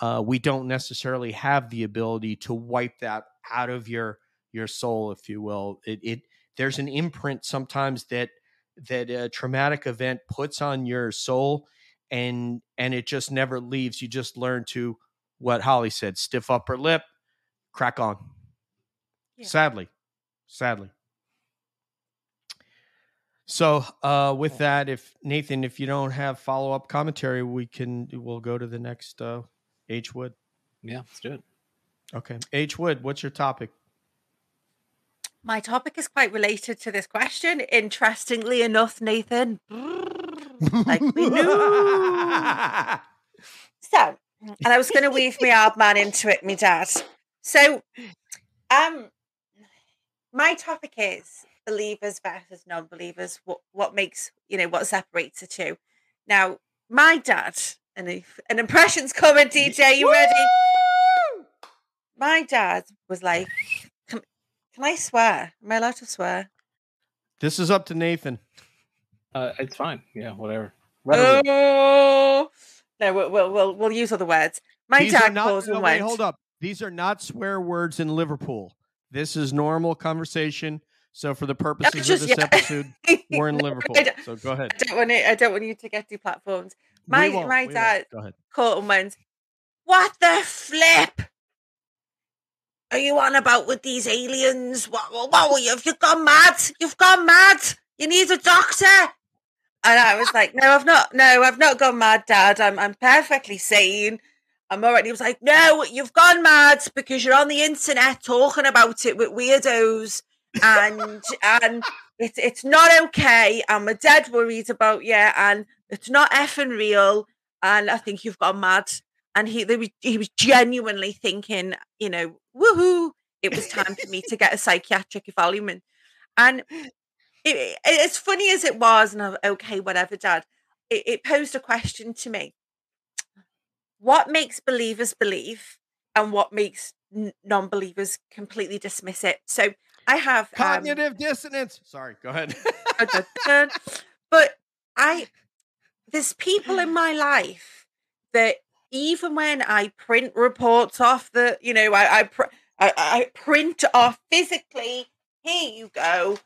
uh, 0.00 0.20
we 0.24 0.38
don't 0.38 0.66
necessarily 0.66 1.30
have 1.32 1.70
the 1.70 1.84
ability 1.84 2.34
to 2.34 2.54
wipe 2.54 2.98
that 2.98 3.24
out 3.52 3.70
of 3.70 3.88
your 3.88 4.18
your 4.52 4.66
soul 4.66 5.12
if 5.12 5.28
you 5.28 5.40
will. 5.40 5.80
It, 5.86 6.00
it 6.02 6.20
there's 6.56 6.78
an 6.78 6.88
imprint 6.88 7.44
sometimes 7.44 8.04
that 8.06 8.30
that 8.88 9.10
a 9.10 9.28
traumatic 9.28 9.86
event 9.86 10.20
puts 10.28 10.60
on 10.60 10.86
your 10.86 11.12
soul 11.12 11.66
and 12.10 12.62
and 12.78 12.94
it 12.94 13.06
just 13.06 13.30
never 13.30 13.60
leaves. 13.60 14.02
You 14.02 14.08
just 14.08 14.36
learn 14.36 14.64
to 14.70 14.96
what 15.42 15.60
holly 15.62 15.90
said 15.90 16.16
stiff 16.16 16.50
upper 16.50 16.76
lip 16.78 17.02
crack 17.72 17.98
on 18.00 18.16
Yeah. 19.36 19.46
sadly 19.46 19.88
sadly 20.46 20.90
so 23.46 23.84
uh 24.02 24.34
with 24.38 24.58
that 24.58 24.88
if 24.88 25.14
nathan 25.22 25.64
if 25.64 25.80
you 25.80 25.86
don't 25.86 26.10
have 26.12 26.38
follow-up 26.38 26.88
commentary 26.88 27.42
we 27.42 27.66
can 27.66 28.08
we'll 28.12 28.40
go 28.40 28.56
to 28.56 28.66
the 28.66 28.78
next 28.78 29.20
uh 29.20 29.42
h 29.88 30.14
wood 30.14 30.32
Yeah, 30.82 30.98
let's 30.98 31.20
do 31.20 31.32
it. 31.32 31.42
okay 32.14 32.38
h 32.52 32.78
wood 32.78 33.02
what's 33.02 33.22
your 33.22 33.30
topic 33.30 33.70
My 35.44 35.58
topic 35.58 35.98
is 35.98 36.06
quite 36.06 36.32
related 36.32 36.78
to 36.82 36.92
this 36.92 37.08
question. 37.08 37.58
Interestingly 37.62 38.62
enough, 38.62 39.00
Nathan. 39.00 39.58
Like 40.86 41.00
we 41.16 41.28
knew. 41.28 41.50
So, 43.92 44.16
and 44.42 44.72
I 44.72 44.78
was 44.78 44.90
going 44.90 45.04
to 45.04 45.10
weave 45.10 45.38
my 45.40 45.50
hard 45.50 45.76
man 45.76 45.96
into 45.96 46.28
it, 46.28 46.44
my 46.44 46.54
dad. 46.54 46.88
So, 47.42 47.82
um, 48.70 49.10
my 50.32 50.54
topic 50.54 50.94
is 50.96 51.44
believers 51.66 52.20
versus 52.24 52.64
non-believers. 52.66 53.40
What 53.44 53.58
what 53.72 53.94
makes 53.94 54.32
you 54.48 54.58
know 54.58 54.68
what 54.68 54.86
separates 54.86 55.40
the 55.40 55.46
two? 55.46 55.76
Now, 56.26 56.58
my 56.88 57.18
dad, 57.18 57.56
and 57.96 58.08
if 58.08 58.40
an 58.48 58.58
impression's 58.58 59.12
coming, 59.12 59.48
DJ, 59.48 59.98
you 59.98 60.10
ready? 60.10 60.32
My 62.16 62.42
dad 62.42 62.84
was 63.08 63.22
like, 63.22 63.48
"Can, 64.08 64.20
can 64.74 64.84
I 64.84 64.96
swear? 64.96 65.52
Am 65.64 65.72
I 65.72 65.76
allowed 65.76 65.96
to 65.96 66.06
swear?" 66.06 66.50
This 67.40 67.58
is 67.58 67.70
up 67.70 67.86
to 67.86 67.94
Nathan. 67.94 68.38
Uh, 69.34 69.52
it's 69.58 69.76
fine. 69.76 70.02
Yeah, 70.14 70.32
whatever. 70.32 70.72
Readily. 71.04 71.42
Oh 71.48 72.50
no, 73.02 73.12
we'll 73.12 73.30
we'll 73.30 73.52
we'll, 73.52 73.74
we'll 73.74 73.92
use 73.92 74.12
other 74.12 74.24
words. 74.24 74.60
My 74.88 75.00
These 75.00 75.12
dad 75.12 75.34
not, 75.34 75.48
calls 75.48 75.66
no, 75.66 75.74
and 75.74 75.82
wait, 75.82 75.92
went. 75.94 76.02
hold 76.02 76.20
up. 76.20 76.36
These 76.60 76.80
are 76.82 76.90
not 76.90 77.20
swear 77.20 77.60
words 77.60 77.98
in 78.00 78.08
Liverpool. 78.14 78.76
This 79.10 79.36
is 79.36 79.52
normal 79.52 79.94
conversation. 79.94 80.80
So 81.12 81.34
for 81.34 81.44
the 81.46 81.54
purposes 81.54 82.06
just- 82.06 82.22
of 82.22 82.28
this 82.28 82.38
yeah. 82.38 82.44
episode, 82.44 82.94
we're 83.30 83.48
in 83.48 83.58
No, 83.58 83.64
Liverpool. 83.64 83.96
So 84.24 84.36
go 84.36 84.52
ahead. 84.52 84.72
I 84.80 84.84
don't 84.84 84.96
want 84.96 85.10
it, 85.10 85.26
I 85.26 85.34
don't 85.34 85.52
want 85.52 85.64
you 85.64 85.74
to 85.74 85.88
get 85.88 86.08
deplatformed. 86.08 86.70
My 87.06 87.28
my 87.28 87.66
we 87.66 87.74
dad 87.74 88.06
caught 88.54 88.78
and 88.78 88.88
went, 88.88 89.16
What 89.84 90.12
the 90.20 90.40
flip? 90.44 91.28
Are 92.92 92.98
you 92.98 93.18
on 93.18 93.34
about 93.34 93.66
with 93.66 93.82
these 93.82 94.06
aliens? 94.06 94.84
What, 94.86 95.12
what, 95.12 95.30
what 95.32 95.62
you? 95.62 95.70
Have 95.70 95.84
you 95.84 95.94
gone 95.94 96.24
mad? 96.24 96.56
You've 96.78 96.96
gone 96.96 97.24
mad. 97.26 97.56
You 97.98 98.06
need 98.06 98.30
a 98.30 98.36
doctor. 98.36 98.86
And 99.84 99.98
I 99.98 100.16
was 100.16 100.32
like, 100.32 100.54
No, 100.54 100.68
I've 100.70 100.84
not. 100.86 101.14
No, 101.14 101.42
I've 101.42 101.58
not 101.58 101.78
gone 101.78 101.98
mad, 101.98 102.24
Dad. 102.26 102.60
I'm 102.60 102.78
I'm 102.78 102.94
perfectly 102.94 103.58
sane. 103.58 104.20
I'm 104.70 104.84
all 104.84 104.92
right. 104.92 105.04
He 105.04 105.10
was 105.10 105.20
like, 105.20 105.38
No, 105.42 105.84
you've 105.84 106.12
gone 106.12 106.42
mad 106.42 106.80
because 106.94 107.24
you're 107.24 107.34
on 107.34 107.48
the 107.48 107.62
internet 107.62 108.22
talking 108.22 108.66
about 108.66 109.04
it 109.04 109.16
with 109.16 109.30
weirdos, 109.30 110.22
and 110.62 111.22
and 111.42 111.82
it's 112.18 112.38
it's 112.38 112.64
not 112.64 113.02
okay. 113.06 113.62
I'm 113.68 113.88
a 113.88 113.94
dead 113.94 114.28
worried 114.30 114.70
about 114.70 115.04
you, 115.04 115.14
and 115.14 115.66
it's 115.88 116.10
not 116.10 116.30
effing 116.30 116.70
real. 116.70 117.26
And 117.62 117.90
I 117.90 117.96
think 117.98 118.24
you've 118.24 118.38
gone 118.38 118.60
mad. 118.60 118.84
And 119.34 119.48
he 119.48 119.64
they, 119.64 119.76
were- 119.76 119.86
he 120.00 120.18
was 120.18 120.28
genuinely 120.28 121.12
thinking, 121.12 121.74
you 121.98 122.10
know, 122.10 122.36
woohoo! 122.56 123.12
It 123.42 123.54
was 123.54 123.66
time 123.68 123.96
for 123.96 124.08
me 124.08 124.22
to 124.28 124.36
get 124.36 124.54
a 124.54 124.58
psychiatric 124.58 125.26
evaluation. 125.28 125.82
And 126.36 126.62
it, 127.44 127.78
it, 127.84 128.00
as 128.04 128.16
funny 128.16 128.50
as 128.50 128.64
it 128.64 128.78
was, 128.78 129.12
and 129.12 129.22
I'm 129.22 129.36
okay, 129.44 129.80
whatever, 129.80 130.16
Dad. 130.16 130.44
It, 130.90 131.02
it 131.06 131.24
posed 131.24 131.54
a 131.54 131.60
question 131.60 132.14
to 132.14 132.30
me: 132.30 132.54
What 133.98 134.30
makes 134.30 134.60
believers 134.60 135.14
believe, 135.14 135.78
and 136.14 136.32
what 136.32 136.52
makes 136.52 136.94
n- 137.14 137.32
non-believers 137.44 138.18
completely 138.30 138.78
dismiss 138.78 139.24
it? 139.24 139.40
So 139.46 139.74
I 140.06 140.16
have 140.16 140.46
um, 140.46 140.66
Cognitive 140.66 141.16
dissonance. 141.16 141.80
Sorry, 141.84 142.16
go 142.22 142.30
ahead. 142.30 142.54
but 144.30 144.54
I 144.96 145.28
there's 146.10 146.32
people 146.34 146.78
in 146.78 146.92
my 146.92 147.12
life 147.12 147.86
that 148.32 148.56
even 148.90 149.34
when 149.34 149.62
I 149.62 149.88
print 149.96 150.32
reports 150.36 151.00
off 151.00 151.30
the, 151.32 151.58
you 151.60 151.72
know, 151.74 151.92
I 151.94 152.18
I, 152.18 152.22
pr- 152.24 152.42
I, 152.78 152.92
I 152.96 153.30
print 153.34 153.84
off 153.94 154.20
physically. 154.30 155.06
Here 155.42 155.72
you 155.72 155.90
go. 155.92 156.38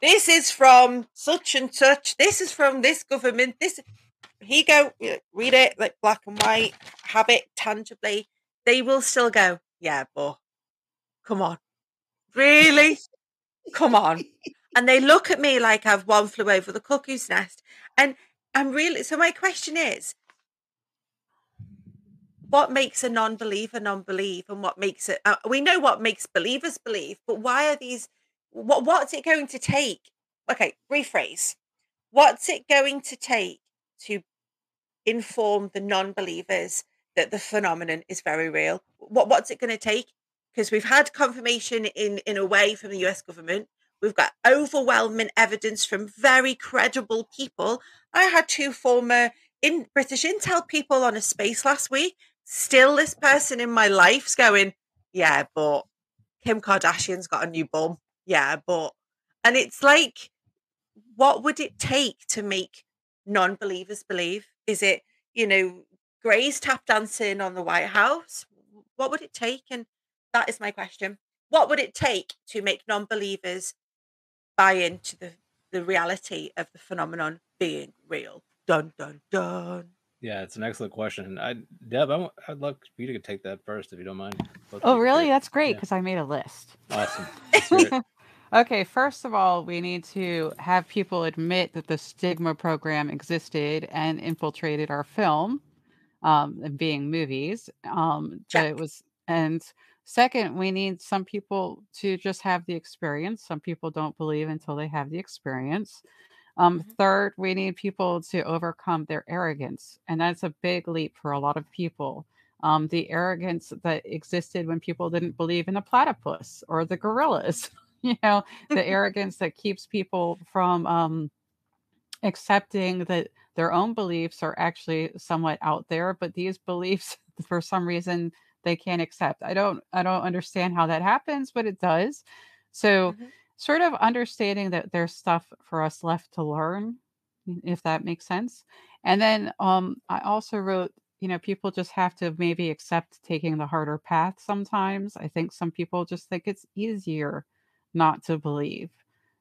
This 0.00 0.28
is 0.28 0.50
from 0.50 1.06
such 1.12 1.54
and 1.54 1.74
such. 1.74 2.16
This 2.16 2.40
is 2.40 2.52
from 2.52 2.82
this 2.82 3.02
government. 3.02 3.56
This 3.60 3.80
he 4.40 4.62
go. 4.62 4.92
Read 5.32 5.54
it 5.54 5.74
like 5.78 5.96
black 6.02 6.22
and 6.26 6.40
white. 6.42 6.72
Have 7.04 7.28
it 7.28 7.44
tangibly. 7.56 8.28
They 8.64 8.82
will 8.82 9.02
still 9.02 9.30
go. 9.30 9.58
Yeah, 9.80 10.04
but 10.14 10.38
come 11.24 11.42
on, 11.42 11.58
really? 12.34 12.98
Come 13.74 13.94
on 13.94 14.24
and 14.76 14.88
they 14.88 15.00
look 15.00 15.30
at 15.30 15.40
me 15.40 15.58
like 15.58 15.86
I've 15.86 16.06
one 16.06 16.28
flew 16.28 16.50
over 16.50 16.72
the 16.72 16.80
cuckoo's 16.80 17.28
nest. 17.28 17.62
And 17.96 18.14
I'm 18.54 18.72
really 18.72 19.02
so 19.02 19.16
my 19.16 19.30
question 19.30 19.76
is 19.76 20.14
what 22.48 22.72
makes 22.72 23.04
a 23.04 23.08
non-believer 23.08 23.78
non-believe 23.78 24.44
and 24.48 24.60
what 24.60 24.76
makes 24.76 25.08
it 25.08 25.20
uh, 25.24 25.36
we 25.48 25.60
know 25.60 25.78
what 25.78 26.02
makes 26.02 26.26
believers 26.26 26.78
believe 26.78 27.18
but 27.28 27.38
why 27.38 27.68
are 27.68 27.76
these 27.76 28.08
what 28.50 28.84
what's 28.84 29.14
it 29.14 29.24
going 29.24 29.46
to 29.46 29.58
take 29.58 30.10
okay 30.50 30.74
rephrase 30.92 31.56
what's 32.10 32.48
it 32.48 32.66
going 32.68 33.00
to 33.00 33.16
take 33.16 33.60
to 33.98 34.20
inform 35.06 35.70
the 35.72 35.80
non-believers 35.80 36.84
that 37.16 37.30
the 37.30 37.38
phenomenon 37.38 38.02
is 38.08 38.20
very 38.20 38.48
real 38.48 38.82
what 38.98 39.28
what's 39.28 39.50
it 39.50 39.58
going 39.58 39.70
to 39.70 39.78
take 39.78 40.12
because 40.52 40.70
we've 40.70 40.84
had 40.84 41.12
confirmation 41.12 41.84
in 41.86 42.18
in 42.26 42.36
a 42.36 42.46
way 42.46 42.74
from 42.74 42.90
the 42.90 43.06
US 43.06 43.22
government 43.22 43.68
We've 44.00 44.14
got 44.14 44.32
overwhelming 44.46 45.28
evidence 45.36 45.84
from 45.84 46.08
very 46.08 46.54
credible 46.54 47.28
people. 47.36 47.82
I 48.14 48.24
had 48.24 48.48
two 48.48 48.72
former 48.72 49.30
in 49.60 49.86
British 49.92 50.24
Intel 50.24 50.66
people 50.66 51.04
on 51.04 51.16
a 51.16 51.20
space 51.20 51.64
last 51.64 51.90
week. 51.90 52.16
Still, 52.44 52.96
this 52.96 53.14
person 53.14 53.60
in 53.60 53.70
my 53.70 53.88
life's 53.88 54.34
going, 54.34 54.72
yeah, 55.12 55.44
but 55.54 55.82
Kim 56.44 56.60
Kardashian's 56.60 57.26
got 57.26 57.46
a 57.46 57.50
new 57.50 57.66
bum. 57.70 57.98
Yeah, 58.30 58.54
but, 58.64 58.92
and 59.42 59.56
it's 59.56 59.82
like, 59.82 60.30
what 61.16 61.42
would 61.42 61.58
it 61.58 61.80
take 61.80 62.24
to 62.28 62.44
make 62.44 62.84
non-believers 63.26 64.04
believe? 64.04 64.46
Is 64.68 64.84
it, 64.84 65.02
you 65.34 65.48
know, 65.48 65.82
Gray's 66.22 66.60
tap 66.60 66.86
dancing 66.86 67.40
on 67.40 67.54
the 67.54 67.62
White 67.62 67.88
House? 67.88 68.46
What 68.94 69.10
would 69.10 69.20
it 69.20 69.32
take? 69.32 69.64
And 69.68 69.84
that 70.32 70.48
is 70.48 70.60
my 70.60 70.70
question. 70.70 71.18
What 71.48 71.68
would 71.68 71.80
it 71.80 71.92
take 71.92 72.34
to 72.50 72.62
make 72.62 72.82
non-believers 72.86 73.74
buy 74.56 74.74
into 74.74 75.18
the, 75.18 75.32
the 75.72 75.82
reality 75.82 76.50
of 76.56 76.68
the 76.72 76.78
phenomenon 76.78 77.40
being 77.58 77.94
real? 78.08 78.44
Dun 78.68 78.92
dun 78.96 79.22
dun. 79.32 79.86
Yeah, 80.20 80.42
it's 80.42 80.54
an 80.54 80.62
excellent 80.62 80.92
question. 80.92 81.36
I, 81.36 81.54
Deb, 81.88 82.10
I 82.10 82.16
want, 82.16 82.32
I'd 82.46 82.58
love 82.58 82.76
for 82.94 83.02
you 83.02 83.12
to 83.12 83.18
take 83.18 83.42
that 83.42 83.58
first 83.66 83.92
if 83.92 83.98
you 83.98 84.04
don't 84.04 84.18
mind. 84.18 84.36
Both 84.70 84.84
of 84.84 84.88
Oh, 84.88 84.98
really? 84.98 85.24
Great. 85.24 85.30
That's 85.30 85.48
great 85.48 85.68
Yeah. 85.70 85.74
because 85.78 85.90
I 85.90 86.00
made 86.00 86.18
a 86.18 86.24
list. 86.24 86.76
Awesome. 86.92 87.26
Let's 88.50 88.62
hear 88.64 88.74
it. 88.74 88.76
okay, 88.76 88.84
first 88.84 89.24
of 89.24 89.34
all, 89.34 89.64
we 89.64 89.80
need 89.80 90.04
to 90.04 90.52
have 90.58 90.88
people 90.88 91.24
admit 91.24 91.72
that 91.74 91.86
the 91.86 91.98
stigma 91.98 92.54
program 92.54 93.10
existed 93.10 93.88
and 93.90 94.20
infiltrated 94.20 94.90
our 94.90 95.04
film, 95.04 95.62
um, 96.22 96.60
being 96.76 97.10
movies. 97.10 97.70
Um, 97.84 98.44
that 98.52 98.64
Check. 98.64 98.66
it 98.66 98.76
was, 98.76 99.02
and 99.28 99.62
second, 100.04 100.56
we 100.56 100.72
need 100.72 101.02
some 101.02 101.24
people 101.24 101.84
to 101.94 102.16
just 102.18 102.42
have 102.42 102.66
the 102.66 102.74
experience. 102.74 103.42
Some 103.44 103.60
people 103.60 103.90
don't 103.90 104.16
believe 104.18 104.48
until 104.48 104.76
they 104.76 104.88
have 104.88 105.10
the 105.10 105.18
experience. 105.18 106.02
Um, 106.56 106.80
Mhm. 106.80 106.94
third, 106.98 107.34
we 107.38 107.54
need 107.54 107.76
people 107.76 108.22
to 108.22 108.42
overcome 108.44 109.06
their 109.06 109.24
arrogance, 109.28 110.00
and 110.08 110.20
that's 110.20 110.42
a 110.44 110.50
big 110.62 110.88
leap 110.88 111.16
for 111.16 111.32
a 111.32 111.40
lot 111.40 111.56
of 111.56 111.70
people. 111.70 112.26
Um, 112.62 112.88
the 112.88 113.10
arrogance 113.10 113.72
that 113.82 114.02
existed 114.06 114.66
when 114.66 114.80
people 114.80 115.10
didn't 115.10 115.36
believe 115.36 115.68
in 115.68 115.74
the 115.74 115.80
platypus 115.82 116.64
or 116.68 116.84
the 116.84 116.96
gorillas, 116.96 117.70
you 118.02 118.16
know, 118.22 118.44
the 118.72 118.86
arrogance 118.86 119.36
that 119.38 119.56
keeps 119.56 119.86
people 119.86 120.40
from 120.52 120.86
um, 120.86 121.30
accepting 122.22 123.04
that 123.04 123.28
their 123.56 123.72
own 123.72 123.94
beliefs 123.94 124.42
are 124.42 124.54
actually 124.58 125.10
somewhat 125.16 125.58
out 125.62 125.86
there, 125.88 126.14
but 126.14 126.34
these 126.34 126.58
beliefs, 126.58 127.18
for 127.46 127.60
some 127.60 127.86
reason, 127.86 128.32
they 128.64 128.76
can't 128.76 129.02
accept. 129.02 129.42
I 129.42 129.54
don't, 129.54 129.82
I 129.92 130.02
don't 130.02 130.22
understand 130.22 130.74
how 130.74 130.86
that 130.86 131.02
happens, 131.02 131.50
but 131.52 131.66
it 131.66 131.78
does. 131.80 132.24
So, 132.72 133.16
Mhm. 133.18 133.32
sort 133.56 133.82
of 133.82 133.94
understanding 133.94 134.70
that 134.70 134.92
there's 134.92 135.14
stuff 135.14 135.52
for 135.62 135.82
us 135.82 136.02
left 136.04 136.32
to 136.34 136.42
learn, 136.42 136.96
if 137.64 137.82
that 137.82 138.04
makes 138.04 138.26
sense. 138.26 138.64
And 139.04 139.20
then 139.20 139.52
um, 139.60 139.96
I 140.08 140.20
also 140.20 140.58
wrote, 140.58 140.92
you 141.20 141.28
know, 141.28 141.38
people 141.38 141.70
just 141.70 141.92
have 141.92 142.14
to 142.16 142.34
maybe 142.38 142.70
accept 142.70 143.22
taking 143.22 143.58
the 143.58 143.66
harder 143.66 143.98
path 143.98 144.34
sometimes. 144.38 145.16
I 145.16 145.28
think 145.28 145.52
some 145.52 145.70
people 145.70 146.04
just 146.04 146.28
think 146.28 146.44
it's 146.46 146.66
easier 146.74 147.44
not 147.94 148.24
to 148.24 148.38
believe. 148.38 148.90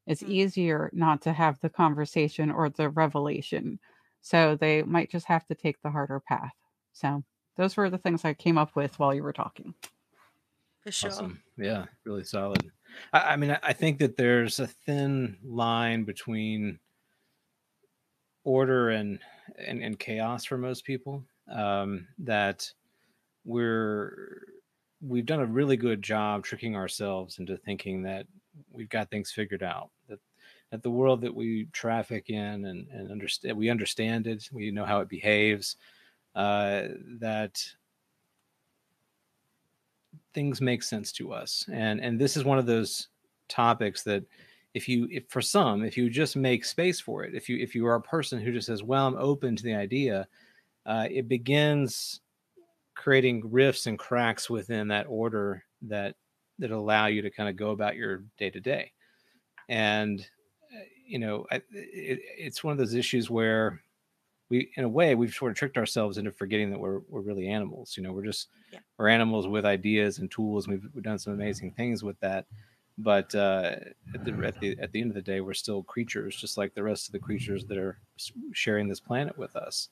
It's 0.07 0.23
Mm. 0.23 0.29
easier 0.29 0.89
not 0.93 1.21
to 1.23 1.33
have 1.33 1.59
the 1.59 1.69
conversation 1.69 2.51
or 2.51 2.69
the 2.69 2.89
revelation. 2.89 3.79
So 4.21 4.55
they 4.55 4.83
might 4.83 5.11
just 5.11 5.27
have 5.27 5.45
to 5.47 5.55
take 5.55 5.81
the 5.81 5.91
harder 5.91 6.19
path. 6.19 6.53
So 6.93 7.23
those 7.55 7.77
were 7.77 7.89
the 7.89 7.97
things 7.97 8.25
I 8.25 8.33
came 8.33 8.57
up 8.57 8.75
with 8.75 8.97
while 8.99 9.13
you 9.13 9.23
were 9.23 9.33
talking. 9.33 9.73
For 10.81 10.91
sure. 10.91 11.09
Awesome. 11.09 11.43
Yeah, 11.57 11.85
really 12.05 12.23
solid. 12.23 12.71
I, 13.13 13.19
I 13.19 13.35
mean, 13.35 13.51
I, 13.51 13.59
I 13.61 13.73
think 13.73 13.99
that 13.99 14.17
there's 14.17 14.59
a 14.59 14.67
thin 14.67 15.37
line 15.43 16.05
between 16.05 16.79
order 18.43 18.89
and 18.89 19.19
and, 19.57 19.83
and 19.83 19.99
chaos 19.99 20.45
for 20.45 20.57
most 20.57 20.85
people. 20.85 21.25
Um, 21.51 22.07
that 22.19 22.71
we're 23.43 24.43
we've 25.01 25.25
done 25.25 25.39
a 25.39 25.45
really 25.45 25.77
good 25.77 26.01
job 26.01 26.43
tricking 26.43 26.75
ourselves 26.75 27.39
into 27.39 27.57
thinking 27.57 28.03
that 28.03 28.27
we've 28.72 28.89
got 28.89 29.10
things 29.10 29.32
figured 29.32 29.64
out. 29.64 29.89
That 30.07 30.20
that 30.72 30.84
the 30.84 30.91
world 30.91 31.22
that 31.22 31.34
we 31.34 31.68
traffic 31.72 32.30
in 32.30 32.66
and 32.66 32.88
and 32.89 33.12
understand 33.12 33.57
we 33.57 33.70
understand 33.70 34.28
it. 34.28 34.49
We 34.51 34.72
know 34.72 34.86
how 34.86 34.99
it 34.99 35.10
behaves. 35.10 35.76
Uh, 36.36 36.89
that 37.20 37.62
things 40.34 40.62
make 40.62 40.84
sense 40.84 41.12
to 41.12 41.34
us 41.34 41.66
and 41.72 41.99
and 41.99 42.20
this 42.20 42.38
is 42.38 42.43
one 42.43 42.60
of 42.60 42.66
those 42.66 43.07
topics 43.47 44.03
that 44.03 44.24
if 44.74 44.88
you 44.88 45.07
if 45.12 45.24
for 45.28 45.41
some 45.41 45.84
if 45.84 45.97
you 45.97 46.10
just 46.10 46.36
make 46.36 46.64
space 46.64 46.99
for 46.99 47.24
it 47.24 47.34
if 47.34 47.49
you 47.49 47.57
if 47.57 47.74
you 47.74 47.86
are 47.86 47.95
a 47.95 48.01
person 48.01 48.39
who 48.39 48.51
just 48.51 48.68
says 48.68 48.84
well 48.84 49.07
i'm 49.07 49.18
open 49.18 49.55
to 49.55 49.64
the 49.64 49.74
idea 49.74 50.28
uh, 50.86 51.07
it 51.10 51.28
begins 51.28 52.22
creating 52.95 53.41
rifts 53.45 53.88
and 53.88 53.99
cracks 53.99 54.49
within 54.49 54.88
that 54.88 55.05
order 55.07 55.64
that 55.82 56.16
that 56.60 56.72
allow 56.72 57.07
you 57.07 57.22
to 57.22 57.30
kind 57.32 57.49
of 57.49 57.55
go 57.55 57.72
about 57.72 57.95
your 57.95 58.24
day 58.38 58.49
to 58.49 58.60
day 58.60 58.91
and 59.68 60.22
uh, 60.76 60.80
you 61.05 61.20
know 61.20 61.45
I, 61.51 61.55
it, 61.72 62.20
it's 62.38 62.64
one 62.64 62.72
of 62.72 62.78
those 62.78 62.93
issues 62.93 63.30
where 63.30 63.82
we 64.49 64.72
in 64.76 64.84
a 64.84 64.89
way 64.89 65.16
we've 65.16 65.34
sort 65.34 65.51
of 65.51 65.57
tricked 65.57 65.78
ourselves 65.78 66.18
into 66.18 66.32
forgetting 66.32 66.72
that 66.72 66.80
we're 66.80 66.99
we're 67.10 67.22
really 67.22 67.47
animals 67.47 67.95
you 67.97 68.03
know 68.03 68.12
we're 68.12 68.26
just 68.26 68.49
Yeah. 68.72 68.80
we're 68.97 69.07
animals 69.10 69.47
with 69.47 69.66
ideas 69.66 70.20
and 70.20 70.30
tools 70.32 70.68
and 70.68 70.74
we've, 70.82 70.89
we've 70.93 71.03
done 71.03 71.20
some 71.20 71.34
amazing 71.34 71.72
things 71.72 72.03
with 72.03 72.20
that. 72.20 72.45
But 73.01 73.34
uh, 73.34 73.76
at, 74.14 74.26
the, 74.26 74.34
at 74.45 74.60
the 74.60 74.78
at 74.80 74.91
the 74.91 75.01
end 75.01 75.12
of 75.12 75.16
the 75.16 75.22
day 75.22 75.39
we're 75.41 75.53
still 75.53 75.84
creatures 75.84 76.36
just 76.36 76.57
like 76.57 76.74
the 76.76 76.84
rest 76.84 77.07
of 77.07 77.14
the 77.14 77.20
creatures 77.20 77.66
that 77.66 77.78
are 77.78 77.97
sharing 78.53 78.88
this 78.89 78.99
planet 78.99 79.38
with 79.38 79.55
us. 79.55 79.89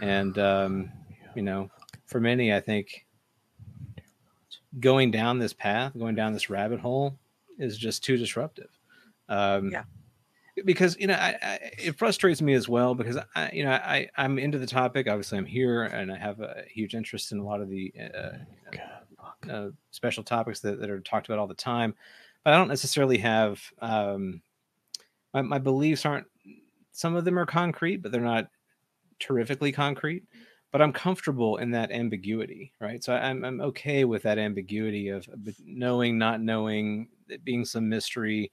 And 0.00 0.38
um, 0.38 0.92
you 1.34 1.42
know 1.42 1.70
for 2.06 2.20
many 2.20 2.54
i 2.54 2.60
think 2.60 3.05
going 4.80 5.10
down 5.10 5.38
this 5.38 5.52
path 5.52 5.92
going 5.98 6.14
down 6.14 6.32
this 6.32 6.50
rabbit 6.50 6.80
hole 6.80 7.18
is 7.58 7.78
just 7.78 8.04
too 8.04 8.16
disruptive. 8.16 8.68
Um, 9.28 9.70
Yeah. 9.70 9.84
because 10.64 10.96
you 10.98 11.06
know 11.06 11.14
I, 11.14 11.36
I, 11.42 11.58
it 11.78 11.98
frustrates 11.98 12.40
me 12.42 12.54
as 12.54 12.68
well 12.68 12.94
because 12.94 13.18
I 13.34 13.50
you 13.52 13.64
know 13.64 13.72
I 13.72 14.08
I'm 14.16 14.38
into 14.38 14.58
the 14.58 14.66
topic. 14.66 15.08
Obviously 15.08 15.38
I'm 15.38 15.46
here 15.46 15.84
and 15.84 16.12
I 16.12 16.18
have 16.18 16.40
a 16.40 16.64
huge 16.68 16.94
interest 16.94 17.32
in 17.32 17.38
a 17.38 17.44
lot 17.44 17.60
of 17.60 17.68
the 17.68 17.92
uh, 18.14 19.50
uh, 19.50 19.68
special 19.90 20.22
topics 20.22 20.60
that, 20.60 20.80
that 20.80 20.90
are 20.90 21.00
talked 21.00 21.26
about 21.26 21.38
all 21.38 21.46
the 21.46 21.54
time. 21.54 21.94
But 22.44 22.52
I 22.54 22.56
don't 22.56 22.68
necessarily 22.68 23.18
have 23.18 23.60
um, 23.80 24.40
my, 25.34 25.42
my 25.42 25.58
beliefs 25.58 26.04
aren't 26.06 26.26
some 26.92 27.14
of 27.14 27.24
them 27.24 27.38
are 27.38 27.46
concrete 27.46 27.98
but 27.98 28.10
they're 28.12 28.20
not 28.20 28.48
terrifically 29.18 29.72
concrete 29.72 30.24
but 30.76 30.82
I'm 30.82 30.92
comfortable 30.92 31.56
in 31.56 31.70
that 31.72 31.90
ambiguity 31.90 32.72
right 32.80 33.02
so 33.02 33.14
I'm, 33.14 33.44
I'm 33.44 33.60
okay 33.62 34.04
with 34.04 34.22
that 34.24 34.38
ambiguity 34.38 35.08
of 35.08 35.28
knowing 35.64 36.18
not 36.18 36.40
knowing 36.40 37.08
it 37.28 37.44
being 37.44 37.64
some 37.64 37.88
mystery 37.88 38.52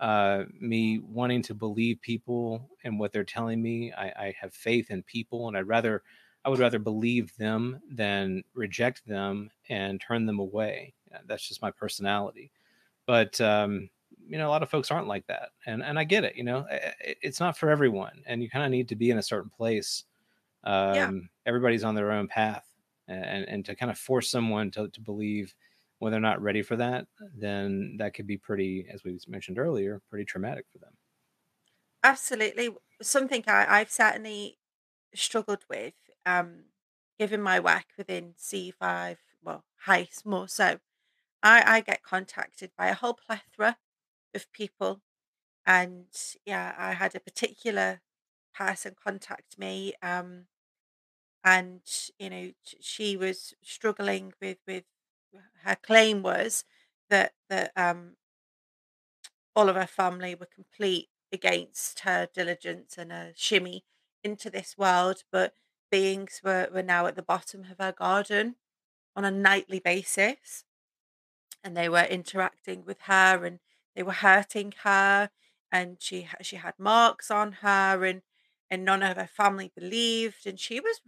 uh, 0.00 0.44
me 0.60 0.98
wanting 0.98 1.42
to 1.44 1.54
believe 1.54 2.00
people 2.02 2.68
and 2.84 2.98
what 2.98 3.12
they're 3.12 3.24
telling 3.24 3.62
me. 3.62 3.92
I, 3.92 4.06
I 4.08 4.34
have 4.40 4.52
faith 4.54 4.90
in 4.90 5.04
people, 5.04 5.48
and 5.48 5.56
I'd 5.56 5.68
rather, 5.68 6.02
I 6.44 6.50
would 6.50 6.58
rather 6.58 6.80
believe 6.80 7.36
them 7.36 7.80
than 7.88 8.42
reject 8.54 9.06
them 9.06 9.50
and 9.68 10.00
turn 10.00 10.26
them 10.26 10.40
away. 10.40 10.94
That's 11.26 11.46
just 11.48 11.62
my 11.62 11.70
personality. 11.70 12.52
But 13.06 13.40
um, 13.40 13.90
you 14.28 14.38
know, 14.38 14.48
a 14.48 14.50
lot 14.52 14.62
of 14.62 14.70
folks 14.70 14.90
aren't 14.90 15.08
like 15.08 15.26
that, 15.28 15.50
and 15.66 15.82
and 15.82 15.98
I 15.98 16.04
get 16.04 16.24
it. 16.24 16.36
You 16.36 16.44
know, 16.44 16.66
I- 16.70 16.94
I- 17.00 17.16
it's 17.22 17.40
not 17.40 17.58
for 17.58 17.70
everyone, 17.70 18.22
and 18.26 18.42
you 18.42 18.50
kind 18.50 18.64
of 18.64 18.70
need 18.70 18.88
to 18.90 18.96
be 18.96 19.10
in 19.10 19.18
a 19.18 19.22
certain 19.22 19.50
place. 19.50 20.04
Um, 20.64 20.92
Yeah. 20.92 21.12
Everybody's 21.46 21.84
on 21.84 21.94
their 21.94 22.12
own 22.12 22.28
path, 22.28 22.66
and 23.08 23.44
and 23.48 23.64
to 23.66 23.74
kind 23.76 23.90
of 23.90 23.98
force 23.98 24.30
someone 24.30 24.70
to 24.72 24.88
to 24.88 25.00
believe 25.00 25.54
when 25.98 26.12
they're 26.12 26.20
not 26.20 26.42
ready 26.42 26.62
for 26.62 26.76
that, 26.76 27.06
then 27.34 27.96
that 27.98 28.14
could 28.14 28.26
be 28.26 28.36
pretty, 28.38 28.86
as 28.90 29.04
we 29.04 29.18
mentioned 29.28 29.58
earlier, 29.58 30.00
pretty 30.10 30.24
traumatic 30.24 30.66
for 30.70 30.78
them. 30.78 30.96
Absolutely. 32.02 32.70
Something 33.00 33.44
I, 33.46 33.80
I've 33.80 33.90
certainly 33.90 34.58
struggled 35.14 35.64
with, 35.68 35.94
um, 36.26 36.66
given 37.18 37.42
my 37.42 37.60
work 37.60 37.86
within 37.98 38.34
CE5, 38.38 39.20
well, 39.42 39.64
HICE 39.80 40.24
more 40.24 40.48
so. 40.48 40.80
I, 41.42 41.78
I 41.78 41.80
get 41.82 42.02
contacted 42.04 42.72
by 42.76 42.88
a 42.88 42.94
whole 42.94 43.14
plethora 43.14 43.78
of 44.34 44.52
people. 44.52 45.02
And 45.66 46.08
yeah, 46.46 46.74
I 46.78 46.94
had 46.94 47.14
a 47.16 47.20
particular 47.20 48.02
person 48.54 48.96
contact 48.96 49.58
me. 49.58 49.94
Um, 50.02 50.48
and, 51.44 51.82
you 52.18 52.30
know, 52.30 52.52
she 52.80 53.16
was 53.16 53.54
struggling 53.62 54.32
with, 54.40 54.58
with 54.66 54.84
her 55.64 55.76
claim 55.76 56.22
was 56.22 56.64
that, 57.10 57.32
that, 57.48 57.72
um, 57.76 58.16
all 59.54 59.68
of 59.68 59.76
her 59.76 59.86
family 59.86 60.34
were 60.34 60.46
complete 60.46 61.08
against 61.32 62.00
her 62.00 62.26
diligence 62.34 62.96
and 62.98 63.10
her 63.10 63.32
shimmy 63.34 63.84
into 64.22 64.50
this 64.50 64.76
world, 64.76 65.24
but 65.30 65.54
beings 65.90 66.40
were, 66.44 66.68
were 66.72 66.82
now 66.82 67.06
at 67.06 67.16
the 67.16 67.22
bottom 67.22 67.66
of 67.70 67.78
her 67.78 67.92
garden 67.92 68.56
on 69.16 69.24
a 69.24 69.30
nightly 69.30 69.80
basis 69.80 70.64
and 71.64 71.76
they 71.76 71.88
were 71.88 72.04
interacting 72.04 72.84
with 72.84 73.02
her 73.02 73.44
and 73.44 73.60
they 73.94 74.02
were 74.02 74.12
hurting 74.12 74.72
her 74.84 75.30
and 75.70 75.96
she 76.00 76.28
she 76.40 76.56
had 76.56 76.74
marks 76.78 77.30
on 77.30 77.52
her 77.52 78.04
and 78.04 78.22
and 78.70 78.84
none 78.84 79.02
of 79.02 79.16
her 79.16 79.26
family 79.26 79.70
believed 79.74 80.46
and 80.46 80.58
she 80.58 80.80
was 80.80 81.00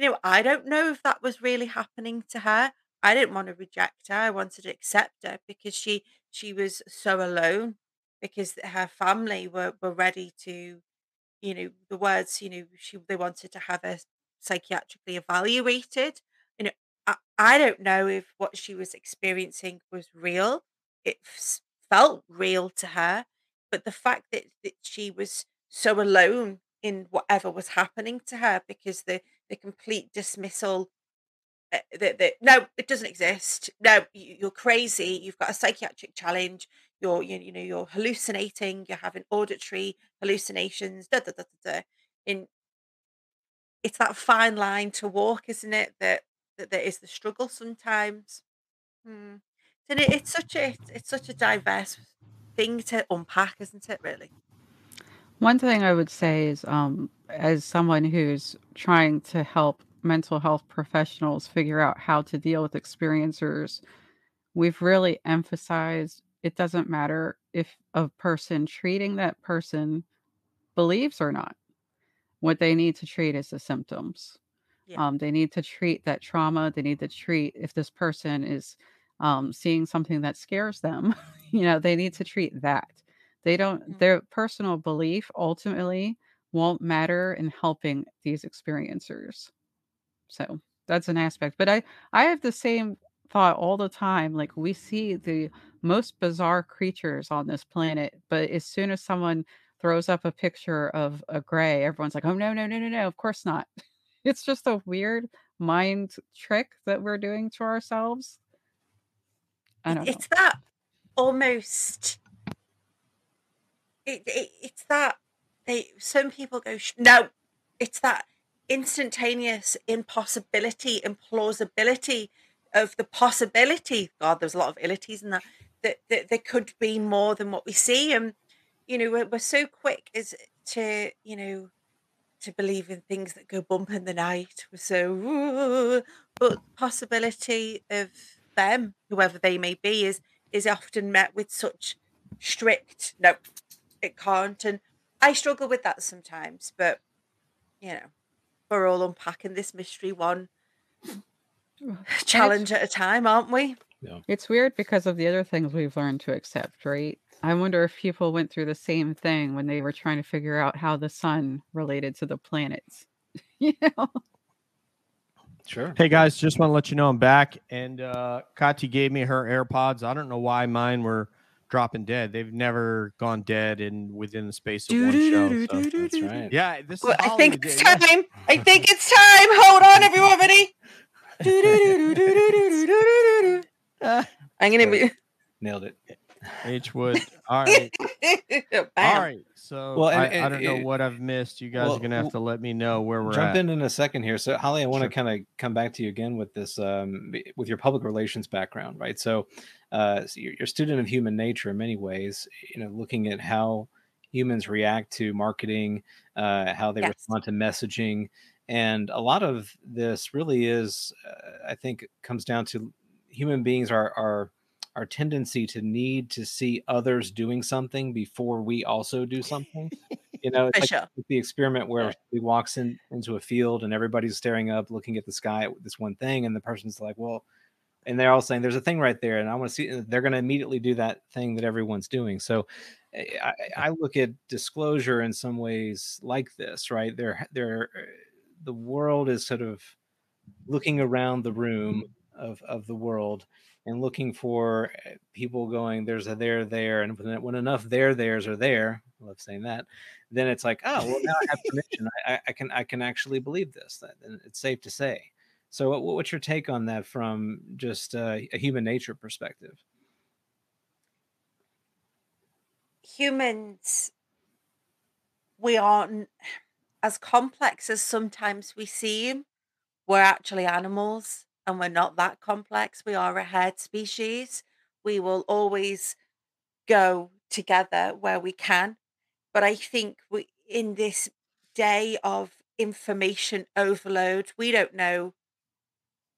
you 0.00 0.10
know 0.10 0.18
I 0.24 0.42
don't 0.42 0.66
know 0.66 0.88
if 0.90 1.02
that 1.02 1.22
was 1.22 1.42
really 1.42 1.66
happening 1.66 2.24
to 2.30 2.40
her. 2.40 2.72
I 3.02 3.14
didn't 3.14 3.34
want 3.34 3.48
to 3.48 3.54
reject 3.54 4.08
her 4.08 4.14
I 4.14 4.30
wanted 4.30 4.62
to 4.62 4.70
accept 4.70 5.22
her 5.24 5.38
because 5.46 5.74
she 5.74 6.04
she 6.30 6.52
was 6.52 6.82
so 6.88 7.20
alone 7.24 7.76
because 8.20 8.58
her 8.62 8.86
family 8.86 9.48
were 9.48 9.74
were 9.82 9.92
ready 9.92 10.32
to 10.44 10.82
you 11.42 11.54
know 11.54 11.70
the 11.88 11.96
words 11.96 12.42
you 12.42 12.50
know 12.50 12.66
she 12.78 12.98
they 13.08 13.16
wanted 13.16 13.52
to 13.52 13.58
have 13.60 13.80
her 13.82 13.98
psychiatrically 14.40 15.16
evaluated. 15.16 16.20
You 16.58 16.66
know 16.66 16.70
I, 17.06 17.16
I 17.38 17.58
don't 17.58 17.80
know 17.80 18.06
if 18.08 18.34
what 18.38 18.56
she 18.56 18.74
was 18.74 18.94
experiencing 18.94 19.80
was 19.92 20.08
real. 20.14 20.64
It 21.04 21.18
felt 21.90 22.24
real 22.28 22.70
to 22.70 22.88
her 22.88 23.26
but 23.70 23.84
the 23.84 23.92
fact 23.92 24.26
that, 24.32 24.44
that 24.64 24.74
she 24.82 25.10
was 25.10 25.46
so 25.68 26.00
alone 26.00 26.60
in 26.82 27.06
whatever 27.10 27.50
was 27.50 27.68
happening 27.68 28.20
to 28.26 28.38
her 28.38 28.60
because 28.66 29.02
the 29.02 29.22
the 29.50 29.56
complete 29.56 30.12
dismissal 30.14 30.90
uh, 31.72 31.78
that 31.98 32.18
that 32.18 32.34
no, 32.40 32.66
it 32.78 32.88
doesn't 32.88 33.06
exist. 33.06 33.70
No, 33.80 34.04
you, 34.14 34.36
you're 34.40 34.50
crazy. 34.50 35.20
You've 35.22 35.38
got 35.38 35.50
a 35.50 35.54
psychiatric 35.54 36.14
challenge. 36.14 36.68
You're 37.00 37.22
you, 37.22 37.36
you 37.38 37.52
know 37.52 37.60
you're 37.60 37.86
hallucinating. 37.86 38.86
You're 38.88 38.98
having 38.98 39.24
auditory 39.30 39.96
hallucinations. 40.20 41.08
Da 41.08 41.20
da 41.20 41.32
da 41.36 41.44
da 41.64 41.72
da. 41.72 41.80
And 42.26 42.46
it's 43.82 43.98
that 43.98 44.16
fine 44.16 44.56
line 44.56 44.90
to 44.92 45.08
walk, 45.08 45.44
isn't 45.48 45.72
it? 45.72 45.94
That 46.00 46.22
that 46.58 46.70
there 46.70 46.80
is 46.80 46.98
the 46.98 47.06
struggle 47.06 47.48
sometimes. 47.48 48.42
Hmm. 49.06 49.36
And 49.88 50.00
it, 50.00 50.10
it's 50.10 50.32
such 50.32 50.56
a 50.56 50.76
it's 50.88 51.10
such 51.10 51.28
a 51.28 51.34
diverse 51.34 51.98
thing 52.56 52.80
to 52.84 53.06
unpack, 53.10 53.56
isn't 53.60 53.88
it? 53.88 54.00
Really. 54.02 54.30
One 55.38 55.58
thing 55.58 55.82
I 55.82 55.94
would 55.94 56.10
say 56.10 56.48
is, 56.48 56.66
um, 56.66 57.08
as 57.32 57.64
someone 57.64 58.04
who's 58.04 58.56
trying 58.74 59.20
to 59.22 59.42
help 59.42 59.82
mental 60.02 60.40
health 60.40 60.66
professionals 60.68 61.46
figure 61.46 61.80
out 61.80 61.98
how 61.98 62.22
to 62.22 62.38
deal 62.38 62.62
with 62.62 62.72
experiencers, 62.72 63.80
we've 64.54 64.80
really 64.82 65.20
emphasized 65.24 66.22
it 66.42 66.56
doesn't 66.56 66.88
matter 66.88 67.38
if 67.52 67.76
a 67.94 68.08
person 68.10 68.66
treating 68.66 69.16
that 69.16 69.40
person 69.42 70.04
believes 70.76 71.20
or 71.20 71.32
not. 71.32 71.56
What 72.40 72.58
they 72.58 72.74
need 72.74 72.96
to 72.96 73.06
treat 73.06 73.34
is 73.34 73.50
the 73.50 73.58
symptoms. 73.58 74.38
Yeah. 74.86 75.06
Um, 75.06 75.18
they 75.18 75.30
need 75.30 75.52
to 75.52 75.62
treat 75.62 76.04
that 76.04 76.22
trauma. 76.22 76.72
They 76.74 76.82
need 76.82 77.00
to 77.00 77.08
treat 77.08 77.54
if 77.56 77.74
this 77.74 77.90
person 77.90 78.44
is 78.44 78.76
um, 79.20 79.52
seeing 79.52 79.86
something 79.86 80.22
that 80.22 80.36
scares 80.36 80.80
them, 80.80 81.14
you 81.52 81.62
know, 81.62 81.78
they 81.78 81.96
need 81.96 82.14
to 82.14 82.24
treat 82.24 82.60
that. 82.62 82.90
They 83.44 83.56
don't, 83.56 83.82
Mhm. 83.88 83.98
their 83.98 84.20
personal 84.30 84.76
belief 84.76 85.30
ultimately 85.36 86.18
won't 86.52 86.80
matter 86.80 87.34
in 87.34 87.52
helping 87.60 88.04
these 88.22 88.42
experiencers. 88.42 89.50
So 90.28 90.60
that's 90.86 91.08
an 91.08 91.16
aspect. 91.16 91.56
But 91.58 91.68
I, 91.68 91.82
I 92.12 92.24
have 92.24 92.40
the 92.40 92.52
same 92.52 92.96
thought 93.30 93.56
all 93.56 93.76
the 93.76 93.88
time. 93.88 94.34
Like 94.34 94.56
we 94.56 94.72
see 94.72 95.16
the 95.16 95.50
most 95.82 96.18
bizarre 96.20 96.62
creatures 96.62 97.30
on 97.30 97.46
this 97.46 97.64
planet, 97.64 98.14
but 98.28 98.50
as 98.50 98.64
soon 98.64 98.90
as 98.90 99.00
someone 99.00 99.44
throws 99.80 100.08
up 100.08 100.24
a 100.24 100.32
picture 100.32 100.90
of 100.90 101.24
a 101.28 101.40
gray, 101.40 101.84
everyone's 101.84 102.14
like, 102.14 102.24
oh, 102.24 102.34
no, 102.34 102.52
no, 102.52 102.66
no, 102.66 102.78
no, 102.78 102.88
no, 102.88 103.06
of 103.06 103.16
course 103.16 103.44
not. 103.44 103.66
It's 104.22 104.42
just 104.42 104.66
a 104.66 104.82
weird 104.84 105.30
mind 105.58 106.14
trick 106.36 106.72
that 106.84 107.00
we're 107.00 107.16
doing 107.16 107.48
to 107.56 107.62
ourselves. 107.62 108.38
I 109.82 109.94
don't 109.94 110.04
know. 110.04 110.10
it's 110.10 110.26
that 110.26 110.58
almost. 111.16 112.18
It, 114.04 114.22
it 114.26 114.50
it's 114.60 114.84
that 114.90 115.16
they 115.70 115.92
some 115.98 116.30
people 116.30 116.60
go 116.60 116.76
"Sh- 116.78 116.92
no. 116.98 117.28
It's 117.78 118.00
that 118.00 118.26
instantaneous 118.68 119.76
impossibility 119.86 121.00
implausibility 121.04 122.28
of 122.74 122.96
the 122.96 123.04
possibility. 123.04 124.10
God, 124.20 124.40
there's 124.40 124.54
a 124.54 124.58
lot 124.58 124.68
of 124.70 124.78
illities 124.82 125.22
in 125.22 125.30
that. 125.30 125.42
That, 125.82 125.96
that 126.10 126.28
there 126.28 126.38
could 126.38 126.74
be 126.78 126.98
more 126.98 127.34
than 127.34 127.50
what 127.50 127.64
we 127.64 127.72
see, 127.72 128.12
and 128.12 128.34
you 128.86 128.98
know 128.98 129.10
we're, 129.10 129.24
we're 129.24 129.38
so 129.38 129.66
quick 129.66 130.10
as 130.14 130.34
to 130.66 131.10
you 131.24 131.36
know 131.36 131.70
to 132.42 132.52
believe 132.52 132.90
in 132.90 133.02
things 133.02 133.32
that 133.34 133.48
go 133.48 133.62
bump 133.62 133.90
in 133.90 134.04
the 134.04 134.14
night. 134.14 134.66
We're 134.70 134.78
so, 134.78 135.12
"Ooh," 135.12 136.02
but 136.38 136.58
possibility 136.76 137.82
of 137.90 138.10
them, 138.56 138.94
whoever 139.08 139.38
they 139.38 139.56
may 139.56 139.74
be, 139.74 140.04
is 140.04 140.20
is 140.52 140.66
often 140.66 141.10
met 141.12 141.34
with 141.34 141.50
such 141.50 141.96
strict 142.38 143.14
no, 143.18 143.36
it 144.02 144.16
can't. 144.18 144.62
And 144.64 144.80
I 145.20 145.32
struggle 145.32 145.68
with 145.68 145.82
that 145.82 146.02
sometimes, 146.02 146.72
but 146.76 147.00
you 147.80 147.90
know, 147.90 148.06
we're 148.70 148.86
all 148.86 149.02
unpacking 149.02 149.54
this 149.54 149.74
mystery 149.74 150.12
one 150.12 150.48
challenge 152.24 152.72
at 152.72 152.82
a 152.82 152.88
time, 152.88 153.26
aren't 153.26 153.50
we? 153.50 153.76
It's 154.28 154.48
weird 154.48 154.76
because 154.76 155.06
of 155.06 155.16
the 155.16 155.26
other 155.26 155.44
things 155.44 155.72
we've 155.72 155.96
learned 155.96 156.20
to 156.20 156.32
accept, 156.32 156.84
right? 156.84 157.18
I 157.42 157.54
wonder 157.54 157.84
if 157.84 157.96
people 157.96 158.32
went 158.32 158.50
through 158.50 158.66
the 158.66 158.74
same 158.74 159.14
thing 159.14 159.54
when 159.54 159.66
they 159.66 159.82
were 159.82 159.92
trying 159.92 160.18
to 160.18 160.22
figure 160.22 160.58
out 160.58 160.76
how 160.76 160.96
the 160.96 161.08
sun 161.08 161.62
related 161.72 162.16
to 162.16 162.26
the 162.26 162.36
planets. 162.36 163.06
you 163.58 163.72
know? 163.80 164.08
Sure. 165.66 165.94
Hey 165.96 166.08
guys, 166.08 166.36
just 166.36 166.58
want 166.58 166.70
to 166.70 166.74
let 166.74 166.90
you 166.90 166.96
know 166.96 167.08
I'm 167.08 167.18
back. 167.18 167.58
And 167.70 168.00
uh 168.00 168.42
Kati 168.56 168.90
gave 168.90 169.12
me 169.12 169.20
her 169.20 169.44
AirPods. 169.44 170.02
I 170.02 170.14
don't 170.14 170.28
know 170.28 170.38
why 170.38 170.66
mine 170.66 171.02
were 171.02 171.28
dropping 171.70 172.04
dead. 172.04 172.32
They've 172.32 172.52
never 172.52 173.14
gone 173.18 173.42
dead 173.42 173.80
in 173.80 174.12
within 174.12 174.46
the 174.46 174.52
space 174.52 174.90
of 174.90 174.96
one 175.00 175.12
show. 175.12 175.66
So. 175.66 175.82
That's 175.82 176.20
right. 176.22 176.52
Yeah, 176.52 176.82
this 176.86 177.00
is 177.00 177.04
Well, 177.04 177.16
I 177.18 177.28
think 177.36 177.64
it's 177.64 177.76
time. 177.76 178.24
I 178.48 178.56
think 178.58 178.90
it's 178.90 179.08
time. 179.08 179.48
Hold 179.52 179.82
on, 179.82 180.02
everyone, 180.02 180.38
ready? 180.38 180.74
Ah, 184.02 184.26
I'm 184.60 184.72
gonna 184.72 184.90
be. 184.90 185.10
Nailed 185.60 185.84
it. 185.84 185.96
H 186.64 186.94
Wood. 186.94 187.18
All 187.48 187.64
right. 187.64 187.94
All 188.96 189.20
right. 189.20 189.44
So 189.54 189.94
Well, 189.98 190.08
and- 190.08 190.34
I, 190.42 190.46
I 190.46 190.48
don't 190.48 190.62
know 190.62 190.76
and- 190.76 190.84
what 190.84 191.00
I've 191.02 191.20
missed. 191.20 191.60
You 191.60 191.68
guys 191.70 191.86
well, 191.88 191.96
are 191.96 192.00
gonna 192.00 192.16
have 192.16 192.32
to 192.32 192.40
let 192.40 192.60
me 192.62 192.72
know 192.72 193.02
where 193.02 193.22
we're 193.22 193.32
Jump 193.32 193.50
at. 193.50 193.56
in 193.56 193.68
in 193.68 193.82
a 193.82 193.90
second 193.90 194.22
here. 194.22 194.38
So, 194.38 194.56
Holly, 194.56 194.82
I 194.82 194.86
want 194.86 195.02
Sure. 195.02 195.08
to 195.10 195.14
kind 195.14 195.28
of 195.28 195.46
come 195.58 195.74
back 195.74 195.92
to 195.94 196.02
you 196.02 196.08
again 196.08 196.36
with 196.38 196.52
this, 196.54 196.78
um, 196.78 197.32
with 197.56 197.68
your 197.68 197.76
public 197.76 198.04
relations 198.04 198.46
background, 198.46 198.98
right? 198.98 199.18
So, 199.18 199.48
uh, 199.92 200.26
so 200.26 200.40
you're, 200.40 200.54
you're 200.58 200.64
a 200.64 200.68
student 200.68 201.00
of 201.00 201.06
human 201.08 201.36
nature 201.36 201.70
in 201.70 201.76
many 201.76 201.96
ways. 201.96 202.48
You 202.74 202.82
know, 202.84 202.90
looking 202.90 203.28
at 203.28 203.40
how 203.40 203.88
humans 204.32 204.68
react 204.68 205.12
to 205.14 205.34
marketing, 205.34 206.02
uh, 206.36 206.74
how 206.74 206.92
they 206.92 207.02
Yes. 207.02 207.28
respond 207.28 207.44
to 207.44 207.50
messaging, 207.50 208.28
and 208.68 209.10
a 209.10 209.20
lot 209.20 209.42
of 209.42 209.76
this 209.84 210.32
really 210.34 210.66
is, 210.66 211.12
uh, 211.26 211.58
I 211.68 211.74
think, 211.74 212.06
comes 212.22 212.44
down 212.44 212.64
to 212.66 212.92
human 213.28 213.62
beings 213.62 213.90
are 213.90 214.12
are 214.16 214.52
our 214.96 215.06
tendency 215.06 215.66
to 215.68 215.80
need 215.82 216.30
to 216.30 216.44
see 216.44 216.82
others 216.88 217.30
doing 217.30 217.62
something 217.62 218.12
before 218.12 218.60
we 218.62 218.84
also 218.84 219.24
do 219.24 219.42
something. 219.42 219.92
You 220.42 220.50
know, 220.50 220.68
it's 220.68 220.80
like 220.80 220.90
sure. 220.90 221.10
the 221.28 221.38
experiment 221.38 221.88
where 221.88 222.08
Yeah. 222.08 222.14
he 222.30 222.40
walks 222.40 222.76
in 222.76 222.98
into 223.10 223.36
a 223.36 223.40
field 223.40 223.84
and 223.84 223.92
everybody's 223.92 224.36
staring 224.36 224.70
up, 224.70 224.90
looking 224.90 225.16
at 225.16 225.26
the 225.26 225.32
sky 225.32 225.64
at 225.64 225.82
this 225.82 225.98
one 225.98 226.16
thing, 226.16 226.46
and 226.46 226.56
the 226.56 226.60
person's 226.60 227.00
like, 227.00 227.16
"Well," 227.18 227.44
and 228.06 228.18
they're 228.18 228.32
all 228.32 228.40
saying, 228.40 228.62
"There's 228.62 228.76
a 228.76 228.80
thing 228.80 229.00
right 229.00 229.20
there," 229.20 229.38
and 229.38 229.48
I 229.48 229.54
want 229.54 229.70
to 229.70 229.74
see. 229.74 229.88
They're 230.00 230.22
going 230.22 230.32
to 230.32 230.38
immediately 230.38 230.78
do 230.78 230.94
that 230.94 231.22
thing 231.32 231.54
that 231.56 231.64
everyone's 231.64 232.08
doing. 232.08 232.40
So, 232.40 232.66
eh, 233.12 233.24
I, 233.42 233.54
I 233.76 233.88
look 233.90 234.16
at 234.16 234.30
disclosure 234.48 235.22
in 235.22 235.32
some 235.32 235.58
ways 235.58 236.18
like 236.22 236.54
this, 236.56 236.90
right? 236.90 237.16
They're 237.16 237.46
they're 237.52 237.90
uh, 237.96 238.00
the 238.64 238.72
world 238.74 239.28
is 239.28 239.46
sort 239.46 239.62
of 239.62 239.82
looking 240.66 241.00
around 241.00 241.42
the 241.42 241.52
room 241.52 242.04
of 242.34 242.62
of 242.62 242.86
the 242.86 242.94
world 242.94 243.46
and 243.86 244.00
looking 244.00 244.32
for 244.32 244.90
uh, 245.06 245.10
people 245.32 245.66
going 245.68 246.04
there's 246.04 246.26
a 246.26 246.34
there 246.34 246.64
there 246.64 247.02
and 247.02 247.18
when, 247.18 247.54
enough 247.54 247.84
there 247.84 248.14
there's 248.14 248.46
are 248.46 248.56
there 248.56 249.02
I 249.22 249.26
love 249.26 249.40
saying 249.40 249.62
that 249.62 249.86
then 250.30 250.46
it's 250.48 250.64
like 250.64 250.80
oh 250.84 251.04
well 251.06 251.20
now 251.22 251.32
i 251.32 251.46
have 251.50 251.58
permission 251.68 252.08
I, 252.26 252.40
I- 252.46 252.52
can 252.52 252.70
i 252.70 252.84
can 252.84 253.02
actually 253.02 253.40
believe 253.40 253.72
this 253.72 253.98
that 253.98 254.14
and 254.22 254.40
it's 254.44 254.60
safe 254.60 254.80
to 254.82 254.90
say 254.90 255.22
so 255.70 255.90
what, 255.90 256.02
what's 256.02 256.32
your 256.32 256.40
take 256.40 256.68
on 256.68 256.86
that 256.86 257.06
from 257.06 257.60
just 257.76 258.14
uh, 258.14 258.38
a 258.52 258.58
human 258.58 258.84
nature 258.84 259.14
perspective 259.14 259.78
Humans, 263.02 264.12
we 265.58 265.76
aren't 265.76 266.28
as 267.02 267.18
complex 267.18 267.90
as 267.90 268.02
sometimes 268.02 268.76
we 268.76 268.86
seem. 268.86 269.44
We're 270.06 270.22
actually 270.22 270.66
animals, 270.66 271.46
and 271.66 271.78
we're 271.80 271.88
not 271.88 272.16
that 272.16 272.40
complex. 272.40 273.04
We 273.06 273.14
are 273.14 273.38
a 273.38 273.44
herd 273.44 273.80
species. 273.80 274.64
We 275.04 275.20
will 275.20 275.44
always 275.48 276.16
go 276.88 277.30
together 277.50 278.14
where 278.18 278.40
we 278.40 278.52
can. 278.52 278.98
But 279.54 279.64
I 279.64 279.74
think 279.76 280.18
we, 280.30 280.48
in 280.68 280.94
this 280.96 281.30
day 281.74 282.18
of 282.24 282.58
information 282.78 283.66
overload, 283.76 284.52
we 284.58 284.72
don't 284.72 284.94
know 284.94 285.34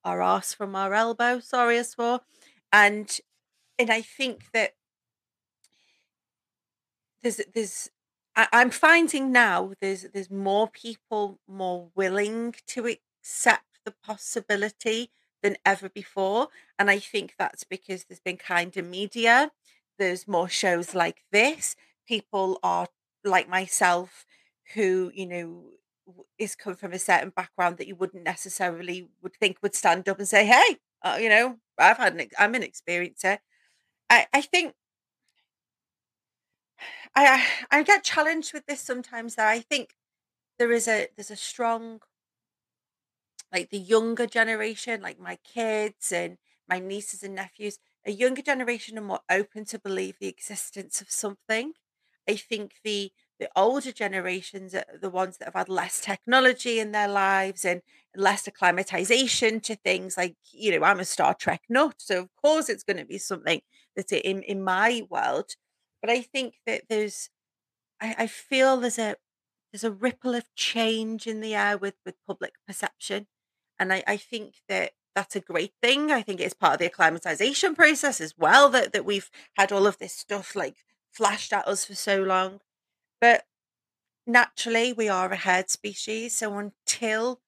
our 0.05 0.23
ass 0.23 0.55
from 0.55 0.75
our 0.77 0.95
elbow. 0.95 1.41
Sorry, 1.41 1.79
I 1.79 1.83
swore. 1.83 2.21
And 2.73 3.21
and 3.79 3.91
I 3.91 4.03
think 4.03 4.53
that 4.53 4.75
there's 7.23 7.41
there's 7.55 7.91
I, 8.37 8.49
I'm 8.53 8.71
finding 8.71 9.33
now 9.33 9.73
there's 9.81 10.03
there's 10.13 10.31
more 10.31 10.69
people 10.69 11.39
more 11.47 11.91
willing 11.95 12.55
to 12.69 12.87
accept 12.87 13.81
the 13.85 13.93
possibility 14.03 15.11
than 15.43 15.57
ever 15.67 15.89
before. 15.89 16.49
And 16.79 16.89
I 16.89 16.99
think 17.01 17.35
that's 17.37 17.65
because 17.65 18.05
there's 18.05 18.21
been 18.21 18.37
kinder 18.37 18.83
media. 18.83 19.51
There's 19.99 20.29
more 20.29 20.49
shows 20.49 20.95
like 20.95 21.25
this. 21.33 21.75
People 22.07 22.61
are 22.63 22.87
like 23.25 23.49
myself 23.49 24.25
who, 24.75 25.11
you 25.15 25.27
know, 25.27 25.65
is 26.39 26.55
come 26.57 26.75
from 26.77 26.93
a 26.93 26.99
certain 26.99 27.31
background 27.31 27.79
that 27.79 27.87
you 27.89 27.97
wouldn't 27.97 28.25
necessarily 28.25 29.09
would 29.23 29.35
think 29.37 29.59
would 29.63 29.75
stand 29.75 30.09
up 30.09 30.19
and 30.19 30.29
say, 30.29 30.47
"Hey, 30.47 30.79
uh, 31.03 31.19
you 31.21 31.29
know, 31.29 31.59
I've 31.79 31.99
had 31.99 32.15
an 32.19 32.29
I'm 32.39 32.55
an 32.55 32.63
experiencer." 32.63 33.39
I 34.11 34.27
I 34.35 34.43
think 34.43 34.75
I 37.15 37.47
I 37.71 37.83
get 37.83 38.05
challenged 38.05 38.53
with 38.53 38.67
this 38.67 38.81
sometimes. 38.81 39.35
That 39.37 39.49
I 39.49 39.61
think 39.61 39.95
there 40.59 40.73
is 40.73 40.89
a 40.89 41.09
there's 41.17 41.33
a 41.33 41.37
strong 41.37 42.01
like 43.53 43.71
the 43.71 43.79
younger 43.79 44.27
generation, 44.27 45.01
like 45.01 45.19
my 45.19 45.37
kids 45.45 46.13
and 46.13 46.39
my 46.69 46.79
nieces 46.79 47.23
and 47.23 47.35
nephews, 47.35 47.79
a 48.07 48.11
younger 48.11 48.43
generation 48.43 48.99
are 48.99 49.03
more 49.03 49.21
open 49.31 49.65
to 49.67 49.79
believe 49.79 50.17
the 50.19 50.29
existence 50.29 51.01
of 51.01 51.11
something. 51.11 51.75
I 52.29 52.37
think 52.37 52.77
the 52.85 53.13
the 53.43 53.51
older 53.57 53.90
generations 53.90 54.72
are 54.72 54.84
the 55.01 55.11
ones 55.11 55.38
that 55.38 55.47
have 55.47 55.55
had 55.55 55.68
less 55.68 56.01
technology 56.01 56.78
in 56.78 56.93
their 56.93 57.09
lives 57.09 57.64
and 57.64 57.82
less 58.14 58.47
acclimatization 58.47 59.59
to 59.59 59.74
things 59.74 60.16
like, 60.16 60.36
you 60.53 60.70
know, 60.78 60.86
I'm 60.86 61.01
a 61.01 61.05
Star 61.05 61.34
Trek 61.34 61.62
nut. 61.68 61.97
So 61.98 62.20
of 62.20 62.28
course 62.40 62.69
it's 62.69 62.85
going 62.85 62.98
to 62.98 63.05
be 63.05 63.19
something 63.19 63.60
that's 63.97 64.12
in, 64.12 64.43
in 64.43 64.62
my 64.62 65.02
world. 65.10 65.56
But 66.01 66.10
I 66.10 66.23
think 66.23 66.55
that 66.66 66.82
there's 66.89 67.31
I, 68.01 68.14
I 68.19 68.27
feel 68.28 68.77
there's 68.77 68.98
a 68.98 69.16
there's 69.73 69.85
a 69.85 69.90
ripple 69.90 70.36
of 70.36 70.55
change 70.55 71.27
in 71.27 71.40
the 71.40 71.56
air 71.56 71.77
with 71.77 71.94
with 72.06 72.14
public 72.24 72.55
perception 72.66 73.27
and 73.78 73.93
I, 73.93 74.05
I 74.06 74.16
think 74.19 74.56
that 74.69 74.93
that's 75.14 75.36
a 75.36 75.40
great 75.40 75.73
thing 75.82 76.10
i 76.10 76.23
think 76.23 76.40
it's 76.40 76.55
part 76.55 76.74
of 76.74 76.78
the 76.81 76.86
acclimatization 76.86 77.74
process 77.74 78.20
as 78.20 78.35
well 78.36 78.69
that 78.70 78.93
that 78.93 79.05
we've 79.05 79.31
had 79.56 79.73
all 79.73 79.86
of 79.86 79.98
this 79.98 80.14
stuff 80.14 80.56
like 80.56 80.77
flashed 81.10 81.52
at 81.52 81.69
us 81.69 81.85
for 81.85 81.94
so 81.94 82.23
long 82.23 82.60
but 83.23 83.44
naturally 84.27 84.93
we 84.93 85.09
are 85.09 85.32
a 85.32 85.36
herd 85.36 85.70
species 85.70 86.35
so 86.36 86.59
until 86.59 87.40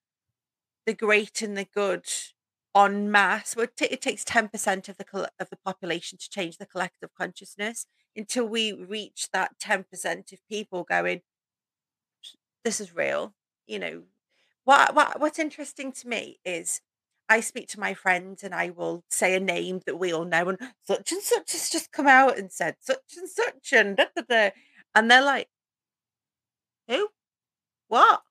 the 0.85 0.93
great 0.93 1.41
and 1.41 1.57
the 1.57 1.65
good 1.65 2.05
en 2.75 3.11
masse 3.11 3.55
well, 3.55 3.67
it, 3.81 4.01
takes 4.01 4.23
10% 4.23 4.89
of 4.89 4.97
the 4.97 5.29
of 5.39 5.49
the 5.49 5.57
population 5.57 6.17
to 6.17 6.29
change 6.29 6.57
the 6.57 6.65
collective 6.65 7.09
consciousness 7.17 7.85
until 8.15 8.45
we 8.47 8.73
reach 8.73 9.29
that 9.33 9.59
10% 9.59 10.33
of 10.33 10.39
people 10.49 10.83
going 10.83 11.21
this 12.63 12.79
is 12.79 12.95
real 12.95 13.33
you 13.67 13.79
know 13.79 14.03
what, 14.63 14.95
what 14.95 15.19
what's 15.19 15.39
interesting 15.39 15.91
to 15.91 16.07
me 16.07 16.39
is 16.43 16.81
I 17.29 17.39
speak 17.39 17.69
to 17.69 17.79
my 17.79 17.93
friends 17.93 18.43
and 18.43 18.53
I 18.53 18.69
will 18.69 19.03
say 19.09 19.35
a 19.35 19.39
name 19.39 19.81
that 19.85 19.97
we 19.99 20.13
all 20.13 20.25
know 20.25 20.49
and 20.49 20.59
such 20.83 21.11
and 21.11 21.21
such 21.21 21.51
has 21.53 21.69
just 21.69 21.91
come 21.91 22.07
out 22.07 22.37
and 22.37 22.51
said 22.51 22.75
such 22.79 23.17
and 23.17 23.29
such 23.29 23.73
and 23.73 23.97
da, 23.97 24.05
da, 24.15 24.23
da. 24.27 24.49
and 24.95 25.09
they're 25.09 25.23
like 25.23 25.47
who? 26.87 27.09
What? 27.87 28.21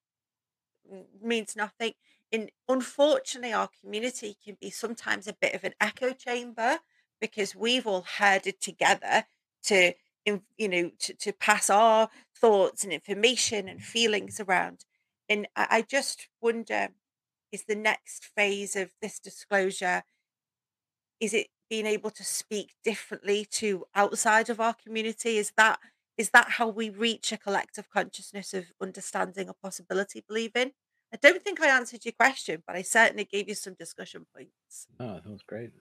Means 1.22 1.56
nothing. 1.56 1.92
And 2.32 2.50
unfortunately 2.68 3.52
our 3.52 3.68
community 3.80 4.36
can 4.44 4.56
be 4.60 4.70
sometimes 4.70 5.26
a 5.26 5.36
bit 5.40 5.54
of 5.54 5.64
an 5.64 5.74
echo 5.80 6.12
chamber 6.12 6.78
because 7.20 7.54
we've 7.54 7.86
all 7.86 8.06
herded 8.18 8.60
together 8.60 9.24
to 9.64 9.92
you 10.56 10.68
know 10.68 10.90
to, 10.98 11.14
to 11.14 11.32
pass 11.32 11.68
our 11.68 12.08
thoughts 12.34 12.82
and 12.82 12.92
information 12.92 13.68
and 13.68 13.82
feelings 13.82 14.40
around. 14.40 14.84
And 15.28 15.46
I, 15.54 15.66
I 15.70 15.82
just 15.82 16.28
wonder 16.40 16.88
is 17.52 17.64
the 17.64 17.76
next 17.76 18.24
phase 18.24 18.74
of 18.74 18.90
this 19.00 19.20
disclosure 19.20 20.02
is 21.20 21.32
it 21.32 21.48
being 21.70 21.86
able 21.86 22.10
to 22.10 22.24
speak 22.24 22.74
differently 22.84 23.46
to 23.50 23.84
outside 23.94 24.50
of 24.50 24.60
our 24.60 24.74
community? 24.74 25.38
Is 25.38 25.52
that 25.56 25.78
is 26.16 26.30
that 26.30 26.50
how 26.52 26.68
we 26.68 26.90
reach 26.90 27.32
a 27.32 27.38
collective 27.38 27.90
consciousness 27.90 28.54
of 28.54 28.72
understanding 28.80 29.48
a 29.48 29.54
possibility 29.54 30.22
believing 30.26 30.72
i 31.12 31.16
don't 31.16 31.42
think 31.42 31.60
i 31.60 31.68
answered 31.68 32.04
your 32.04 32.12
question 32.12 32.62
but 32.66 32.76
i 32.76 32.82
certainly 32.82 33.24
gave 33.24 33.48
you 33.48 33.54
some 33.54 33.74
discussion 33.74 34.26
points 34.34 34.88
oh 34.98 35.14
that 35.20 35.26
was 35.30 35.42
great 35.42 35.72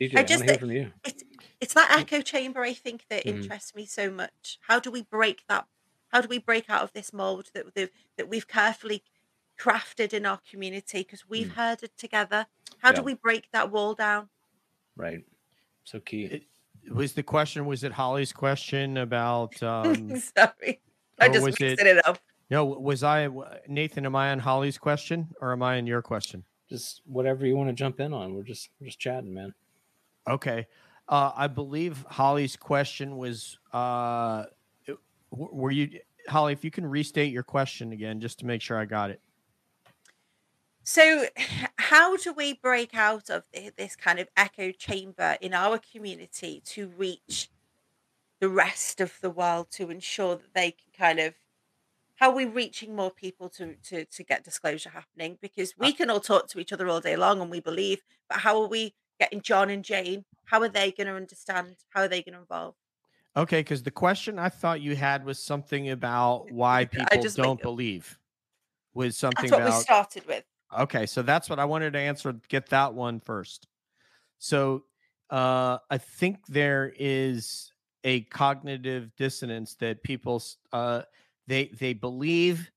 DJ, 0.00 0.16
I 0.16 0.22
I, 0.22 0.24
just 0.24 0.40
want 0.40 0.42
to 0.42 0.44
hear 0.44 0.58
from 0.58 0.70
you. 0.70 0.92
it's 1.04 1.22
it's 1.60 1.74
that 1.74 1.90
echo 1.90 2.20
chamber 2.20 2.62
I 2.62 2.74
think 2.74 3.06
that 3.08 3.24
Mhm. 3.24 3.34
interests 3.34 3.74
me 3.74 3.86
so 3.86 4.10
much. 4.10 4.58
How 4.62 4.80
do 4.80 4.90
we 4.90 5.02
break 5.02 5.44
that? 5.48 5.68
How 6.08 6.20
do 6.20 6.28
we 6.28 6.38
break 6.38 6.68
out 6.70 6.82
of 6.82 6.92
this 6.92 7.12
mold 7.12 7.50
that 7.54 7.74
that, 7.74 7.90
that 8.16 8.28
we've 8.28 8.48
carefully 8.48 9.04
crafted 9.58 10.12
in 10.12 10.26
our 10.26 10.38
community 10.38 10.98
because 11.00 11.28
we've 11.28 11.48
Mm. 11.48 11.54
herded 11.54 11.96
together? 11.96 12.46
How 12.78 12.92
do 12.92 13.02
we 13.02 13.14
break 13.14 13.50
that 13.52 13.70
wall 13.70 13.94
down? 13.94 14.30
Right. 14.96 15.24
So 15.84 16.00
key. 16.00 16.24
It- 16.26 16.48
Was 16.92 17.12
the 17.12 17.22
question? 17.22 17.66
Was 17.66 17.84
it 17.84 17.92
Holly's 17.92 18.32
question 18.32 18.96
about? 18.98 19.54
Um, 19.62 20.16
Sorry, 20.16 20.80
I 21.18 21.28
just 21.28 21.44
was 21.44 21.58
mixed 21.60 21.80
it- 21.80 21.86
it 21.86 22.06
up. 22.06 22.18
no, 22.50 22.64
was 22.64 23.02
I 23.02 23.28
Nathan? 23.68 24.04
Am 24.06 24.16
I 24.16 24.30
on 24.32 24.38
Holly's 24.38 24.78
question 24.78 25.28
or 25.40 25.52
am 25.52 25.62
I 25.62 25.78
on 25.78 25.86
your 25.86 26.02
question? 26.02 26.44
just 26.68 27.02
whatever 27.04 27.46
you 27.46 27.54
want 27.56 27.68
to 27.68 27.74
jump 27.74 28.00
in 28.00 28.12
on. 28.14 28.34
We're 28.34 28.42
just 28.42 28.70
we're 28.80 28.86
just 28.86 28.98
chatting, 28.98 29.32
man. 29.34 29.54
Okay. 30.28 30.66
Uh, 31.08 31.30
I 31.36 31.46
believe 31.46 32.04
Holly's 32.08 32.56
question 32.56 33.16
was 33.18 33.58
uh, 33.72 34.44
were 35.30 35.70
you 35.70 36.00
Holly? 36.28 36.52
If 36.54 36.64
you 36.64 36.70
can 36.70 36.86
restate 36.86 37.32
your 37.32 37.42
question 37.42 37.92
again, 37.92 38.18
just 38.20 38.38
to 38.40 38.46
make 38.46 38.62
sure 38.62 38.78
I 38.78 38.86
got 38.86 39.10
it. 39.10 39.20
So, 40.84 41.24
how 41.94 42.16
do 42.16 42.32
we 42.32 42.54
break 42.54 42.92
out 42.92 43.30
of 43.30 43.44
this 43.76 43.94
kind 43.94 44.18
of 44.18 44.28
echo 44.36 44.72
chamber 44.72 45.36
in 45.40 45.54
our 45.54 45.78
community 45.78 46.60
to 46.64 46.88
reach 46.88 47.48
the 48.40 48.48
rest 48.48 49.00
of 49.00 49.16
the 49.20 49.30
world 49.30 49.68
to 49.70 49.90
ensure 49.90 50.34
that 50.34 50.54
they 50.54 50.72
can 50.72 50.90
kind 50.98 51.20
of 51.20 51.34
how 52.16 52.30
are 52.30 52.34
we 52.34 52.46
reaching 52.46 52.96
more 52.96 53.12
people 53.12 53.48
to 53.48 53.76
to 53.76 54.04
to 54.06 54.24
get 54.24 54.42
disclosure 54.42 54.90
happening? 54.90 55.38
Because 55.40 55.74
we 55.78 55.90
uh 55.90 55.92
can 55.92 56.10
all 56.10 56.18
talk 56.18 56.48
to 56.48 56.58
each 56.58 56.72
other 56.72 56.88
all 56.88 57.00
day 57.00 57.14
long 57.14 57.40
and 57.40 57.48
we 57.48 57.60
believe, 57.60 58.02
but 58.28 58.38
how 58.38 58.60
are 58.60 58.68
we 58.68 58.92
getting 59.20 59.40
John 59.40 59.70
and 59.70 59.84
Jane? 59.84 60.24
How 60.46 60.60
are 60.62 60.68
they 60.68 60.90
going 60.90 61.06
to 61.06 61.14
understand? 61.14 61.76
How 61.90 62.02
are 62.02 62.08
they 62.08 62.22
going 62.22 62.34
to 62.34 62.40
involve? 62.40 62.74
Okay, 63.36 63.60
because 63.60 63.84
the 63.84 63.92
question 63.92 64.40
I 64.40 64.48
thought 64.48 64.80
you 64.80 64.96
had 64.96 65.24
was 65.24 65.38
something 65.38 65.90
about 65.90 66.50
why 66.50 66.86
people 66.86 67.22
don't 67.36 67.62
believe. 67.62 68.18
Was 68.94 69.16
something 69.16 69.48
That's 69.48 69.62
what 69.62 69.78
we 69.78 69.82
started 69.82 70.26
with. 70.26 70.44
Okay, 70.80 71.06
so 71.06 71.22
that's 71.22 71.48
what 71.48 71.58
I 71.58 71.64
wanted 71.64 71.92
to 71.92 71.98
answer. 71.98 72.34
Get 72.48 72.68
that 72.70 72.94
one 72.94 73.20
first. 73.20 73.66
So 74.38 74.84
uh, 75.30 75.78
I 75.90 75.98
think 75.98 76.46
there 76.48 76.92
is 76.98 77.72
a 78.02 78.22
cognitive 78.22 79.10
dissonance 79.16 79.74
that 79.76 80.02
people 80.02 80.42
uh, 80.72 81.02
they 81.46 81.66
they 81.78 81.92
believe 81.92 82.70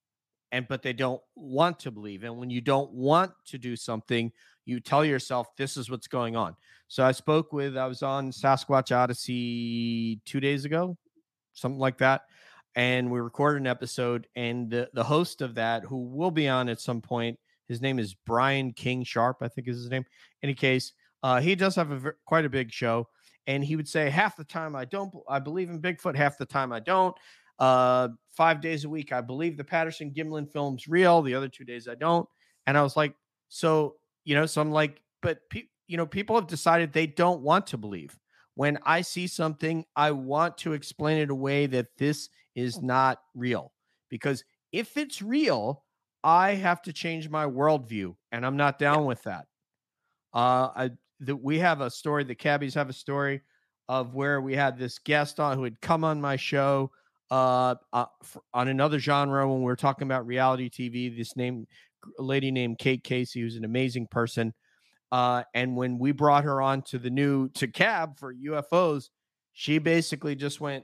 and 0.51 0.67
but 0.67 0.81
they 0.81 0.93
don't 0.93 1.21
want 1.35 1.79
to 1.79 1.91
believe. 1.91 2.23
And 2.23 2.37
when 2.37 2.49
you 2.49 2.61
don't 2.61 2.91
want 2.91 3.31
to 3.47 3.57
do 3.57 3.75
something, 3.75 4.31
you 4.65 4.79
tell 4.79 5.03
yourself 5.03 5.47
this 5.57 5.75
is 5.77 5.89
what's 5.89 6.07
going 6.07 6.35
on. 6.35 6.55
So 6.87 7.03
I 7.03 7.11
spoke 7.11 7.51
with 7.51 7.77
I 7.77 7.85
was 7.87 8.03
on 8.03 8.31
Sasquatch 8.31 8.95
Odyssey 8.95 10.21
two 10.25 10.39
days 10.39 10.65
ago, 10.65 10.97
something 11.53 11.79
like 11.79 11.97
that. 11.97 12.21
And 12.75 13.11
we 13.11 13.19
recorded 13.19 13.61
an 13.61 13.67
episode, 13.67 14.27
and 14.35 14.69
the, 14.69 14.87
the 14.93 15.03
host 15.03 15.41
of 15.41 15.55
that, 15.55 15.83
who 15.83 16.03
will 16.03 16.29
be 16.29 16.47
on 16.47 16.69
at 16.69 16.79
some 16.79 17.01
point, 17.01 17.39
his 17.67 17.81
name 17.81 17.99
is 17.99 18.13
Brian 18.13 18.73
King 18.73 19.03
Sharp, 19.03 19.37
I 19.41 19.47
think 19.47 19.67
is 19.67 19.77
his 19.77 19.89
name. 19.89 20.05
Any 20.43 20.53
case, 20.53 20.93
uh, 21.23 21.39
he 21.41 21.55
does 21.55 21.75
have 21.75 21.91
a 21.91 22.13
quite 22.25 22.45
a 22.45 22.49
big 22.49 22.71
show, 22.71 23.07
and 23.47 23.63
he 23.63 23.75
would 23.75 23.87
say 23.87 24.09
half 24.09 24.37
the 24.37 24.43
time 24.43 24.75
I 24.75 24.85
don't, 24.85 25.13
I 25.27 25.39
believe 25.39 25.69
in 25.69 25.81
Bigfoot, 25.81 26.15
half 26.15 26.37
the 26.37 26.45
time 26.45 26.71
I 26.71 26.79
don't. 26.79 27.15
Uh, 27.59 28.09
five 28.31 28.61
days 28.61 28.85
a 28.85 28.89
week 28.89 29.11
I 29.11 29.19
believe 29.19 29.57
the 29.57 29.63
Patterson 29.63 30.11
Gimlin 30.11 30.51
film's 30.51 30.87
real. 30.87 31.21
The 31.23 31.33
other 31.33 31.47
two 31.47 31.65
days 31.65 31.87
I 31.87 31.95
don't. 31.95 32.27
And 32.67 32.77
I 32.77 32.83
was 32.83 32.95
like, 32.95 33.15
so 33.49 33.95
you 34.25 34.35
know, 34.35 34.45
so 34.45 34.61
I'm 34.61 34.71
like, 34.71 35.01
but 35.21 35.39
pe- 35.49 35.69
you 35.87 35.97
know, 35.97 36.05
people 36.05 36.35
have 36.35 36.47
decided 36.47 36.91
they 36.91 37.07
don't 37.07 37.41
want 37.41 37.67
to 37.67 37.77
believe. 37.77 38.17
When 38.55 38.77
I 38.83 39.01
see 39.01 39.27
something, 39.27 39.85
I 39.95 40.11
want 40.11 40.57
to 40.59 40.73
explain 40.73 41.17
it 41.19 41.29
away 41.29 41.67
that 41.67 41.87
this 41.97 42.29
is 42.55 42.81
not 42.81 43.19
real. 43.35 43.71
Because 44.09 44.43
if 44.71 44.97
it's 44.97 45.21
real, 45.21 45.83
I 46.27 46.55
have 46.55 46.81
to 46.81 46.91
change 46.91 47.29
my 47.29 47.45
worldview, 47.45 48.13
and 48.33 48.45
I'm 48.45 48.57
not 48.57 48.77
down 48.77 49.05
with 49.05 49.23
that. 49.23 49.45
Uh, 50.33 50.67
I 50.75 50.89
the, 51.21 51.37
we 51.37 51.57
have 51.59 51.79
a 51.79 51.89
story. 51.89 52.25
The 52.25 52.35
cabbies 52.35 52.73
have 52.73 52.89
a 52.89 52.93
story 52.93 53.39
of 53.87 54.13
where 54.13 54.41
we 54.41 54.53
had 54.53 54.77
this 54.77 54.99
guest 54.99 55.39
on 55.39 55.57
who 55.57 55.63
had 55.63 55.79
come 55.79 56.03
on 56.03 56.19
my 56.19 56.35
show 56.35 56.91
uh, 57.31 57.75
uh 57.93 58.05
f- 58.21 58.37
on 58.53 58.67
another 58.67 58.99
genre 58.99 59.47
when 59.47 59.59
we 59.59 59.63
were 59.63 59.77
talking 59.77 60.05
about 60.05 60.27
reality 60.27 60.69
TV. 60.69 61.15
This 61.15 61.37
name, 61.37 61.65
lady 62.19 62.51
named 62.51 62.77
Kate 62.77 63.05
Casey, 63.05 63.39
who's 63.39 63.55
an 63.55 63.63
amazing 63.63 64.07
person. 64.07 64.53
Uh, 65.13 65.43
and 65.53 65.77
when 65.77 65.97
we 65.97 66.11
brought 66.11 66.43
her 66.43 66.61
on 66.61 66.81
to 66.81 66.99
the 66.99 67.09
new 67.09 67.47
to 67.51 67.69
cab 67.69 68.19
for 68.19 68.33
UFOs, 68.35 69.05
she 69.53 69.77
basically 69.77 70.35
just 70.35 70.59
went, 70.59 70.83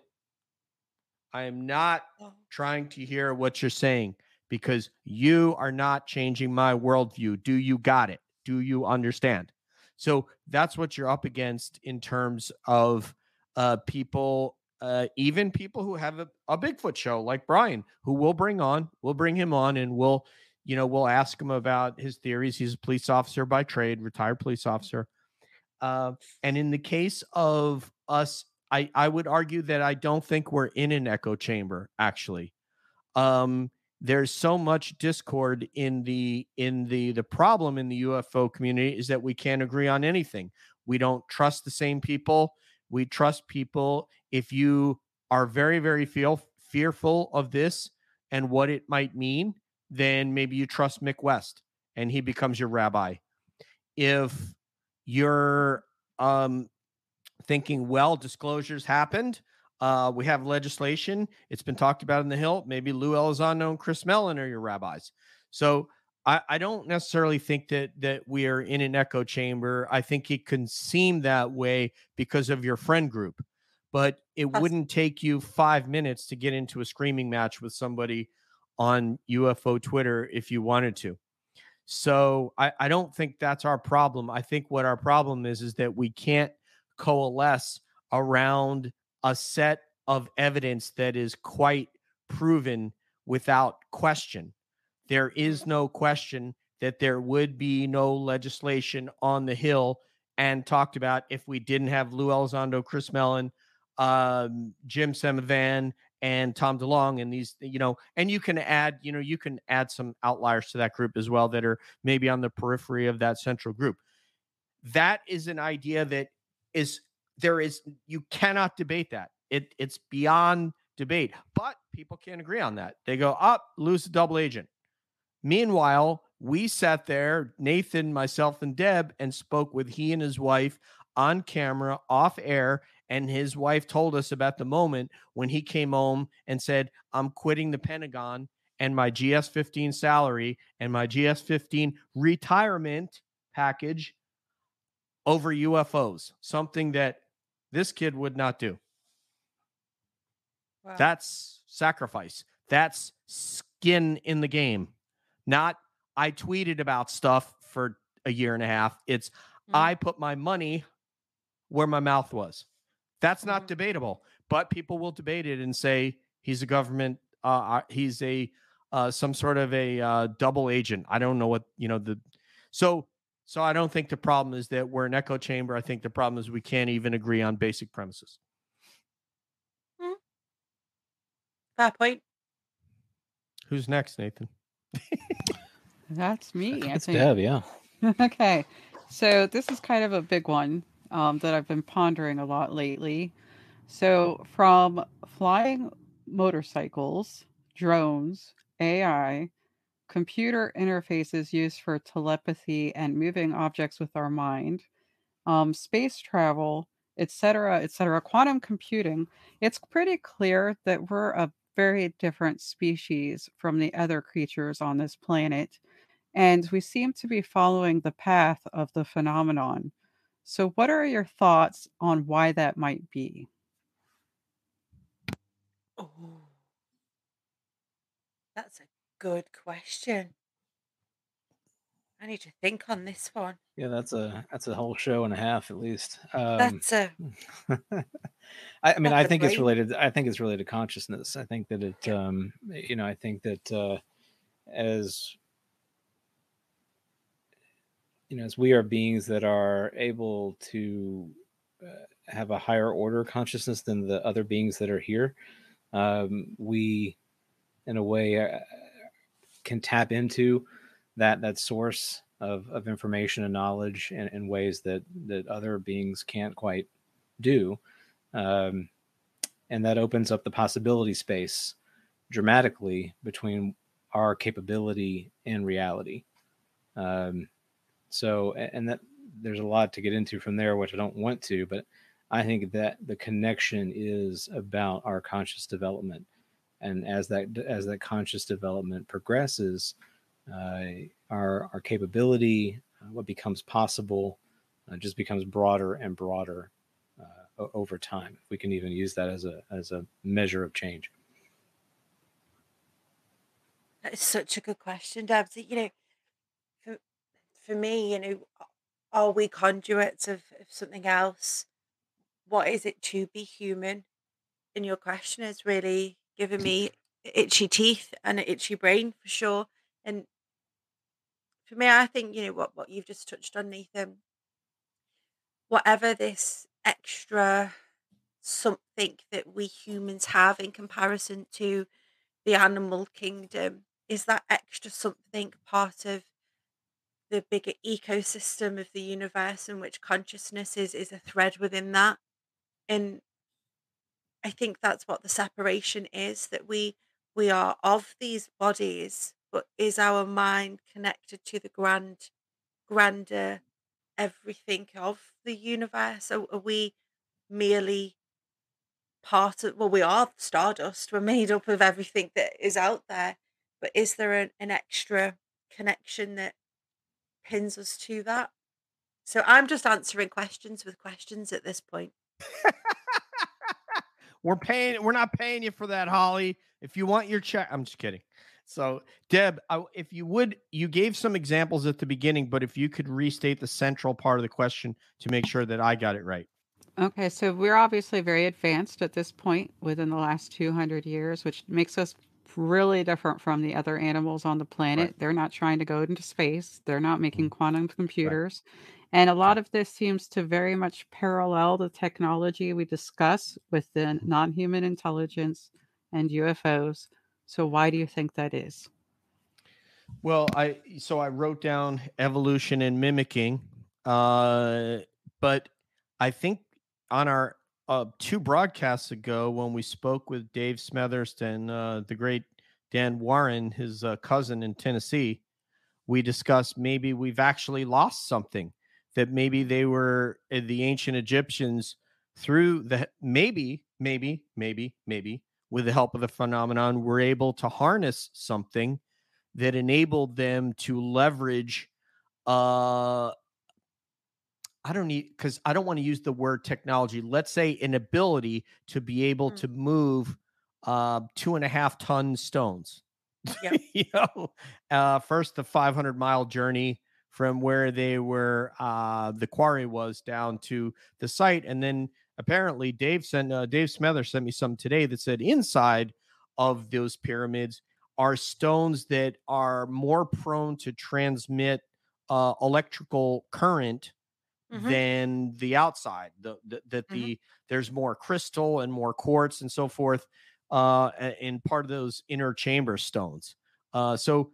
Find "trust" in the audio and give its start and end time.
41.30-41.64, 43.06-43.48, 50.66-51.02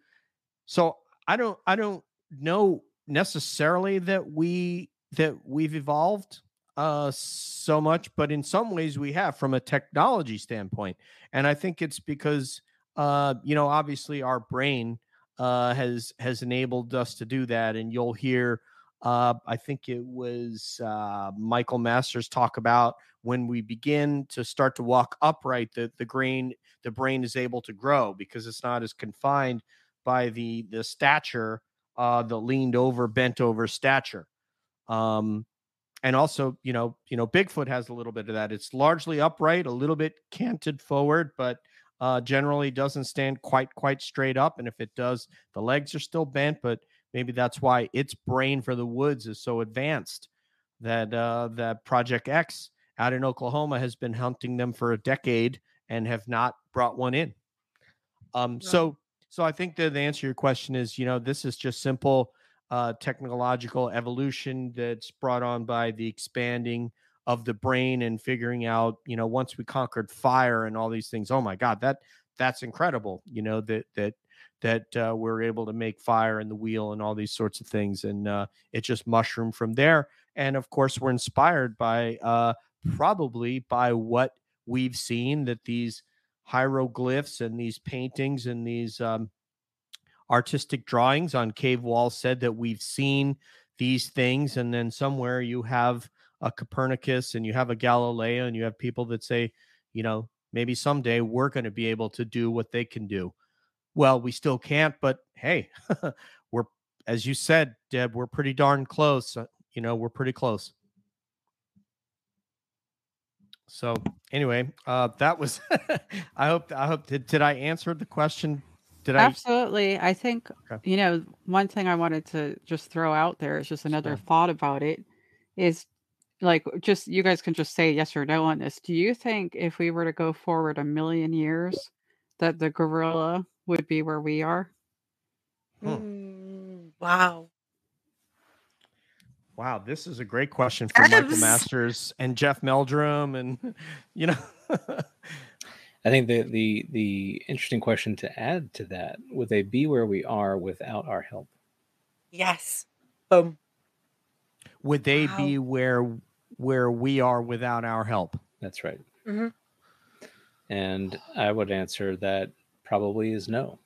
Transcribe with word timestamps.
so 0.65 0.97
I 1.27 1.37
don't 1.37 1.59
I 1.67 1.75
don't 1.75 2.03
know 2.39 2.83
necessarily 3.07 3.99
that 3.99 4.31
we 4.31 4.89
that 5.13 5.35
we've 5.45 5.75
evolved 5.75 6.41
uh 6.77 7.11
so 7.11 7.81
much 7.81 8.13
but 8.15 8.31
in 8.31 8.43
some 8.43 8.71
ways 8.71 8.99
we 8.99 9.11
have 9.11 9.37
from 9.37 9.53
a 9.53 9.59
technology 9.59 10.37
standpoint. 10.37 10.95
And 11.33 11.47
i 11.47 11.53
think 11.53 11.81
it's 11.81 11.99
because 11.99 12.61
uh 12.95 13.35
you 13.43 13.55
know 13.55 13.67
obviously 13.67 14.21
our 14.21 14.39
brain 14.39 14.99
uh 15.37 15.73
has 15.73 16.13
has 16.19 16.41
enabled 16.43 16.93
us 16.93 17.15
to 17.15 17.25
do 17.25 17.45
that. 17.47 17.75
And 17.75 17.91
you'll 17.91 18.13
hear 18.13 18.61
uh 19.01 19.33
i 19.47 19.55
think 19.55 19.87
it 19.87 20.03
was 20.03 20.79
uh 20.83 21.31
michael 21.37 21.77
masters 21.77 22.27
talk 22.27 22.57
about 22.57 22.95
when 23.21 23.47
we 23.47 23.61
begin 23.61 24.25
to 24.29 24.43
start 24.43 24.75
to 24.75 24.83
walk 24.83 25.15
upright 25.21 25.69
the 25.73 25.91
the 25.97 26.05
grain 26.05 26.53
the 26.83 26.91
brain 26.91 27.23
is 27.23 27.35
able 27.35 27.61
to 27.61 27.73
grow 27.73 28.13
because 28.13 28.45
it's 28.45 28.63
not 28.63 28.83
as 28.83 28.93
confined 28.93 29.63
by 30.03 30.29
the 30.29 30.65
the 30.69 30.83
stature 30.83 31.61
uh 31.99 32.23
the 32.23 32.39
leaned 32.39 32.75
over 32.75 33.07
bent 33.07 33.41
over 33.41 33.67
stature. 33.67 34.25
Um 34.87 35.45
and 36.01 36.15
also 36.15 36.57
you 36.63 36.73
know 36.73 36.97
you 37.09 37.17
know 37.17 37.27
bigfoot 37.27 37.67
has 37.67 37.89
a 37.89 37.93
little 37.93 38.13
bit 38.13 38.29
of 38.29 38.35
that. 38.35 38.51
It's 38.51 38.73
largely 38.73 39.21
upright 39.21 39.67
a 39.67 39.71
little 39.71 39.97
bit 39.97 40.13
canted 40.31 40.81
forward 40.81 41.31
but 41.37 41.57
uh 41.99 42.21
generally 42.21 42.71
doesn't 42.71 43.03
stand 43.03 43.41
quite 43.41 43.75
quite 43.75 44.01
straight 44.01 44.37
up. 44.37 44.57
And 44.57 44.67
if 44.67 44.79
it 44.79 44.89
does 44.95 45.27
the 45.53 45.61
legs 45.61 45.93
are 45.93 45.99
still 45.99 46.25
bent 46.25 46.57
but 46.63 46.79
maybe 47.13 47.33
that's 47.33 47.61
why 47.61 47.89
its 47.93 48.15
brain 48.15 48.61
for 48.61 48.75
the 48.75 48.85
woods 48.85 49.27
is 49.27 49.43
so 49.43 49.59
advanced 49.61 50.29
that 50.79 51.13
uh 51.13 51.49
that 51.55 51.83
project 51.83 52.29
x 52.29 52.69
out 52.97 53.11
in 53.13 53.25
oklahoma 53.25 53.77
has 53.79 53.95
been 53.95 54.13
hunting 54.13 54.55
them 54.57 54.71
for 54.73 54.93
a 54.93 54.97
decade 54.97 55.59
and 55.89 56.07
have 56.07 56.25
not 56.27 56.55
brought 56.73 56.97
one 56.97 57.13
in. 57.13 57.33
Um 58.33 58.61
so 58.61 58.97
so 59.29 59.43
i 59.43 59.51
think 59.51 59.75
that 59.75 59.93
the 59.93 59.99
answer 59.99 60.21
to 60.21 60.27
your 60.27 60.33
question 60.33 60.75
is 60.75 60.97
you 60.97 61.05
know 61.05 61.19
this 61.19 61.45
is 61.45 61.55
just 61.55 61.81
simple 61.81 62.31
uh, 62.71 62.93
technological 62.99 63.89
evolution 63.89 64.71
that's 64.75 65.09
brought 65.09 65.41
on 65.41 65.65
by 65.65 65.89
the 65.89 66.05
expanding 66.05 66.91
of 67.25 67.43
the 67.43 67.53
brain 67.53 68.03
and 68.03 68.21
figuring 68.21 68.65
out 68.65 68.97
you 69.07 69.15
know 69.15 69.25
once 69.25 69.57
we 69.57 69.63
conquered 69.63 70.11
fire 70.11 70.65
and 70.65 70.77
all 70.77 70.89
these 70.89 71.09
things 71.09 71.31
oh 71.31 71.41
my 71.41 71.55
god 71.55 71.81
that 71.81 71.97
that's 72.37 72.61
incredible 72.61 73.23
you 73.25 73.41
know 73.41 73.59
that 73.59 73.85
that 73.95 74.13
that 74.61 74.85
uh, 74.95 75.15
we're 75.15 75.41
able 75.41 75.65
to 75.65 75.73
make 75.73 75.99
fire 75.99 76.39
in 76.39 76.49
the 76.49 76.55
wheel 76.55 76.91
and 76.91 77.01
all 77.01 77.15
these 77.15 77.31
sorts 77.31 77.61
of 77.61 77.67
things. 77.67 78.03
And 78.03 78.27
uh, 78.27 78.47
it 78.73 78.81
just 78.81 79.07
mushroomed 79.07 79.55
from 79.55 79.73
there. 79.73 80.07
And 80.35 80.55
of 80.55 80.69
course 80.69 80.99
we're 80.99 81.11
inspired 81.11 81.77
by 81.77 82.17
uh, 82.21 82.53
probably 82.95 83.59
by 83.59 83.93
what 83.93 84.33
we've 84.65 84.95
seen 84.95 85.45
that 85.45 85.63
these 85.65 86.03
hieroglyphs 86.49 87.41
and 87.41 87.59
these 87.59 87.77
paintings 87.77 88.47
and 88.47 88.65
these 88.65 88.99
um, 88.99 89.29
artistic 90.31 90.83
drawings 90.83 91.35
on 91.35 91.51
cave 91.51 91.83
walls 91.83 92.17
said 92.17 92.39
that 92.39 92.55
we've 92.55 92.81
seen 92.81 93.37
these 93.77 94.09
things. 94.09 94.57
And 94.57 94.73
then 94.73 94.89
somewhere 94.89 95.41
you 95.41 95.61
have 95.61 96.09
a 96.41 96.51
copernicus 96.51 97.35
and 97.35 97.45
you 97.45 97.53
have 97.53 97.69
a 97.69 97.75
galileo 97.75 98.47
and 98.47 98.55
you 98.55 98.63
have 98.63 98.79
people 98.79 99.05
that 99.05 99.23
say 99.23 99.51
you 99.93 100.01
know 100.01 100.27
maybe 100.51 100.73
someday 100.73 101.21
we're 101.21 101.49
going 101.49 101.65
to 101.65 101.71
be 101.71 101.85
able 101.87 102.09
to 102.09 102.25
do 102.25 102.49
what 102.49 102.71
they 102.71 102.83
can 102.83 103.05
do. 103.05 103.31
Well 103.93 104.19
we 104.19 104.31
still 104.31 104.57
can't 104.57 104.95
but 105.01 105.19
hey 105.35 105.69
we're 106.51 106.63
as 107.05 107.27
you 107.27 107.35
said 107.35 107.75
deb 107.91 108.15
we're 108.15 108.25
pretty 108.25 108.53
darn 108.53 108.87
close. 108.87 109.37
Uh, 109.37 109.45
you 109.73 109.83
know 109.83 109.95
we're 109.95 110.09
pretty 110.09 110.33
close 110.33 110.73
so 113.69 113.93
anyway 114.31 114.67
uh 114.87 115.07
that 115.19 115.37
was 115.37 115.61
i 116.37 116.47
hope 116.47 116.71
i 116.71 116.87
hope 116.87 117.05
did, 117.07 117.25
did 117.27 117.41
i 117.41 117.53
answer 117.53 117.93
the 117.93 118.05
question 118.05 118.61
did 119.03 119.15
i 119.15 119.23
Absolutely. 119.23 119.99
I 119.99 120.13
think, 120.13 120.49
Okay. 120.71 120.89
you 120.89 120.97
know, 120.97 121.23
one 121.45 121.67
thing 121.67 121.87
I 121.87 121.95
wanted 121.95 122.25
to 122.27 122.59
just 122.65 122.91
throw 122.91 123.13
out 123.13 123.39
there 123.39 123.57
is 123.59 123.67
just 123.67 123.85
another 123.85 124.15
Sure. 124.15 124.25
thought 124.27 124.49
about 124.49 124.83
it 124.83 125.03
is 125.57 125.85
like 126.41 126.63
just 126.81 127.07
you 127.07 127.21
guys 127.23 127.41
can 127.41 127.53
just 127.53 127.75
say 127.75 127.91
yes 127.91 128.15
or 128.15 128.25
no 128.25 128.45
on 128.45 128.59
this. 128.59 128.79
Do 128.79 128.93
you 128.93 129.13
think 129.13 129.55
if 129.55 129.77
we 129.77 129.91
were 129.91 130.05
to 130.05 130.13
go 130.13 130.31
forward 130.33 130.77
a 130.77 130.83
million 130.83 131.33
years 131.33 131.89
that 132.39 132.59
the 132.59 132.69
gorilla 132.69 133.45
would 133.67 133.87
be 133.87 134.01
where 134.01 134.21
we 134.21 134.41
are? 134.41 134.71
Hmm. 135.83 135.89
Mm, 135.89 136.89
wow. 136.99 137.49
Wow, 139.59 139.77
this 139.77 140.07
is 140.07 140.21
a 140.21 140.23
great 140.25 140.51
question 140.51 140.87
for 140.87 141.01
Michael 141.09 141.35
Masters 141.35 142.13
and 142.17 142.37
Jeff 142.37 142.63
Meldrum, 142.63 143.35
and 143.35 143.75
you 144.13 144.27
know, 144.27 144.37
I 144.69 145.03
think 146.05 146.27
the 146.27 146.43
the 146.43 146.85
the 146.89 147.41
interesting 147.45 147.81
question 147.81 148.15
to 148.15 148.39
add 148.39 148.73
to 148.75 148.85
that 148.85 149.17
would 149.29 149.49
they 149.49 149.63
be 149.63 149.85
where 149.85 150.05
we 150.05 150.23
are 150.23 150.57
without 150.57 151.09
our 151.09 151.21
help? 151.21 151.49
Yes. 152.31 152.85
Boom. 153.29 153.57
would 154.81 155.03
they 155.03 155.27
Wow. 155.27 155.35
be 155.35 155.57
where 155.57 156.09
where 156.55 156.89
we 156.89 157.19
are 157.19 157.41
without 157.41 157.83
our 157.83 158.05
help? 158.05 158.39
That's 158.61 158.85
right. 158.85 159.01
Mhm. 159.27 159.53
And 160.69 161.19
I 161.35 161.51
would 161.51 161.69
answer 161.69 162.15
that 162.15 162.53
probably 162.85 163.33
is 163.33 163.49
no. 163.49 163.77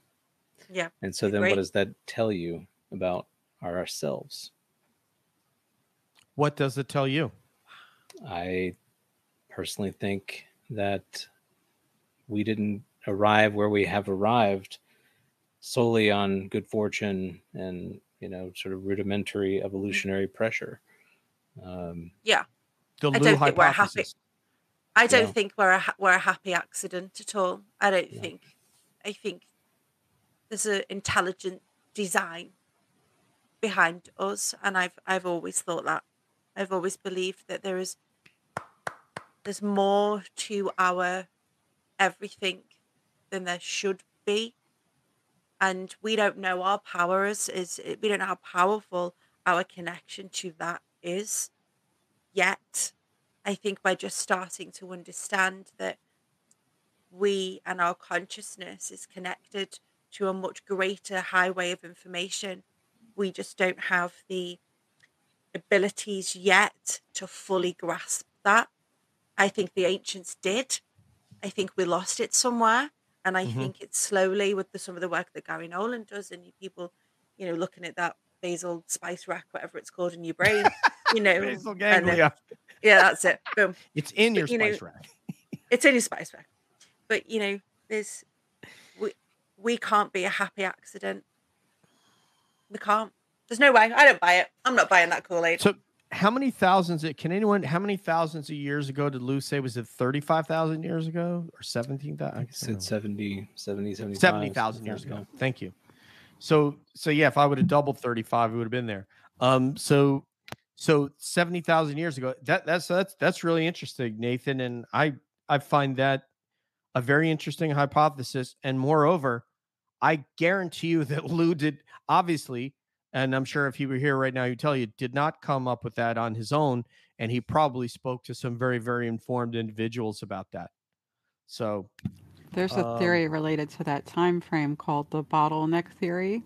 Yeah. 0.69 0.89
And 1.01 1.15
so 1.15 1.31
then 1.31 1.41
what 1.41 1.55
does 1.55 1.71
that 1.71 1.87
tell 2.05 2.31
you 2.31 2.67
about 2.91 3.25
our 3.63 3.75
ourselves? 3.79 4.51
What 6.35 6.55
does 6.55 6.77
it 6.77 6.89
tell 6.89 7.07
you? 7.07 7.31
I 8.27 8.75
personally 9.49 9.91
think 9.91 10.45
that 10.71 11.27
we 12.27 12.43
didn't 12.43 12.85
arrive 13.07 13.53
where 13.53 13.69
we 13.69 13.85
have 13.85 14.09
arrived 14.09 14.79
solely 15.61 16.11
on 16.11 16.49
good 16.49 16.67
fortune 16.67 17.41
and 17.53 18.01
you 18.19 18.29
know 18.29 18.51
sort 18.55 18.73
of 18.75 18.85
rudimentary 18.85 19.63
evolutionary 19.63 20.27
pressure. 20.27 20.81
Um, 21.63 22.11
yeah, 22.23 22.45
The 23.01 23.11
I 23.13 23.19
don't 23.19 23.41
think 23.41 23.57
we're 23.57 23.71
happy. 23.71 24.07
I 24.95 25.07
don't 25.07 25.27
Yeah. 25.27 25.33
think 25.33 25.53
we're 25.57 25.71
a 25.73 25.95
we're 25.99 26.13
a 26.13 26.19
happy 26.19 26.53
accident 26.53 27.19
at 27.21 27.35
all. 27.35 27.65
I 27.81 27.91
don't 27.91 28.11
Yeah. 28.11 28.21
think. 28.21 28.57
I 29.05 29.13
think 29.13 29.47
there's 30.49 30.65
an 30.65 30.83
intelligent 30.89 31.61
design 31.93 32.53
behind 33.61 34.09
us, 34.17 34.53
and 34.61 34.77
I've 34.77 34.99
I've 35.07 35.25
always 35.25 35.61
thought 35.61 35.85
that. 35.85 36.03
I've 36.55 36.71
always 36.71 36.97
believed 36.97 37.47
that 37.47 37.63
there 37.63 37.77
is 37.77 37.97
there's 39.43 39.61
more 39.61 40.23
to 40.35 40.71
our 40.77 41.27
everything 41.99 42.63
than 43.29 43.43
there 43.43 43.59
should 43.59 44.03
be, 44.25 44.55
and 45.59 45.95
we 46.01 46.15
don't 46.15 46.37
know 46.37 46.61
our 46.61 46.79
power 46.79 47.25
is 47.25 47.49
we 48.01 48.07
don't 48.07 48.19
know 48.19 48.25
how 48.25 48.35
powerful 48.35 49.15
our 49.45 49.63
connection 49.63 50.29
to 50.29 50.53
that 50.59 50.81
is 51.01 51.49
yet. 52.31 52.93
I 53.45 53.55
think 53.55 53.79
we're 53.83 53.95
just 53.95 54.17
starting 54.17 54.71
to 54.73 54.93
understand 54.93 55.71
that 55.77 55.97
we 57.11 57.61
and 57.65 57.81
our 57.81 57.93
consciousness 57.93 58.89
is 58.89 59.05
connected 59.05 59.79
to 60.11 60.29
a 60.29 60.33
much 60.33 60.65
greater 60.65 61.19
highway 61.19 61.71
of 61.71 61.83
information. 61.83 62.63
We 63.15 63.31
just 63.31 63.57
don't 63.57 63.79
have 63.81 64.13
the 64.29 64.59
abilities 65.55 66.35
yet 66.35 67.01
to 67.13 67.27
fully 67.27 67.73
grasp 67.73 68.25
that. 68.43 68.67
I 69.37 69.47
think 69.49 69.73
the 69.73 69.85
ancients 69.85 70.35
did. 70.41 70.79
I 71.43 71.49
think 71.49 71.71
we 71.75 71.85
lost 71.85 72.19
it 72.19 72.33
somewhere. 72.33 72.91
And 73.25 73.37
I 73.37 73.45
Mhm. 73.45 73.53
think 73.55 73.81
it's 73.81 73.97
slowly 73.99 74.53
with 74.53 74.71
the, 74.71 74.79
some 74.79 74.95
of 74.95 75.01
the 75.01 75.09
work 75.09 75.31
that 75.33 75.45
Garry 75.47 75.67
Nolan 75.67 76.03
does 76.03 76.29
and 76.31 76.51
people, 76.59 76.91
you 77.37 77.45
know, 77.47 77.53
looking 77.53 77.85
at 77.85 77.95
that 77.95 78.17
basal 78.41 78.83
spice 78.87 79.27
rack, 79.27 79.45
whatever 79.51 79.77
it's 79.77 79.89
called 79.89 80.13
in 80.13 80.23
your 80.25 80.33
brain, 80.33 80.65
you 81.13 81.21
know. 81.21 81.39
Basal 81.39 81.71
and 81.71 82.07
then- 82.07 82.31
yeah, 82.81 83.01
that's 83.01 83.23
it. 83.23 83.39
Boom. 83.55 83.75
It's 83.95 84.11
in 84.11 84.35
your 84.35 84.43
but, 84.45 84.51
you 84.51 84.57
know, 84.57 84.71
spice 84.73 84.81
rack. 84.81 85.09
It's 85.71 85.85
in 85.85 85.93
your 85.93 86.01
spice 86.01 86.33
rack. 86.33 86.47
But 87.07 87.29
you 87.29 87.39
know, 87.39 87.59
there's 87.87 88.23
we 88.99 89.13
we 89.57 89.77
can't 89.77 90.11
be 90.11 90.23
a 90.25 90.29
happy 90.29 90.63
accident. 90.63 91.23
We 92.69 92.77
can't. 92.77 93.13
There's 93.53 93.59
no 93.59 93.71
way. 93.71 93.91
I 93.95 94.05
don't 94.05 94.19
buy 94.19 94.37
it. 94.37 94.47
I'm 94.65 94.75
not 94.75 94.89
buying 94.89 95.11
that 95.11 95.29
Kool-Aid. 95.29 95.61
So 95.61 95.75
how 96.11 96.31
many 96.31 96.49
thousands? 96.49 97.05
Can 97.17 97.31
anyone? 97.31 97.61
How 97.61 97.77
many 97.77 97.97
thousands 97.97 98.49
of 98.49 98.55
years 98.55 98.89
ago 98.89 99.11
did 99.11 99.21
Lou 99.21 99.39
say? 99.39 99.59
Was 99.59 99.77
it 99.77 99.87
thirty-five 99.87 100.47
thousand 100.47 100.81
years 100.81 101.05
ago 101.05 101.47
or 101.53 101.61
seventeen 101.61 102.17
thousand? 102.17 102.39
I 102.39 102.47
said 102.49 102.81
70, 102.81 103.51
70, 103.53 103.93
75, 103.93 104.19
70,000 104.19 104.85
years 104.87 105.03
ago. 105.03 105.27
Thank 105.37 105.61
you. 105.61 105.71
So 106.39 106.77
so 106.95 107.11
yeah, 107.11 107.27
if 107.27 107.37
I 107.37 107.45
would 107.45 107.59
have 107.59 107.67
doubled 107.67 107.99
35, 107.99 108.53
it 108.53 108.55
would 108.55 108.63
have 108.63 108.71
been 108.71 108.87
there. 108.87 109.05
Um 109.39 109.77
so 109.77 110.25
so 110.75 111.11
70,000 111.17 111.95
years 111.95 112.17
ago. 112.17 112.33
That 112.41 112.65
that's 112.65 112.87
that's 112.87 113.13
that's 113.19 113.43
really 113.43 113.67
interesting, 113.67 114.19
Nathan, 114.19 114.61
and 114.61 114.85
I 114.91 115.13
I 115.47 115.59
find 115.59 115.95
that 115.97 116.23
a 116.95 117.01
very 117.01 117.29
interesting 117.29 117.69
hypothesis 117.69 118.55
and 118.63 118.79
moreover, 118.79 119.45
I 120.01 120.23
guarantee 120.39 120.87
you 120.87 121.03
that 121.05 121.25
Lou 121.25 121.53
did 121.53 121.83
obviously 122.09 122.73
and 123.13 123.35
I'm 123.35 123.45
sure 123.45 123.67
if 123.67 123.75
he 123.75 123.85
were 123.85 123.95
here 123.97 124.17
right 124.17 124.33
now, 124.33 124.45
he'd 124.45 124.59
tell 124.59 124.75
you 124.75 124.87
did 124.87 125.13
not 125.13 125.41
come 125.41 125.67
up 125.67 125.83
with 125.83 125.95
that 125.95 126.17
on 126.17 126.35
his 126.35 126.51
own, 126.51 126.83
and 127.19 127.31
he 127.31 127.41
probably 127.41 127.87
spoke 127.87 128.23
to 128.25 128.35
some 128.35 128.57
very, 128.57 128.79
very 128.79 129.07
informed 129.07 129.55
individuals 129.55 130.21
about 130.23 130.47
that. 130.51 130.71
So 131.47 131.89
There's 132.53 132.77
a 132.77 132.85
Um, 132.85 132.99
theory 132.99 133.27
related 133.27 133.69
to 133.71 133.83
that 133.85 134.05
time 134.05 134.39
frame 134.41 134.75
called 134.75 135.09
the 135.11 135.23
bottleneck 135.23 135.91
theory 135.93 136.43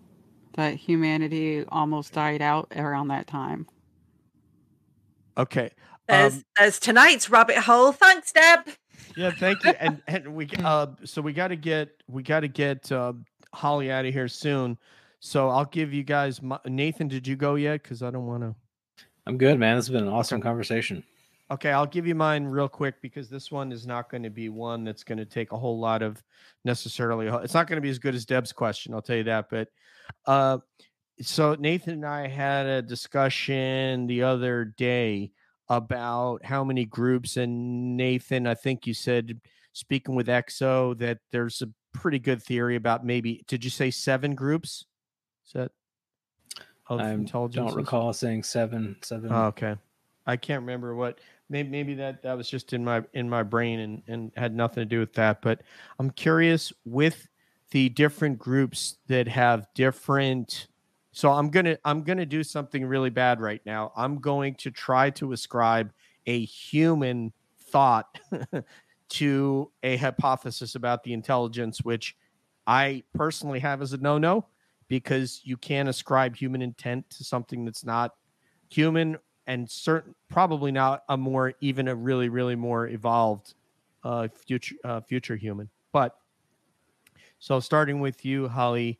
that 0.54 0.74
humanity 0.76 1.64
almost 1.68 2.12
died 2.14 2.42
out 2.42 2.72
around 2.76 3.08
that 3.08 3.26
time. 3.26 3.66
okay, 5.36 5.70
There's 6.08 6.34
Um, 6.36 6.44
there's 6.56 6.78
tonight's 6.78 7.30
rabbit 7.30 7.58
hole. 7.58 7.92
Thanks, 7.92 8.32
Deb. 8.32 8.68
yeah, 9.14 9.30
thank 9.30 9.64
you. 9.64 9.74
And 9.78 10.02
and 10.06 10.34
we 10.34 10.48
uh 10.62 10.88
so 11.04 11.22
we 11.22 11.32
got 11.32 11.48
to 11.48 11.56
get 11.56 11.90
we 12.08 12.22
got 12.22 12.40
to 12.40 12.48
get 12.48 12.90
uh, 12.92 13.12
Holly 13.54 13.90
out 13.90 14.06
of 14.06 14.12
here 14.14 14.28
soon. 14.28 14.78
So 15.20 15.48
I'll 15.48 15.64
give 15.64 15.92
you 15.92 16.04
guys 16.04 16.42
my, 16.42 16.58
Nathan. 16.66 17.08
Did 17.08 17.26
you 17.26 17.36
go 17.36 17.56
yet? 17.56 17.82
Because 17.82 18.02
I 18.02 18.10
don't 18.10 18.26
want 18.26 18.42
to. 18.42 18.54
I'm 19.26 19.36
good, 19.36 19.58
man. 19.58 19.76
This 19.76 19.86
has 19.86 19.92
been 19.92 20.04
an 20.04 20.12
awesome 20.12 20.40
conversation. 20.40 21.04
Okay, 21.50 21.70
I'll 21.70 21.86
give 21.86 22.06
you 22.06 22.14
mine 22.14 22.44
real 22.44 22.68
quick 22.68 23.00
because 23.00 23.30
this 23.30 23.50
one 23.50 23.72
is 23.72 23.86
not 23.86 24.10
going 24.10 24.22
to 24.22 24.30
be 24.30 24.48
one 24.50 24.84
that's 24.84 25.02
going 25.02 25.18
to 25.18 25.24
take 25.24 25.52
a 25.52 25.56
whole 25.56 25.78
lot 25.78 26.02
of 26.02 26.22
necessarily. 26.64 27.26
It's 27.42 27.54
not 27.54 27.66
going 27.66 27.78
to 27.78 27.82
be 27.82 27.88
as 27.88 27.98
good 27.98 28.14
as 28.14 28.26
Deb's 28.26 28.52
question, 28.52 28.92
I'll 28.92 29.02
tell 29.02 29.16
you 29.16 29.24
that. 29.24 29.48
But 29.50 29.68
uh, 30.26 30.58
so 31.22 31.56
Nathan 31.58 31.94
and 31.94 32.06
I 32.06 32.28
had 32.28 32.66
a 32.66 32.82
discussion 32.82 34.06
the 34.06 34.22
other 34.22 34.66
day 34.76 35.32
about 35.68 36.44
how 36.44 36.64
many 36.64 36.84
groups, 36.84 37.38
and 37.38 37.96
Nathan, 37.96 38.46
I 38.46 38.54
think 38.54 38.86
you 38.86 38.94
said 38.94 39.40
speaking 39.72 40.14
with 40.14 40.28
EXO 40.28 40.98
that 40.98 41.18
there's 41.32 41.62
a 41.62 41.68
pretty 41.92 42.18
good 42.18 42.42
theory 42.42 42.76
about 42.76 43.06
maybe. 43.06 43.42
Did 43.48 43.64
you 43.64 43.70
say 43.70 43.90
seven 43.90 44.34
groups? 44.34 44.84
Is 45.48 45.54
that 45.54 45.72
of 46.86 47.00
I 47.00 47.12
intelligence? 47.12 47.70
don't 47.70 47.76
recall 47.76 48.12
saying 48.12 48.42
seven, 48.42 48.96
seven. 49.02 49.32
Oh, 49.32 49.46
okay. 49.46 49.76
I 50.26 50.36
can't 50.36 50.60
remember 50.60 50.94
what 50.94 51.18
maybe 51.48 51.70
maybe 51.70 51.94
that 51.94 52.22
that 52.22 52.36
was 52.36 52.48
just 52.50 52.74
in 52.74 52.84
my 52.84 53.02
in 53.14 53.28
my 53.28 53.42
brain 53.42 53.80
and 53.80 54.02
and 54.06 54.32
had 54.36 54.54
nothing 54.54 54.82
to 54.82 54.84
do 54.84 55.00
with 55.00 55.14
that 55.14 55.40
but 55.40 55.62
I'm 55.98 56.10
curious 56.10 56.70
with 56.84 57.28
the 57.70 57.88
different 57.88 58.38
groups 58.38 58.98
that 59.06 59.26
have 59.26 59.66
different 59.74 60.68
so 61.12 61.32
I'm 61.32 61.48
going 61.48 61.64
to 61.64 61.78
I'm 61.84 62.02
going 62.02 62.18
to 62.18 62.26
do 62.26 62.44
something 62.44 62.84
really 62.84 63.10
bad 63.10 63.40
right 63.40 63.60
now. 63.66 63.92
I'm 63.96 64.18
going 64.18 64.54
to 64.56 64.70
try 64.70 65.10
to 65.10 65.32
ascribe 65.32 65.92
a 66.26 66.44
human 66.44 67.32
thought 67.58 68.20
to 69.08 69.72
a 69.82 69.96
hypothesis 69.96 70.74
about 70.74 71.02
the 71.02 71.14
intelligence 71.14 71.82
which 71.82 72.16
I 72.66 73.02
personally 73.14 73.60
have 73.60 73.80
as 73.80 73.94
a 73.94 73.96
no-no 73.96 74.46
because 74.88 75.40
you 75.44 75.56
can't 75.56 75.88
ascribe 75.88 76.34
human 76.34 76.62
intent 76.62 77.08
to 77.10 77.24
something 77.24 77.64
that's 77.64 77.84
not 77.84 78.14
human 78.70 79.16
and 79.46 79.68
certain 79.70 80.14
probably 80.28 80.72
not 80.72 81.04
a 81.08 81.16
more 81.16 81.54
even 81.60 81.88
a 81.88 81.94
really 81.94 82.28
really 82.28 82.56
more 82.56 82.88
evolved 82.88 83.54
uh 84.04 84.28
future 84.28 84.76
uh, 84.84 85.00
future 85.00 85.36
human. 85.36 85.68
But 85.92 86.16
so 87.38 87.60
starting 87.60 88.00
with 88.00 88.24
you 88.24 88.48
holly 88.48 88.98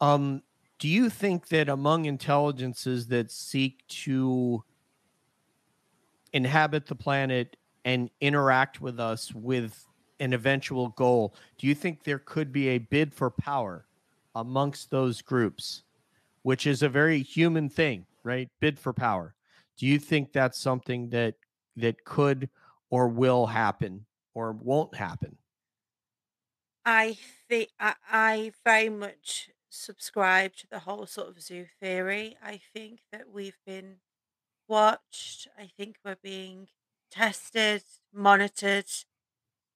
um 0.00 0.42
do 0.78 0.88
you 0.88 1.10
think 1.10 1.48
that 1.48 1.68
among 1.68 2.04
intelligences 2.04 3.06
that 3.08 3.30
seek 3.30 3.86
to 3.88 4.62
inhabit 6.32 6.86
the 6.86 6.94
planet 6.94 7.56
and 7.84 8.10
interact 8.20 8.80
with 8.80 9.00
us 9.00 9.32
with 9.34 9.86
an 10.20 10.32
eventual 10.32 10.88
goal 10.90 11.34
do 11.56 11.66
you 11.66 11.74
think 11.74 12.02
there 12.02 12.18
could 12.18 12.52
be 12.52 12.68
a 12.68 12.78
bid 12.78 13.14
for 13.14 13.30
power 13.30 13.86
amongst 14.34 14.90
those 14.90 15.22
groups 15.22 15.82
which 16.42 16.66
is 16.66 16.82
a 16.82 16.88
very 16.88 17.22
human 17.22 17.68
thing 17.68 18.06
right 18.22 18.48
bid 18.60 18.78
for 18.78 18.92
power 18.92 19.34
do 19.76 19.86
you 19.86 19.98
think 19.98 20.32
that's 20.32 20.58
something 20.60 21.08
that 21.10 21.34
that 21.76 22.04
could 22.04 22.48
or 22.90 23.08
will 23.08 23.46
happen 23.46 24.04
or 24.34 24.52
won't 24.52 24.94
happen 24.94 25.36
I 26.90 27.18
think 27.50 27.68
I, 27.78 27.96
I 28.10 28.52
very 28.64 28.88
much 28.88 29.50
subscribe 29.68 30.54
to 30.56 30.66
the 30.66 30.78
whole 30.78 31.04
sort 31.04 31.28
of 31.28 31.42
zoo 31.42 31.66
theory. 31.80 32.38
I 32.42 32.60
think 32.72 33.00
that 33.12 33.30
we've 33.30 33.58
been 33.66 33.96
watched. 34.66 35.48
I 35.58 35.70
think 35.76 35.96
we're 36.02 36.16
being 36.22 36.68
tested, 37.10 37.82
monitored, 38.10 38.86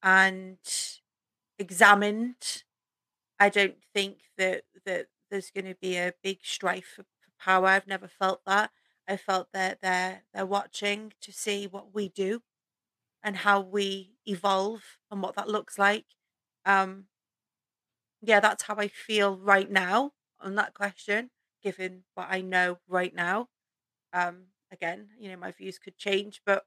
and 0.03 0.57
examined. 1.59 2.65
I 3.43 3.49
don't 3.49 3.79
think 3.95 4.19
that 4.39 4.65
that 4.87 5.09
there's 5.31 5.51
going 5.51 5.67
to 5.67 5.75
be 5.75 5.97
a 5.97 6.15
big 6.23 6.39
strife 6.45 6.87
for, 6.97 7.05
power. 7.39 7.67
I've 7.69 7.89
never 7.89 8.09
felt 8.09 8.43
that. 8.47 8.71
I 9.09 9.17
felt 9.17 9.49
that 9.53 9.81
they're 9.83 10.23
they're 10.33 10.47
watching 10.47 11.13
to 11.23 11.33
see 11.33 11.67
what 11.67 11.93
we 11.95 12.09
do 12.09 12.43
and 13.23 13.37
how 13.39 13.61
we 13.61 14.17
evolve 14.27 14.83
and 15.11 15.23
what 15.23 15.37
that 15.37 15.49
looks 15.49 15.79
like. 15.79 16.07
Um, 16.67 17.09
yeah, 18.21 18.41
that's 18.41 18.65
how 18.65 18.77
I 18.77 18.89
feel 18.89 19.37
right 19.37 19.71
now 19.71 20.13
on 20.41 20.55
that 20.57 20.75
question, 20.75 21.31
given 21.63 22.05
what 22.15 22.29
I 22.31 22.41
know 22.41 22.79
right 22.89 23.15
now. 23.15 23.49
Um, 24.13 24.47
again, 24.73 25.11
you 25.19 25.31
know, 25.31 25.37
my 25.37 25.53
views 25.53 25.79
could 25.79 25.99
change, 25.99 26.43
but 26.47 26.65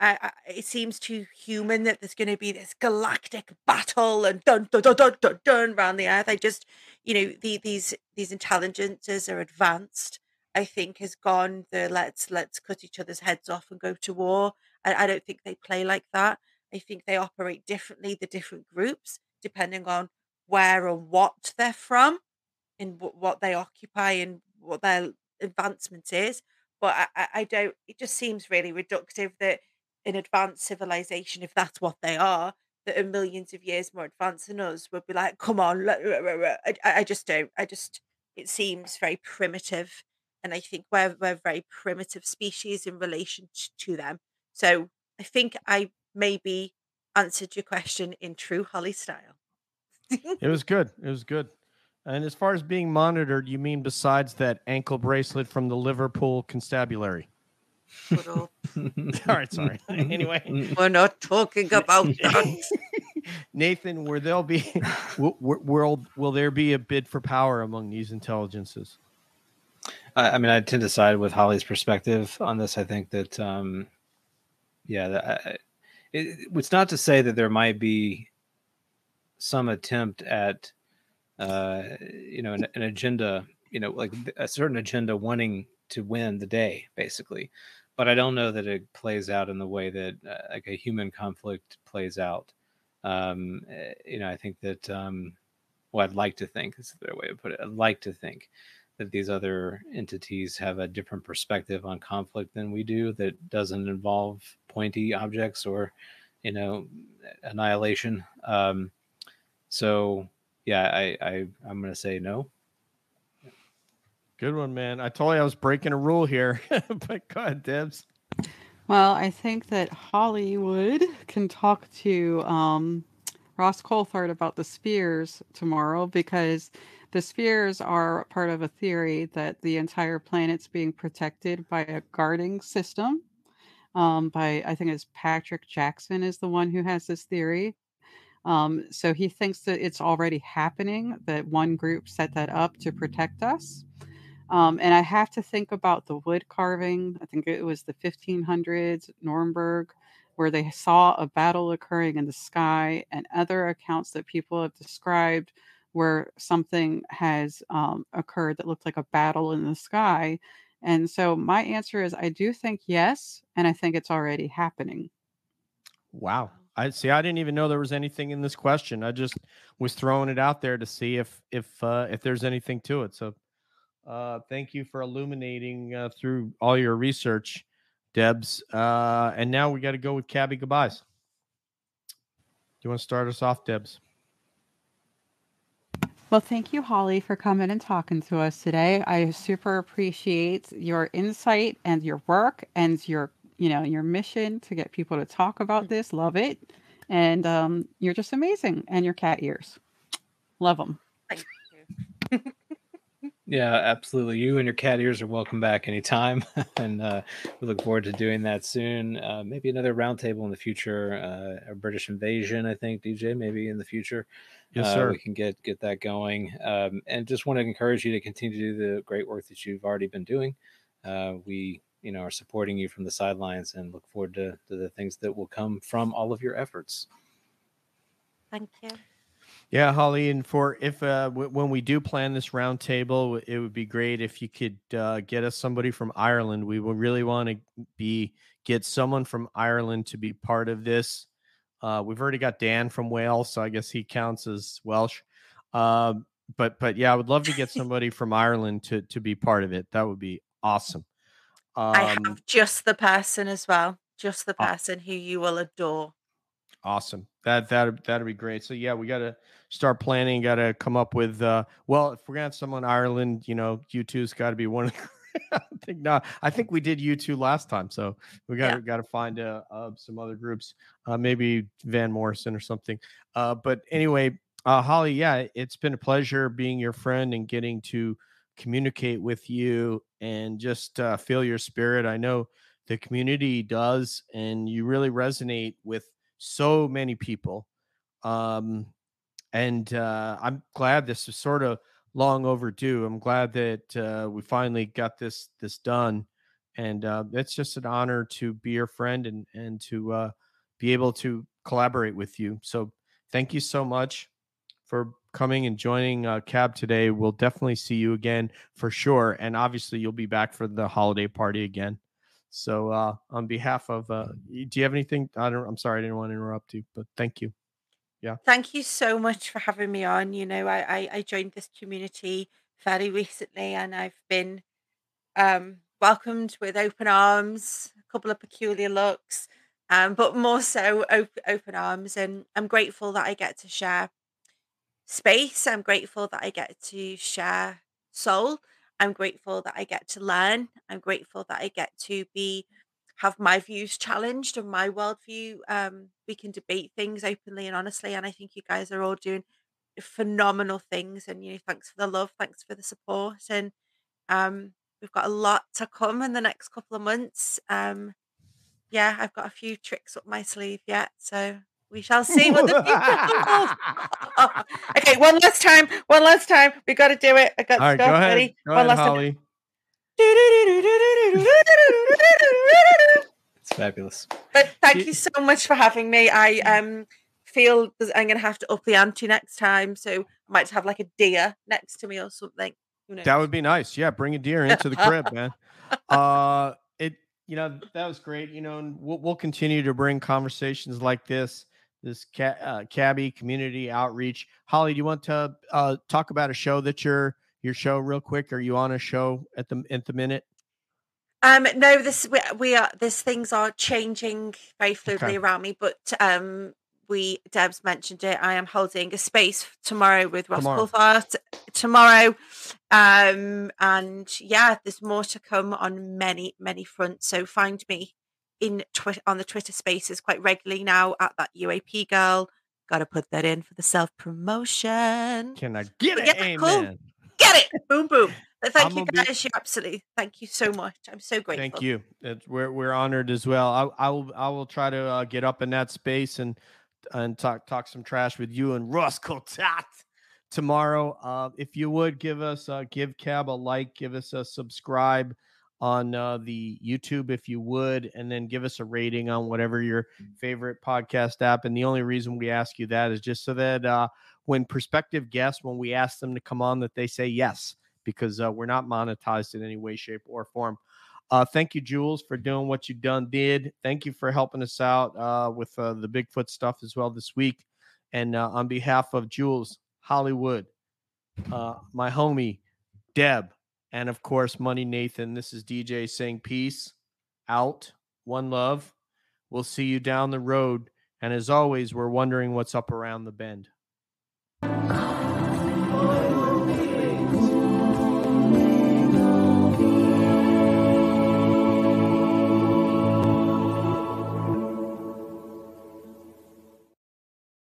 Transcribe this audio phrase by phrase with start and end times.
[0.00, 4.82] It seems too human that there's going to be this galactic battle and dun dun
[4.82, 6.28] dun dun dun dun around the earth.
[6.28, 6.66] I just,
[7.04, 10.20] you know, the, these these intelligences are advanced.
[10.54, 14.12] I think has gone the let's let's cut each other's heads off and go to
[14.14, 14.54] war.
[14.84, 16.38] I, I don't think they play like that.
[16.72, 18.16] I think they operate differently.
[18.20, 20.10] The different groups, depending on
[20.46, 22.18] where and what they're from,
[22.78, 25.10] and wh- what they occupy and what their
[25.40, 26.42] advancement is.
[26.80, 27.74] But I, I don't.
[27.88, 29.60] It just seems really reductive that
[30.06, 32.54] an advanced civilization, if that's what they are,
[32.86, 36.04] that are millions of years more advanced than us, would be like, "Come on!" let-
[36.04, 37.50] let- let- let." I, I just don't.
[37.58, 38.00] I just
[38.36, 40.04] it seems very primitive,
[40.42, 43.48] and I think we're we're a very primitive species in relation
[43.78, 44.20] to them.
[44.52, 46.74] So I think I maybe
[47.16, 49.36] answered your question in true Holly style.
[50.40, 51.48] it was good it was good
[52.06, 56.42] and as far as being monitored you mean besides that ankle bracelet from the liverpool
[56.44, 57.28] constabulary
[59.28, 60.42] all right sorry anyway
[60.76, 62.56] We're not talking about that.
[63.52, 64.70] nathan where there'll be
[65.18, 68.98] will, will, will there be a bid for power among these intelligences
[70.16, 72.78] I, I mean, I tend to side with Holly's perspective on this.
[72.78, 73.86] I think that, um,
[74.86, 75.56] yeah, that, I- I-
[76.12, 78.28] it, it's not to say that there might be
[79.38, 80.70] some attempt at,
[81.38, 81.82] uh,
[82.30, 86.46] you know, an, an agenda, you know, like a certain agenda wanting to win the
[86.46, 87.50] day, basically.
[87.96, 90.76] But I don't know that it plays out in the way that uh, like a
[90.76, 92.52] human conflict plays out.
[93.04, 95.34] Um, eh, you know, I think that, um,
[95.92, 97.60] well, I'd like to think is the better way to put it.
[97.62, 98.48] I'd like to think
[98.98, 103.88] that these other entities have a different perspective on conflict than we do that doesn't
[103.88, 105.92] involve pointy objects or
[106.42, 106.86] you know
[107.42, 108.90] annihilation um
[109.68, 110.28] so
[110.66, 112.48] yeah i i i'm gonna say no
[114.38, 115.00] Good one, man.
[115.00, 118.04] I told you I was breaking a rule here, but go ahead, Debs.
[118.88, 123.04] Well, I think that Hollywood can talk to um,
[123.56, 126.72] Ross Coulthart about the spheres tomorrow because
[127.12, 132.02] the spheres are part of a theory that the entire planet's being protected by a
[132.10, 133.22] guarding system.
[133.94, 137.76] Um, by I think it's Patrick Jackson is the one who has this theory.
[138.44, 141.16] Um, so he thinks that it's already happening.
[141.26, 143.84] That one group set that up to protect us.
[144.54, 147.18] Um, and I have to think about the wood carving.
[147.20, 149.92] I think it was the 1500s, Nuremberg,
[150.36, 154.72] where they saw a battle occurring in the sky, and other accounts that people have
[154.76, 155.50] described
[155.90, 160.38] where something has um, occurred that looked like a battle in the sky.
[160.82, 165.10] And so my answer is I do think yes, and I think it's already happening.
[166.12, 166.52] Wow.
[166.76, 167.10] I see.
[167.10, 169.02] I didn't even know there was anything in this question.
[169.02, 169.34] I just
[169.80, 173.14] was throwing it out there to see if if uh, if there's anything to it.
[173.14, 173.34] So,
[174.06, 177.64] uh, thank you for illuminating uh, through all your research,
[178.12, 178.62] Debs.
[178.72, 180.98] Uh, and now we got to go with Cabby goodbyes.
[180.98, 182.14] Do
[182.82, 184.00] you want to start us off, Debs?
[186.30, 189.04] Well, thank you, Holly, for coming and talking to us today.
[189.06, 194.74] I super appreciate your insight and your work and your, you know, your mission to
[194.74, 196.12] get people to talk about this.
[196.12, 196.58] Love it,
[197.08, 198.84] and um, you're just amazing.
[198.88, 199.78] And your cat ears,
[200.58, 200.98] love them.
[201.28, 201.44] Thank
[202.32, 202.52] you.
[203.46, 204.38] Yeah, absolutely.
[204.38, 206.42] You and your cat ears are welcome back anytime,
[206.78, 207.20] and uh,
[207.60, 209.18] we look forward to doing that soon.
[209.18, 212.64] Uh, maybe another roundtable in the future, uh, a British invasion.
[212.64, 214.26] I think DJ maybe in the future.
[214.72, 215.10] Yes, uh, sir.
[215.10, 216.52] we can get get that going.
[216.64, 219.66] Um, and just want to encourage you to continue to do the great work that
[219.66, 220.54] you've already been doing.
[221.04, 224.76] Uh, we, you know, are supporting you from the sidelines and look forward to, to
[224.76, 227.08] the things that will come from all of your efforts.
[228.50, 228.88] Thank you.
[229.74, 233.72] Yeah, Holly, and for if uh, w- when we do plan this roundtable, it would
[233.72, 236.64] be great if you could uh, get us somebody from Ireland.
[236.64, 237.56] We will really want to
[237.96, 238.34] be
[238.64, 241.26] get someone from Ireland to be part of this.
[241.82, 245.22] Uh, we've already got Dan from Wales, so I guess he counts as Welsh.
[245.72, 246.24] Um,
[246.56, 249.64] but but yeah, I would love to get somebody from Ireland to to be part
[249.64, 249.88] of it.
[249.90, 251.04] That would be awesome.
[251.76, 256.14] I Um, have just the person as well, just the person who you will adore.
[256.84, 257.26] Awesome.
[257.44, 258.62] That that that'd be great.
[258.62, 259.36] So yeah, we got to
[259.70, 260.42] start planning.
[260.42, 261.40] Got to come up with.
[261.40, 264.86] uh Well, if we're gonna have someone Ireland, you know, U2's got to be one.
[264.86, 265.08] Of the,
[265.52, 266.26] I think not.
[266.42, 268.16] I think we did U2 last time, so
[268.48, 268.80] we got Yeah.
[268.84, 270.74] got to find uh, uh some other groups.
[271.06, 272.98] Uh Maybe Van Morrison or something.
[273.34, 277.80] Uh But anyway, uh Holly, yeah, it's been a pleasure being your friend and getting
[277.82, 278.16] to
[278.58, 282.06] communicate with you and just uh, feel your spirit.
[282.06, 282.48] I know
[282.86, 286.04] the community does, and you really resonate with
[286.38, 287.66] so many people.
[288.22, 288.86] Um,
[289.52, 291.78] and uh, I'm glad this is sort of
[292.14, 293.04] long overdue.
[293.04, 296.26] I'm glad that uh, we finally got this this done,
[296.76, 300.30] and uh, it's just an honor to be your friend and and to uh,
[300.78, 302.58] be able to collaborate with you.
[302.62, 302.92] So
[303.32, 304.28] thank you so much
[304.86, 307.10] for coming and joining uh, Cab today.
[307.10, 311.28] We'll definitely see you again for sure, and obviously you'll be back for the holiday
[311.28, 311.98] party again.
[312.56, 315.28] So uh, on behalf of, uh, do you have anything?
[315.36, 315.66] I don't.
[315.66, 317.52] I'm sorry, I didn't want to interrupt you, but thank you.
[318.22, 318.36] Yeah.
[318.44, 320.32] Thank you so much for having me on.
[320.32, 324.62] You know, I, I, I joined this community fairly recently and I've been
[325.34, 329.48] um, welcomed with open arms, a couple of peculiar looks,
[329.90, 332.16] um, but more so op- open arms.
[332.16, 334.10] And I'm grateful that I get to share
[335.06, 335.66] space.
[335.66, 337.80] I'm grateful that I get to share
[338.12, 338.60] soul.
[339.00, 340.68] I'm grateful that I get to learn.
[340.88, 342.66] I'm grateful that I get to be
[343.18, 345.58] have my views challenged and my worldview.
[345.68, 349.14] Um, we can debate things openly and honestly, and I think you guys are all
[349.16, 349.44] doing
[350.00, 351.28] phenomenal things.
[351.28, 353.72] And you know, thanks for the love, thanks for the support, and
[354.28, 357.60] um, we've got a lot to come in the next couple of months.
[357.70, 358.14] Um,
[358.90, 361.60] yeah, I've got a few tricks up my sleeve yet, so
[361.94, 362.98] we shall see what the future
[363.46, 363.72] holds.
[364.98, 366.72] okay, one last time, one last time.
[366.86, 367.54] We got to do it.
[367.56, 368.34] I got All right, go ahead.
[368.34, 368.56] ready.
[368.66, 369.32] Go one ahead, last Holly.
[369.32, 369.40] time.
[373.60, 374.28] It's fabulous.
[374.52, 376.28] But thank you so much for having me.
[376.28, 377.06] I um
[377.46, 380.84] feel that I'm gonna have to up the ante next time, so I might have
[380.84, 382.74] like a deer next to me or something.
[383.08, 383.96] That would be nice.
[383.96, 385.54] Yeah, bring a deer into the crib, man.
[386.10, 387.14] Uh, it
[387.46, 388.50] you know that was great.
[388.50, 391.64] You know, and we'll, we'll continue to bring conversations like this,
[392.04, 394.46] this ca- uh, cabby community outreach.
[394.66, 398.20] Holly, do you want to uh, talk about a show that you're your show real
[398.20, 398.52] quick?
[398.52, 400.44] Are you on a show at the at the minute?
[401.42, 402.90] Um, no, this we, we are.
[402.98, 405.36] This things are changing very fluidly Okay.
[405.36, 406.74] around me, but um,
[407.08, 408.38] we Deb's mentioned it.
[408.40, 411.22] I am holding a space tomorrow with Ross Tomorrow.
[411.72, 412.36] Tomorrow,
[412.90, 417.26] um, and yeah, there's more to come on many many fronts.
[417.26, 418.14] So find me
[418.60, 422.48] in twi- on the Twitter Spaces quite regularly now at that UAP girl.
[422.88, 425.54] Got to put that in for the self promotion.
[425.56, 426.58] Can I get it?
[426.58, 426.68] Cool.
[426.68, 426.98] Amen.
[427.38, 428.32] Get it, boom boom.
[428.62, 429.44] But thank I'm you gonna be- guys.
[429.44, 430.96] You absolutely thank you so much.
[431.10, 431.62] I'm so grateful.
[431.62, 432.02] Thank you.
[432.22, 433.68] It's, we're we're honored as well.
[433.98, 436.58] I, I will I will try to uh, get up in that space and
[437.12, 439.84] and talk talk some trash with you and Ross Coulthart
[440.50, 441.18] tomorrow.
[441.22, 445.34] Uh, if you would give us uh, give Cab a like, give us a subscribe
[445.80, 449.82] on uh, the YouTube if you would, and then give us a rating on whatever
[449.82, 450.06] your
[450.36, 451.64] favorite podcast app.
[451.64, 454.08] And the only reason we ask you that is just so that uh,
[454.46, 458.40] when prospective guests, when we ask them to come on, that they say yes because
[458.40, 460.78] uh, we're not monetized in any way, shape, or form.
[461.30, 463.72] Uh, thank you, Jules, for doing what you done did.
[463.82, 467.34] Thank you for helping us out uh, with uh, the Bigfoot stuff as well this
[467.34, 467.64] week.
[468.12, 470.66] And uh, on behalf of Jules, Hollywood,
[471.50, 472.58] uh, my homie,
[473.14, 473.53] Deb,
[473.94, 476.92] and of course, Money Nathan, this is DJ saying peace
[477.48, 477.92] out,
[478.24, 478.92] one love.
[479.50, 480.90] We'll see you down the road.
[481.22, 483.68] And as always, we're wondering what's up around the bend.